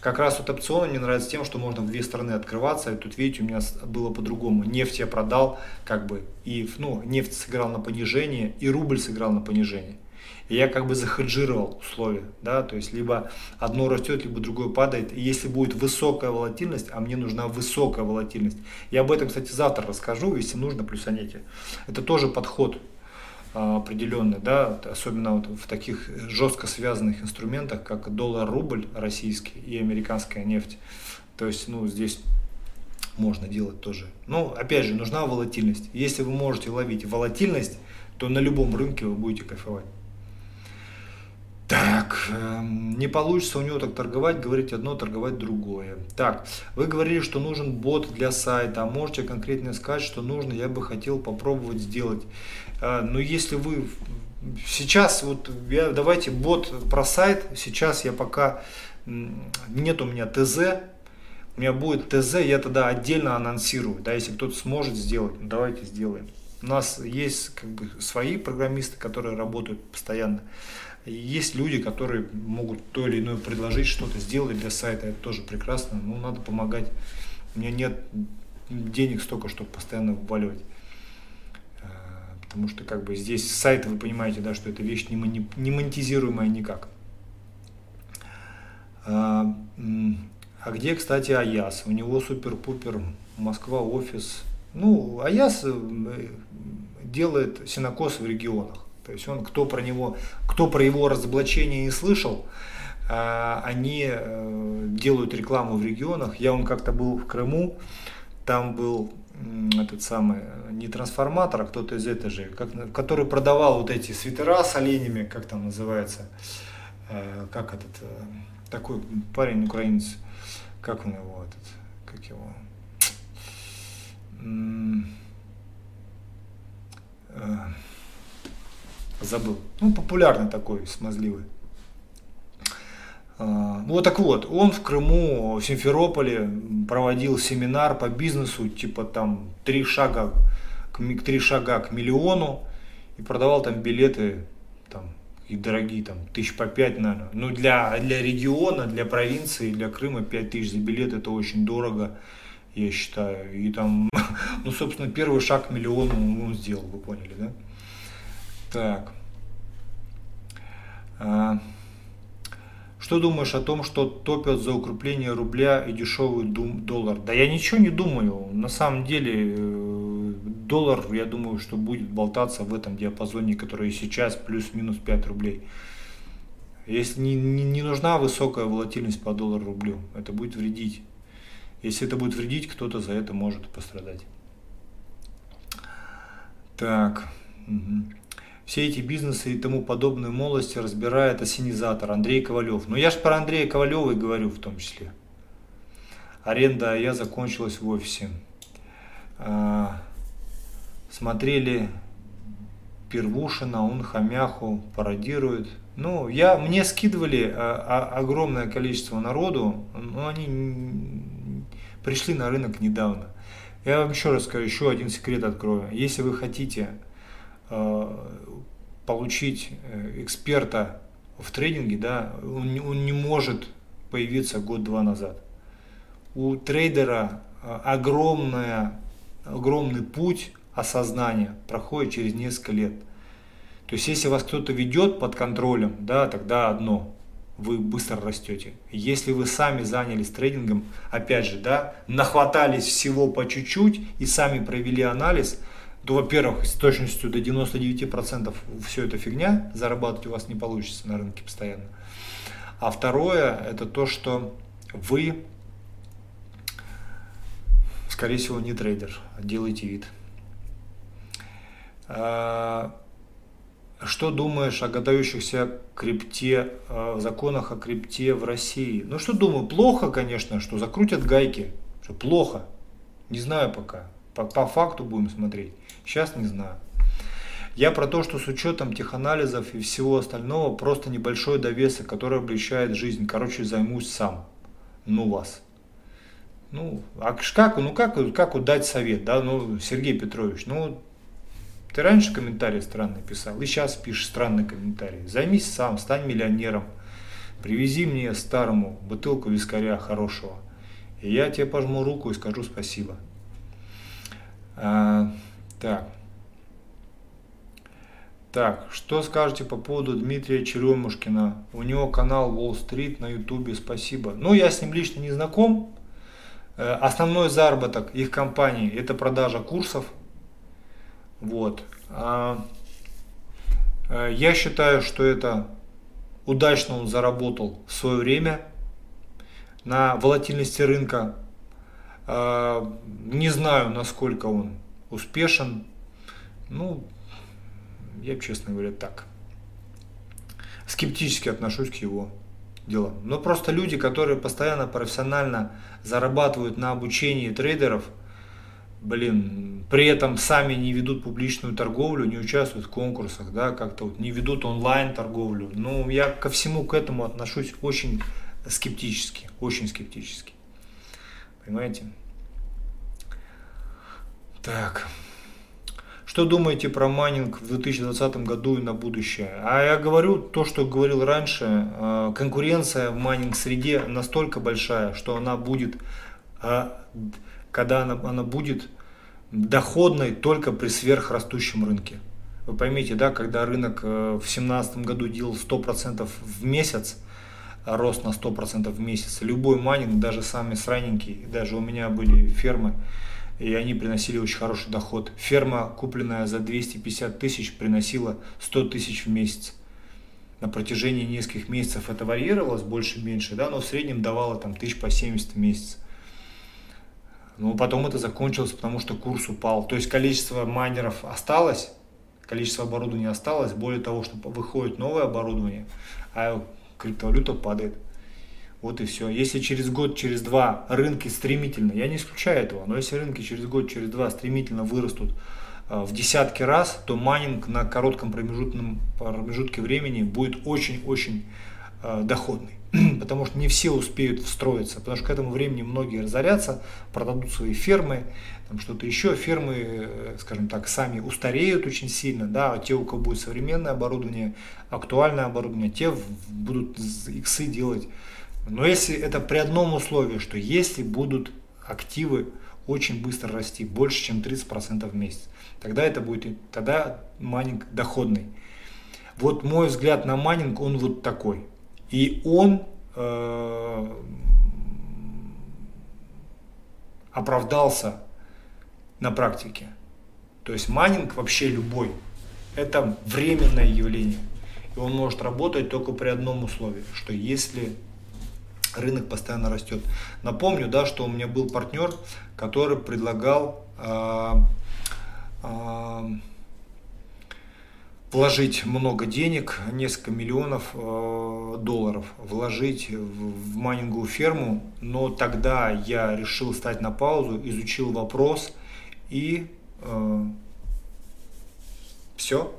Как 0.00 0.20
раз 0.20 0.38
вот 0.38 0.48
опционы 0.48 0.88
мне 0.88 1.00
нравятся 1.00 1.30
тем, 1.30 1.44
что 1.44 1.58
можно 1.58 1.82
в 1.82 1.86
две 1.88 2.02
стороны 2.02 2.30
открываться. 2.32 2.92
И 2.92 2.96
тут, 2.96 3.18
видите, 3.18 3.42
у 3.42 3.46
меня 3.46 3.58
было 3.84 4.12
по-другому. 4.12 4.62
Нефть 4.62 5.00
я 5.00 5.06
продал, 5.06 5.58
как 5.84 6.06
бы, 6.06 6.22
и 6.44 6.70
ну, 6.78 7.02
нефть 7.04 7.34
сыграл 7.34 7.70
на 7.70 7.80
понижение, 7.80 8.54
и 8.60 8.68
рубль 8.68 9.00
сыграл 9.00 9.32
на 9.32 9.40
понижение. 9.40 9.96
И 10.48 10.56
я 10.56 10.68
как 10.68 10.86
бы 10.86 10.94
захеджировал 10.94 11.80
условия, 11.80 12.24
да, 12.42 12.62
то 12.62 12.76
есть 12.76 12.92
либо 12.92 13.30
одно 13.58 13.88
растет, 13.88 14.24
либо 14.24 14.40
другое 14.40 14.68
падает. 14.68 15.12
И 15.12 15.20
если 15.20 15.48
будет 15.48 15.74
высокая 15.74 16.30
волатильность, 16.30 16.88
а 16.92 17.00
мне 17.00 17.16
нужна 17.16 17.48
высокая 17.48 18.04
волатильность, 18.04 18.58
я 18.90 19.00
об 19.00 19.10
этом, 19.10 19.28
кстати, 19.28 19.50
завтра 19.50 19.86
расскажу, 19.86 20.36
если 20.36 20.56
нужно, 20.56 20.84
плюсанете. 20.84 21.42
Это 21.88 22.00
тоже 22.00 22.28
подход 22.28 22.78
а, 23.54 23.78
определенный, 23.78 24.38
да, 24.38 24.80
особенно 24.84 25.36
вот 25.36 25.46
в 25.46 25.66
таких 25.66 26.10
жестко 26.28 26.66
связанных 26.66 27.22
инструментах, 27.22 27.82
как 27.82 28.14
доллар-рубль 28.14 28.86
российский 28.94 29.58
и 29.58 29.78
американская 29.78 30.44
нефть. 30.44 30.78
То 31.36 31.46
есть, 31.46 31.66
ну, 31.66 31.86
здесь 31.88 32.20
можно 33.18 33.48
делать 33.48 33.80
тоже. 33.80 34.06
Но, 34.26 34.54
опять 34.56 34.84
же, 34.84 34.94
нужна 34.94 35.26
волатильность. 35.26 35.90
Если 35.92 36.22
вы 36.22 36.30
можете 36.30 36.70
ловить 36.70 37.04
волатильность, 37.04 37.78
то 38.18 38.28
на 38.28 38.38
любом 38.38 38.76
рынке 38.76 39.06
вы 39.06 39.14
будете 39.14 39.44
кайфовать. 39.44 39.86
Так, 41.68 42.28
эм, 42.30 42.96
не 42.96 43.08
получится 43.08 43.58
у 43.58 43.62
него 43.62 43.80
так 43.80 43.94
торговать, 43.94 44.40
говорить 44.40 44.72
одно, 44.72 44.94
торговать 44.94 45.36
другое. 45.36 45.96
Так, 46.16 46.46
вы 46.76 46.86
говорили, 46.86 47.20
что 47.20 47.40
нужен 47.40 47.72
бот 47.72 48.12
для 48.14 48.30
сайта, 48.30 48.82
а 48.82 48.86
можете 48.86 49.24
конкретно 49.24 49.72
сказать, 49.72 50.02
что 50.02 50.22
нужно, 50.22 50.52
я 50.52 50.68
бы 50.68 50.80
хотел 50.80 51.18
попробовать 51.18 51.78
сделать. 51.78 52.22
Э, 52.80 53.00
но 53.00 53.18
если 53.18 53.56
вы 53.56 53.88
сейчас, 54.64 55.24
вот 55.24 55.50
я, 55.68 55.90
давайте 55.90 56.30
бот 56.30 56.88
про 56.88 57.04
сайт, 57.04 57.44
сейчас 57.56 58.04
я 58.04 58.12
пока, 58.12 58.62
нет 59.04 60.00
у 60.00 60.04
меня 60.04 60.26
ТЗ, 60.26 60.58
у 61.56 61.60
меня 61.60 61.72
будет 61.72 62.10
ТЗ, 62.10 62.34
я 62.44 62.58
тогда 62.58 62.86
отдельно 62.86 63.34
анонсирую, 63.34 64.00
да, 64.00 64.12
если 64.12 64.32
кто-то 64.32 64.54
сможет 64.54 64.94
сделать, 64.94 65.34
ну, 65.40 65.48
давайте 65.48 65.84
сделаем. 65.84 66.28
У 66.62 66.66
нас 66.66 67.00
есть 67.04 67.50
как 67.50 67.70
бы 67.70 67.90
свои 68.00 68.36
программисты, 68.36 68.96
которые 68.98 69.36
работают 69.36 69.82
постоянно. 69.90 70.42
Есть 71.06 71.54
люди, 71.54 71.80
которые 71.80 72.26
могут 72.32 72.84
то 72.90 73.06
или 73.06 73.20
иное 73.20 73.36
предложить 73.36 73.86
что-то 73.86 74.18
сделать 74.18 74.58
для 74.58 74.70
сайта, 74.70 75.06
это 75.06 75.18
тоже 75.22 75.42
прекрасно, 75.42 76.00
но 76.02 76.16
надо 76.16 76.40
помогать. 76.40 76.90
У 77.54 77.60
меня 77.60 77.70
нет 77.70 78.04
денег 78.68 79.22
столько, 79.22 79.48
чтобы 79.48 79.70
постоянно 79.70 80.14
вваливать. 80.14 80.60
А, 81.80 82.34
потому 82.42 82.68
что 82.68 82.82
как 82.82 83.04
бы 83.04 83.14
здесь 83.14 83.48
сайт, 83.48 83.86
вы 83.86 83.96
понимаете, 83.96 84.40
да, 84.40 84.52
что 84.52 84.68
эта 84.68 84.82
вещь 84.82 85.06
не 85.08 85.16
монетизируемая 85.70 86.48
никак. 86.48 86.88
А, 89.06 89.56
а 90.60 90.70
где, 90.72 90.96
кстати, 90.96 91.30
Аяс? 91.30 91.84
У 91.86 91.92
него 91.92 92.20
супер-пупер 92.20 93.00
Москва 93.36 93.80
офис. 93.80 94.42
Ну, 94.74 95.20
Аяс 95.20 95.62
э, 95.62 96.28
делает 97.04 97.68
синокос 97.68 98.18
в 98.18 98.26
регионах. 98.26 98.85
То 99.06 99.12
есть 99.12 99.28
он, 99.28 99.44
кто 99.44 99.66
про 99.66 99.80
него, 99.80 100.16
кто 100.48 100.66
про 100.66 100.82
его 100.82 101.08
разоблачение 101.08 101.84
не 101.84 101.92
слышал, 101.92 102.44
а, 103.08 103.62
они 103.64 104.04
э, 104.10 104.84
делают 104.88 105.32
рекламу 105.32 105.76
в 105.76 105.86
регионах. 105.86 106.40
Я 106.40 106.52
он 106.52 106.64
как-то 106.64 106.90
был 106.90 107.16
в 107.16 107.26
Крыму, 107.26 107.78
там 108.44 108.74
был 108.74 109.12
этот 109.78 110.02
самый, 110.02 110.40
не 110.70 110.88
трансформатор, 110.88 111.62
а 111.62 111.66
кто-то 111.66 111.94
из 111.94 112.06
этой 112.08 112.30
же, 112.30 112.46
как, 112.46 112.92
который 112.92 113.26
продавал 113.26 113.80
вот 113.80 113.90
эти 113.90 114.10
свитера 114.10 114.64
с 114.64 114.74
оленями, 114.74 115.22
как 115.22 115.46
там 115.46 115.66
называется, 115.66 116.28
э, 117.08 117.46
как 117.52 117.74
этот, 117.74 117.96
э, 118.00 118.24
такой 118.70 119.00
парень 119.36 119.66
украинец, 119.66 120.16
как 120.80 121.06
он 121.06 121.12
его, 121.12 121.44
этот, 121.44 121.62
как 122.06 122.24
его, 122.24 122.50
забыл. 129.20 129.58
Ну, 129.80 129.92
популярный 129.92 130.50
такой, 130.50 130.86
смазливый. 130.86 131.44
А, 133.38 133.82
ну, 133.86 133.94
вот 133.94 134.04
так 134.04 134.18
вот, 134.18 134.46
он 134.50 134.72
в 134.72 134.82
Крыму, 134.82 135.56
в 135.56 135.62
Симферополе 135.62 136.48
проводил 136.88 137.38
семинар 137.38 137.98
по 137.98 138.08
бизнесу, 138.08 138.68
типа 138.68 139.04
там 139.04 139.50
три 139.64 139.84
шага, 139.84 140.32
к, 140.92 141.00
три 141.22 141.38
шага 141.38 141.80
к 141.80 141.92
миллиону, 141.92 142.64
и 143.18 143.22
продавал 143.22 143.62
там 143.62 143.82
билеты, 143.82 144.46
там, 144.88 145.04
и 145.48 145.56
дорогие, 145.56 146.02
там, 146.02 146.18
тысяч 146.32 146.56
по 146.56 146.66
пять, 146.66 146.98
наверное. 146.98 147.28
Ну, 147.32 147.50
для, 147.50 147.98
для 147.98 148.22
региона, 148.22 148.86
для 148.86 149.04
провинции, 149.04 149.70
для 149.70 149.90
Крыма 149.90 150.22
пять 150.22 150.50
тысяч 150.50 150.72
за 150.72 150.78
билет, 150.78 151.12
это 151.12 151.30
очень 151.30 151.66
дорого, 151.66 152.18
я 152.74 152.90
считаю. 152.90 153.54
И 153.54 153.70
там, 153.70 154.08
ну, 154.64 154.72
собственно, 154.72 155.10
первый 155.10 155.40
шаг 155.40 155.68
к 155.68 155.70
миллиону 155.70 156.14
он 156.42 156.54
сделал, 156.54 156.84
вы 156.84 156.98
поняли, 156.98 157.34
да? 157.38 157.52
Так. 158.76 159.10
А, 161.18 161.58
что 162.98 163.18
думаешь 163.18 163.54
о 163.54 163.62
том, 163.62 163.82
что 163.82 164.04
топят 164.04 164.60
за 164.60 164.74
укрепление 164.74 165.32
рубля 165.32 165.82
и 165.82 165.94
дешевый 165.94 166.44
доллар? 166.44 167.18
Да 167.18 167.32
я 167.32 167.50
ничего 167.50 167.80
не 167.80 167.88
думаю. 167.88 168.50
На 168.52 168.68
самом 168.68 169.06
деле 169.06 169.54
э, 169.56 170.32
доллар, 170.44 171.10
я 171.14 171.24
думаю, 171.24 171.58
что 171.58 171.78
будет 171.78 172.06
болтаться 172.06 172.64
в 172.64 172.74
этом 172.74 172.98
диапазоне, 172.98 173.54
который 173.54 173.90
сейчас 173.90 174.36
плюс-минус 174.36 174.98
5 174.98 175.26
рублей. 175.26 175.62
Если 176.86 177.18
не, 177.22 177.34
не, 177.34 177.64
не 177.64 177.80
нужна 177.80 178.18
высокая 178.18 178.66
волатильность 178.66 179.22
по 179.22 179.32
доллару 179.32 179.64
рублю, 179.64 180.00
это 180.14 180.34
будет 180.34 180.54
вредить. 180.54 181.00
Если 181.82 182.06
это 182.06 182.16
будет 182.16 182.34
вредить, 182.34 182.68
кто-то 182.68 183.00
за 183.00 183.12
это 183.12 183.32
может 183.32 183.68
пострадать. 183.68 184.26
Так. 186.76 187.26
Угу 187.66 188.16
все 188.66 188.88
эти 188.88 188.98
бизнесы 188.98 189.52
и 189.52 189.58
тому 189.58 189.82
подобную 189.82 190.32
молодости 190.32 190.76
разбирает 190.78 191.40
осенизатор 191.40 192.10
Андрей 192.10 192.42
Ковалев. 192.42 192.88
Ну 192.88 192.96
я 192.96 193.10
же 193.10 193.18
про 193.18 193.36
Андрея 193.36 193.68
Ковалева 193.68 194.10
и 194.10 194.16
говорю 194.16 194.50
в 194.50 194.58
том 194.58 194.76
числе. 194.76 195.12
Аренда 196.42 196.96
я 196.96 197.14
закончилась 197.14 197.80
в 197.80 197.88
офисе. 197.88 198.28
А, 199.38 200.02
смотрели 201.10 201.88
Первушина, 203.08 203.84
он 203.84 204.02
хомяху 204.02 204.82
пародирует. 204.96 205.68
Ну, 205.94 206.28
я, 206.28 206.58
мне 206.58 206.84
скидывали 206.84 207.52
а, 207.54 208.10
а, 208.12 208.18
огромное 208.18 208.66
количество 208.66 209.20
народу, 209.20 209.84
но 209.94 210.26
они 210.26 211.62
пришли 212.04 212.34
на 212.34 212.50
рынок 212.50 212.80
недавно. 212.80 213.28
Я 213.84 214.00
вам 214.00 214.10
еще 214.10 214.32
раз 214.32 214.44
скажу, 214.44 214.64
еще 214.64 214.90
один 214.90 215.08
секрет 215.08 215.44
открою. 215.44 215.88
Если 215.92 216.22
вы 216.22 216.34
хотите 216.34 216.90
получить 219.06 219.70
э, 219.84 220.22
эксперта 220.22 221.00
в 221.38 221.50
трейдинге, 221.50 221.96
да, 221.96 222.32
он, 222.42 222.78
он 222.80 223.06
не 223.06 223.12
может 223.12 223.66
появиться 224.10 224.58
год-два 224.58 225.02
назад. 225.02 225.38
У 226.34 226.56
трейдера 226.56 227.42
э, 227.62 227.80
огромная, 227.84 229.00
огромный 229.44 230.02
путь 230.02 230.52
осознания 230.74 231.54
проходит 231.68 232.12
через 232.12 232.34
несколько 232.34 232.72
лет. 232.72 232.92
То 233.86 233.94
есть, 233.94 234.08
если 234.08 234.28
вас 234.28 234.42
кто-то 234.42 234.72
ведет 234.72 235.20
под 235.20 235.36
контролем, 235.36 235.94
да, 236.00 236.26
тогда 236.26 236.68
одно, 236.68 237.14
вы 237.56 237.78
быстро 237.78 238.20
растете. 238.20 238.74
Если 238.90 239.32
вы 239.32 239.46
сами 239.46 239.82
занялись 239.82 240.30
трейдингом, 240.30 240.84
опять 241.10 241.46
же, 241.46 241.58
да, 241.58 241.94
нахватались 242.06 242.84
всего 242.84 243.28
по 243.28 243.46
чуть-чуть 243.46 244.00
и 244.18 244.26
сами 244.26 244.62
провели 244.62 245.02
анализ, 245.02 245.60
то, 246.06 246.14
во-первых, 246.14 246.64
с 246.64 246.72
точностью 246.74 247.30
до 247.30 247.38
99% 247.40 248.54
все 248.86 249.04
это 249.06 249.18
фигня, 249.18 249.72
зарабатывать 249.74 250.26
у 250.28 250.30
вас 250.30 250.48
не 250.48 250.54
получится 250.54 251.08
на 251.08 251.18
рынке 251.18 251.42
постоянно. 251.42 251.84
А 252.78 252.90
второе, 252.90 253.56
это 253.56 253.86
то, 253.86 254.06
что 254.06 254.56
вы, 254.92 255.44
скорее 258.08 258.36
всего, 258.36 258.60
не 258.60 258.72
трейдер, 258.72 259.18
а 259.36 259.42
делаете 259.42 259.86
вид. 259.88 260.06
А, 262.06 262.94
что 264.04 264.30
думаешь 264.30 264.82
о 264.84 264.88
готовящихся 264.88 265.80
крипте, 265.96 266.74
о 266.88 267.18
законах 267.18 267.72
о 267.72 267.76
крипте 267.76 268.32
в 268.32 268.44
России? 268.44 269.02
Ну 269.04 269.18
что 269.18 269.32
думаю, 269.32 269.66
плохо, 269.66 270.12
конечно, 270.12 270.60
что 270.60 270.78
закрутят 270.78 271.24
гайки. 271.24 271.72
Что 272.02 272.14
плохо. 272.14 272.66
Не 273.28 273.40
знаю 273.40 273.72
пока. 273.72 274.08
По, 274.34 274.44
по 274.44 274.66
факту 274.68 275.02
будем 275.02 275.30
смотреть. 275.30 275.72
Сейчас 276.06 276.36
не 276.36 276.46
знаю. 276.46 276.76
Я 277.74 277.90
про 277.90 278.06
то, 278.06 278.22
что 278.22 278.38
с 278.38 278.46
учетом 278.48 278.94
теханализов 278.94 279.74
и 279.74 279.80
всего 279.80 280.16
остального 280.16 280.74
просто 280.74 281.10
небольшой 281.10 281.58
довесок, 281.58 282.06
который 282.06 282.38
облегчает 282.38 282.94
жизнь. 282.94 283.26
Короче, 283.26 283.64
займусь 283.64 284.10
сам. 284.10 284.46
Ну 285.04 285.28
вас. 285.28 285.62
Ну, 286.70 287.02
а 287.20 287.36
как, 287.54 287.76
ну 287.76 287.92
как, 287.92 288.16
как 288.34 288.54
вот 288.54 288.64
дать 288.64 288.86
совет, 288.86 289.24
да, 289.24 289.42
ну, 289.42 289.78
Сергей 289.78 290.18
Петрович, 290.18 290.66
ну, 290.66 291.00
ты 291.94 292.02
раньше 292.02 292.32
комментарии 292.32 292.80
странные 292.80 293.22
писал, 293.22 293.60
и 293.60 293.66
сейчас 293.66 293.94
пишешь 293.94 294.26
странные 294.26 294.66
комментарии. 294.66 295.26
Займись 295.26 295.70
сам, 295.70 295.96
стань 295.98 296.26
миллионером. 296.26 296.84
Привези 297.62 298.04
мне 298.04 298.34
старому 298.34 298.98
бутылку 299.02 299.48
вискаря 299.48 299.96
хорошего. 299.96 300.56
И 301.22 301.32
я 301.32 301.50
тебе 301.50 301.66
пожму 301.66 302.04
руку 302.04 302.30
и 302.30 302.34
скажу 302.34 302.62
спасибо. 302.62 303.16
Так. 305.80 306.08
Так, 308.52 308.86
что 308.90 309.22
скажете 309.22 309.64
по 309.64 309.76
поводу 309.76 310.14
Дмитрия 310.16 310.64
Черемушкина? 310.64 311.64
У 311.72 311.82
него 311.82 312.08
канал 312.08 312.54
Wall 312.54 312.72
Street 312.72 313.20
на 313.20 313.28
ютубе, 313.28 313.74
спасибо. 313.74 314.32
Ну, 314.32 314.54
я 314.54 314.70
с 314.70 314.80
ним 314.80 314.94
лично 314.94 315.20
не 315.20 315.30
знаком. 315.30 315.94
Э, 316.78 316.92
основной 316.94 317.50
заработок 317.50 318.14
их 318.14 318.30
компании 318.30 318.90
это 318.90 319.14
продажа 319.14 319.60
курсов 319.60 320.06
вот. 321.40 321.82
А, 322.08 322.64
э, 324.08 324.32
я 324.34 324.54
считаю, 324.54 325.02
что 325.02 325.22
это 325.22 325.66
удачно 326.46 326.98
он 326.98 327.08
заработал 327.08 327.80
в 327.86 327.92
свое 327.92 328.16
время 328.16 328.60
на 329.84 330.16
волатильности 330.16 330.82
рынка. 330.82 331.36
А, 332.26 332.90
не 333.24 333.50
знаю, 333.50 333.90
насколько 333.90 334.46
он 334.46 334.72
успешен. 335.10 335.84
Ну, 336.68 337.06
я, 338.22 338.38
честно 338.38 338.72
говоря, 338.72 338.92
так. 338.92 339.24
Скептически 340.86 341.48
отношусь 341.48 341.90
к 341.90 341.94
его 341.96 342.30
делам. 342.86 343.18
Но 343.24 343.38
просто 343.38 343.72
люди, 343.72 343.96
которые 343.96 344.38
постоянно 344.38 344.86
профессионально 344.86 345.72
зарабатывают 346.02 346.76
на 346.76 346.92
обучении 346.92 347.50
трейдеров– 347.50 348.04
блин, 349.06 349.84
при 349.88 350.06
этом 350.06 350.36
сами 350.36 350.74
не 350.74 350.92
ведут 350.92 351.22
публичную 351.22 351.74
торговлю, 351.74 352.24
не 352.24 352.38
участвуют 352.38 352.86
в 352.86 352.90
конкурсах, 352.90 353.52
да, 353.52 353.70
как-то 353.70 354.04
вот 354.04 354.18
не 354.18 354.30
ведут 354.30 354.64
онлайн 354.64 355.14
торговлю. 355.14 355.70
Ну, 355.72 356.08
я 356.10 356.30
ко 356.30 356.50
всему 356.50 356.84
к 356.84 356.94
этому 356.94 357.24
отношусь 357.24 357.74
очень 357.82 358.22
скептически, 358.68 359.48
очень 359.60 359.88
скептически. 359.88 360.54
Понимаете? 361.64 362.04
Так. 364.66 365.06
Что 366.24 366.44
думаете 366.44 366.88
про 366.88 367.06
майнинг 367.06 367.60
в 367.60 367.68
2020 367.68 368.38
году 368.38 368.78
и 368.78 368.82
на 368.82 368.94
будущее? 368.94 369.60
А 369.62 369.80
я 369.80 369.96
говорю 369.96 370.38
то, 370.38 370.64
что 370.64 370.84
говорил 370.84 371.24
раньше. 371.24 371.88
Э, 371.96 372.32
конкуренция 372.34 373.10
в 373.10 373.16
майнинг-среде 373.16 374.00
настолько 374.08 374.58
большая, 374.58 375.14
что 375.14 375.36
она 375.36 375.56
будет 375.56 375.98
э, 376.64 376.88
когда 377.70 378.02
она, 378.02 378.18
она 378.24 378.42
будет 378.42 378.88
доходной 379.52 380.32
только 380.32 380.72
при 380.72 380.88
сверхрастущем 380.88 381.84
рынке. 381.84 382.16
Вы 382.66 382.76
поймите, 382.76 383.14
да, 383.14 383.30
когда 383.30 383.66
рынок 383.66 384.00
э, 384.02 384.32
в 384.32 384.40
2017 384.40 384.96
году 384.98 385.28
делал 385.28 385.54
100% 385.54 386.28
в 386.42 386.64
месяц, 386.64 387.18
а 387.84 387.96
рост 387.96 388.24
на 388.24 388.30
100% 388.30 388.90
в 388.90 388.98
месяц, 388.98 389.42
любой 389.42 389.78
майнинг, 389.78 390.18
даже 390.18 390.42
самый 390.42 390.76
сраненький, 390.76 391.46
даже 391.52 391.76
у 391.76 391.80
меня 391.80 392.08
были 392.08 392.48
фермы, 392.48 392.94
и 393.58 393.74
они 393.74 393.94
приносили 393.94 394.38
очень 394.38 394.58
хороший 394.58 394.90
доход. 394.90 395.32
Ферма, 395.36 395.88
купленная 395.88 396.46
за 396.46 396.58
250 396.58 397.38
тысяч, 397.38 397.72
приносила 397.74 398.36
100 398.60 398.88
тысяч 398.88 399.26
в 399.26 399.30
месяц. 399.30 399.74
На 400.60 400.68
протяжении 400.68 401.24
нескольких 401.24 401.68
месяцев 401.68 402.08
это 402.08 402.24
варьировалось, 402.24 402.82
больше-меньше, 402.82 403.54
да, 403.56 403.70
но 403.70 403.80
в 403.80 403.84
среднем 403.84 404.22
давало 404.22 404.56
там 404.56 404.74
тысяч 404.74 404.98
по 404.98 405.10
70 405.10 405.52
в 405.52 405.56
месяц. 405.56 405.98
Но 407.58 407.74
потом 407.74 408.06
это 408.06 408.18
закончилось, 408.18 408.72
потому 408.72 409.00
что 409.00 409.14
курс 409.14 409.48
упал. 409.48 409.86
То 409.86 409.96
есть 409.96 410.08
количество 410.08 410.64
майнеров 410.64 411.24
осталось, 411.24 411.92
количество 412.42 412.84
оборудования 412.84 413.30
осталось. 413.30 413.72
Более 413.72 414.00
того, 414.00 414.22
что 414.22 414.36
выходит 414.48 414.98
новое 414.98 415.24
оборудование, 415.24 415.86
а 416.34 416.62
криптовалюта 416.98 417.54
падает. 417.54 417.94
Вот 418.82 419.00
и 419.00 419.06
все. 419.06 419.28
Если 419.28 419.58
через 419.58 419.90
год, 419.90 420.16
через 420.16 420.42
два 420.42 420.86
рынки 420.88 421.28
стремительно, 421.28 421.92
я 421.92 422.08
не 422.08 422.16
исключаю 422.16 422.62
этого, 422.62 422.84
но 422.86 422.96
если 422.96 423.16
рынки 423.16 423.42
через 423.42 423.66
год, 423.66 423.90
через 423.90 424.10
два 424.10 424.30
стремительно 424.30 424.84
вырастут 424.84 425.32
э, 425.88 426.00
в 426.00 426.12
десятки 426.12 426.62
раз, 426.62 427.02
то 427.06 427.16
майнинг 427.16 427.68
на 427.68 427.84
коротком 427.84 428.32
промежутном, 428.32 429.00
промежутке 429.18 429.80
времени 429.80 430.22
будет 430.22 430.66
очень-очень 430.66 431.46
э, 432.02 432.22
доходный. 432.24 432.76
потому 433.20 433.46
что 433.46 433.58
не 433.58 433.68
все 433.68 433.90
успеют 433.90 434.40
встроиться, 434.40 434.96
потому 435.00 435.16
что 435.16 435.26
к 435.26 435.30
этому 435.30 435.50
времени 435.50 435.82
многие 435.82 436.22
разорятся, 436.22 436.82
продадут 437.12 437.50
свои 437.50 437.72
фермы, 437.72 438.24
там 438.68 438.78
что-то 438.78 439.06
еще, 439.06 439.34
фермы, 439.34 439.74
э, 439.76 440.36
скажем 440.40 440.68
так, 440.68 440.88
сами 440.88 441.20
устареют 441.20 441.86
очень 441.86 442.08
сильно, 442.08 442.46
да, 442.46 442.72
а 442.72 442.78
те, 442.78 442.94
у 442.94 443.04
кого 443.04 443.22
будет 443.22 443.40
современное 443.40 443.92
оборудование, 443.92 444.54
актуальное 444.90 445.44
оборудование, 445.44 445.90
те 445.90 446.12
будут 446.48 446.98
иксы 447.28 447.66
делать. 447.66 448.08
Но 448.68 448.84
если 448.84 449.16
это 449.16 449.40
при 449.40 449.58
одном 449.58 449.94
условии, 449.94 450.38
что 450.38 450.58
если 450.58 451.02
будут 451.02 451.52
активы 451.86 452.48
очень 452.86 453.22
быстро 453.22 453.52
расти, 453.52 453.84
больше, 453.84 454.22
чем 454.22 454.40
30% 454.40 455.08
в 455.08 455.14
месяц, 455.14 455.48
тогда 455.80 456.02
это 456.02 456.20
будет, 456.20 456.58
тогда 456.70 457.20
майнинг 457.38 457.86
доходный. 457.92 458.46
Вот 459.38 459.64
мой 459.64 459.88
взгляд 459.88 460.24
на 460.24 460.36
майнинг, 460.36 460.80
он 460.80 460.98
вот 460.98 461.22
такой– 461.22 461.66
и 462.10 462.40
он 462.44 462.84
э, 463.14 464.22
оправдался 467.32 468.22
на 469.20 469.30
практике. 469.30 469.88
То 470.62 470.72
есть 470.72 470.88
майнинг 470.88 471.36
вообще 471.36 471.68
любой, 471.68 472.12
это 472.76 473.16
временное 473.24 473.86
явление. 473.86 474.38
И 474.94 474.98
он 474.98 475.12
может 475.12 475.42
работать 475.42 475.90
только 475.90 476.12
при 476.12 476.28
одном 476.28 476.64
условии, 476.64 477.04
что 477.12 477.32
если 477.32 477.96
рынок 478.98 479.28
постоянно 479.28 479.70
растет. 479.70 480.00
Напомню, 480.42 480.88
да, 480.88 481.06
что 481.06 481.24
у 481.24 481.28
меня 481.28 481.46
был 481.46 481.68
партнер, 481.68 482.14
который 482.56 482.96
предлагал 482.96 483.84
э, 483.98 484.52
э, 485.62 486.30
вложить 488.32 488.84
много 488.84 489.26
денег, 489.26 489.80
несколько 489.92 490.30
миллионов 490.30 490.90
э, 490.94 491.76
долларов, 491.80 492.26
вложить 492.38 493.10
в, 493.10 493.72
в 493.72 493.76
майнинговую 493.76 494.26
ферму, 494.26 494.82
но 495.00 495.30
тогда 495.30 495.90
я 495.90 496.36
решил 496.36 496.74
стать 496.74 497.00
на 497.00 497.10
паузу, 497.10 497.60
изучил 497.64 498.12
вопрос 498.12 498.72
и 499.30 499.68
э, 500.02 500.44
все. 502.36 502.74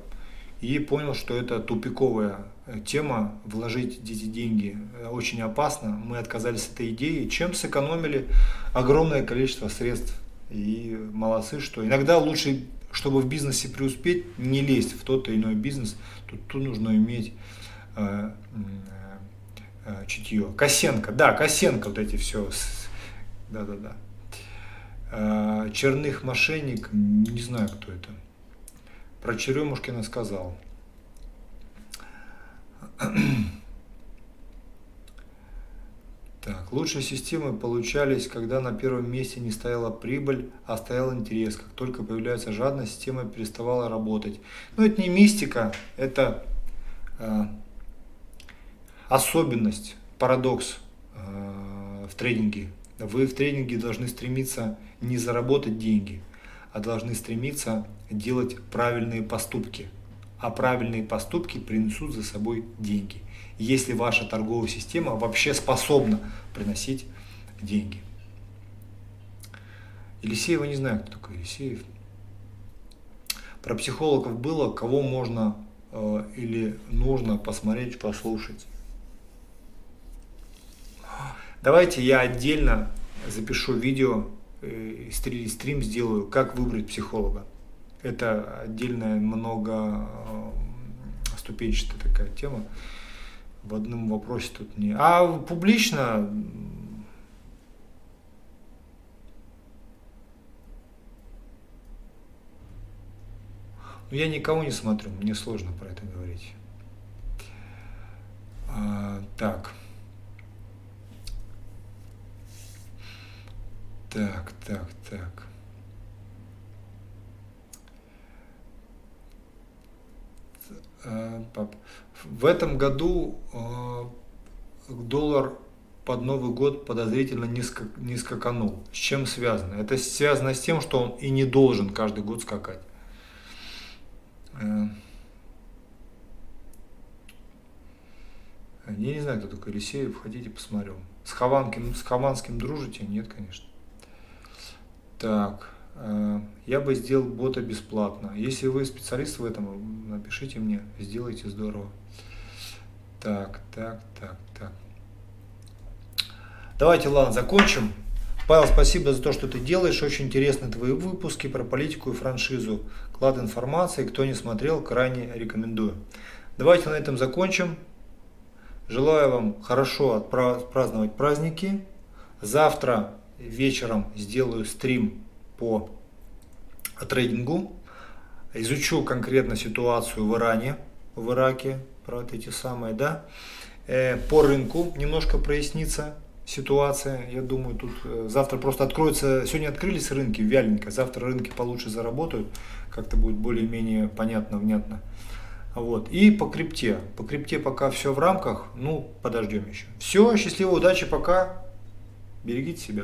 И 0.62 0.80
понял, 0.80 1.14
что 1.14 1.36
это 1.36 1.60
тупиковая 1.60 2.38
тема, 2.86 3.40
вложить 3.46 4.00
эти 4.04 4.26
деньги 4.26 4.78
очень 5.10 5.42
опасно. 5.42 5.90
Мы 5.90 6.18
отказались 6.18 6.68
от 6.68 6.74
этой 6.74 6.90
идеи, 6.92 7.28
чем 7.28 7.54
сэкономили 7.54 8.28
огромное 8.74 9.24
количество 9.24 9.68
средств 9.70 10.14
И 10.50 10.98
молодцы, 11.14 11.60
что 11.60 11.86
иногда 11.86 12.18
лучше, 12.18 12.66
чтобы 12.92 13.22
в 13.22 13.28
бизнесе 13.28 13.70
преуспеть, 13.70 14.38
не 14.38 14.62
лезть 14.62 14.94
в 14.94 15.04
тот 15.04 15.28
или 15.28 15.38
иной 15.38 15.56
бизнес. 15.56 15.96
Тут, 16.28 16.46
тут 16.48 16.64
нужно 16.64 16.90
иметь 16.90 17.34
э, 17.96 18.32
э, 19.86 20.06
чутье. 20.08 20.52
Косенко, 20.56 21.12
да, 21.12 21.34
Косенко, 21.34 21.90
вот 21.90 21.98
эти 21.98 22.16
все. 22.18 22.50
Да-да-да. 23.50 23.96
Э, 25.12 25.70
Черных 25.74 26.24
мошенник, 26.24 26.90
не 26.92 27.42
знаю, 27.42 27.70
кто 27.70 27.92
это. 27.92 28.10
Про 29.22 29.36
Черемушкина 29.36 30.04
сказал. 30.04 30.58
Так, 36.42 36.57
лучшие 36.72 37.02
системы 37.02 37.58
получались, 37.58 38.28
когда 38.28 38.60
на 38.60 38.74
первом 38.74 39.10
месте 39.10 39.40
не 39.40 39.52
стояла 39.52 39.90
прибыль, 39.90 40.50
а 40.66 40.78
стоял 40.78 41.14
интерес. 41.14 41.56
Как 41.56 41.70
только 41.70 42.04
появляется 42.04 42.52
жадность, 42.52 42.94
система 42.94 43.26
переставала 43.26 43.90
работать. 43.90 44.40
Но 44.76 44.86
это 44.86 45.02
не 45.02 45.10
мистика, 45.10 45.74
это 45.96 46.46
э, 47.20 47.46
особенность, 49.10 49.96
парадокс 50.20 50.78
э, 51.16 52.08
в 52.10 52.16
трейдинге. 52.16 52.70
Вы 53.00 53.28
в 53.28 53.34
трейдинге 53.34 53.78
должны 53.78 54.08
стремиться 54.08 54.78
не 55.02 55.18
заработать 55.18 55.78
деньги, 55.78 56.22
а 56.74 56.80
должны 56.80 57.14
стремиться 57.14 57.88
делать 58.10 58.58
правильные 58.72 59.22
поступки. 59.22 59.90
А 60.40 60.50
правильные 60.50 61.04
поступки 61.04 61.58
принесут 61.58 62.14
за 62.14 62.24
собой 62.24 62.66
деньги 62.78 63.22
если 63.58 63.94
ваша 63.94 64.26
торговая 64.26 64.68
система 64.68 65.16
вообще 65.16 65.54
способна 65.54 66.20
приносить 66.54 67.06
деньги. 67.62 68.00
Елисеева 70.22 70.66
не 70.66 70.76
знаю, 70.76 71.00
кто 71.00 71.14
такой 71.14 71.38
Елисеев. 71.38 71.84
Про 73.62 73.76
психологов 73.76 74.40
было, 74.40 74.72
кого 74.72 75.02
можно 75.02 75.56
э, 75.92 76.24
или 76.36 76.80
нужно 76.90 77.38
посмотреть, 77.38 78.00
послушать. 78.00 78.66
Давайте 81.62 82.02
я 82.02 82.22
отдельно 82.22 82.92
запишу 83.28 83.74
видео, 83.74 84.28
э, 84.62 85.10
стрим 85.12 85.82
сделаю, 85.82 86.28
как 86.28 86.58
выбрать 86.58 86.88
психолога. 86.88 87.46
Это 88.04 88.62
отдельная 88.62 89.16
много 89.16 90.08
э, 90.28 90.52
такая 92.04 92.30
тема 92.30 92.64
в 93.64 93.76
одном 93.76 94.10
вопросе 94.10 94.50
тут 94.58 94.78
не. 94.78 94.96
А 94.98 95.26
публично 95.40 96.30
Ну, 104.10 104.16
я 104.16 104.30
никого 104.30 104.64
не 104.64 104.72
смотрю, 104.72 105.12
мне 105.22 105.36
сложно 105.36 105.74
про 105.74 105.90
это 105.90 106.06
говорить. 106.06 106.54
А, 108.70 109.22
так. 109.38 109.74
Так, 114.10 114.54
так, 114.66 114.88
так. 115.10 115.48
Пап. 121.54 121.76
В 122.24 122.46
этом 122.46 122.78
году 122.78 123.40
э, 123.54 124.04
доллар 124.90 125.54
под 126.06 126.22
Новый 126.22 126.52
год 126.52 126.86
подозрительно 126.86 127.46
низко, 127.46 127.86
не 127.98 128.18
скаканул. 128.18 128.84
С 128.92 128.96
чем 128.96 129.26
связано? 129.26 129.76
Это 129.76 129.98
связано 129.98 130.54
с 130.54 130.60
тем, 130.60 130.82
что 130.82 131.00
он 131.00 131.10
и 131.18 131.30
не 131.30 131.46
должен 131.46 131.90
каждый 131.90 132.24
год 132.24 132.42
скакать. 132.42 132.80
Э, 134.54 134.86
я 138.88 139.14
не 139.14 139.20
знаю, 139.20 139.40
кто 139.40 139.56
такой 139.56 139.74
Елисеев, 139.74 140.22
хотите 140.22 140.50
посмотрю. 140.50 140.96
С 141.26 141.32
Хованским, 141.32 141.94
с 141.94 142.02
Хованским 142.02 142.58
дружите? 142.58 143.06
Нет, 143.06 143.28
конечно. 143.28 143.66
Так. 145.20 145.77
Э, 145.98 146.40
я 146.66 146.80
бы 146.80 146.96
сделал 146.96 147.26
бота 147.26 147.62
бесплатно. 147.62 148.34
Если 148.36 148.68
вы 148.68 148.86
специалист 148.86 149.40
в 149.40 149.46
этом, 149.46 150.10
напишите 150.10 150.60
мне, 150.60 150.82
сделайте 151.00 151.50
здорово. 151.50 151.90
Так, 153.22 153.62
так, 153.74 154.02
так, 154.20 154.38
так. 154.58 154.72
Давайте, 156.78 157.10
ладно, 157.10 157.34
закончим. 157.34 157.92
Павел, 158.48 158.68
спасибо 158.68 159.12
за 159.12 159.22
то, 159.22 159.34
что 159.34 159.48
ты 159.48 159.60
делаешь. 159.60 160.02
Очень 160.04 160.26
интересны 160.28 160.72
твои 160.72 160.92
выпуски 160.92 161.48
про 161.48 161.64
политику 161.64 162.12
и 162.12 162.16
франшизу. 162.16 162.84
Клад 163.12 163.38
информации. 163.40 164.06
Кто 164.06 164.24
не 164.24 164.36
смотрел, 164.36 164.82
крайне 164.82 165.32
рекомендую. 165.34 165.96
Давайте 166.58 166.90
на 166.90 166.94
этом 166.94 167.18
закончим. 167.18 167.76
Желаю 168.88 169.32
вам 169.32 169.62
хорошо 169.62 170.14
отпраздновать 170.14 171.16
праздники. 171.18 171.84
Завтра 172.40 173.16
вечером 173.38 174.12
сделаю 174.16 174.64
стрим 174.64 175.27
по 175.58 175.90
трейдингу, 177.10 177.74
изучу 178.54 179.04
конкретно 179.04 179.56
ситуацию 179.56 180.26
в 180.26 180.36
Иране, 180.36 180.78
в 181.16 181.32
Ираке, 181.32 181.80
про 182.06 182.18
вот 182.18 182.34
эти 182.34 182.50
самые, 182.50 182.94
да, 182.94 183.26
э, 183.88 184.18
по 184.30 184.42
рынку 184.42 184.94
немножко 184.98 185.38
прояснится 185.38 186.16
ситуация, 186.46 187.30
я 187.30 187.42
думаю, 187.42 187.76
тут 187.76 187.92
э, 188.06 188.28
завтра 188.30 188.58
просто 188.58 188.86
откроются, 188.86 189.46
сегодня 189.46 189.68
открылись 189.70 190.12
рынки 190.12 190.42
вяленько, 190.42 190.90
завтра 190.90 191.28
рынки 191.28 191.52
получше 191.56 191.90
заработают, 191.90 192.48
как-то 192.90 193.18
будет 193.18 193.36
более-менее 193.36 194.08
понятно, 194.08 194.58
внятно. 194.58 195.02
Вот. 195.76 196.10
И 196.10 196.32
по 196.32 196.48
крипте. 196.50 196.98
По 197.18 197.24
крипте 197.24 197.60
пока 197.60 197.92
все 197.92 198.12
в 198.12 198.18
рамках, 198.18 198.68
ну, 198.76 199.12
подождем 199.22 199.70
еще. 199.70 199.86
Все, 200.00 200.36
счастливо, 200.36 200.72
удачи, 200.72 201.06
пока. 201.06 201.62
Берегите 202.44 202.82
себя. 202.82 203.04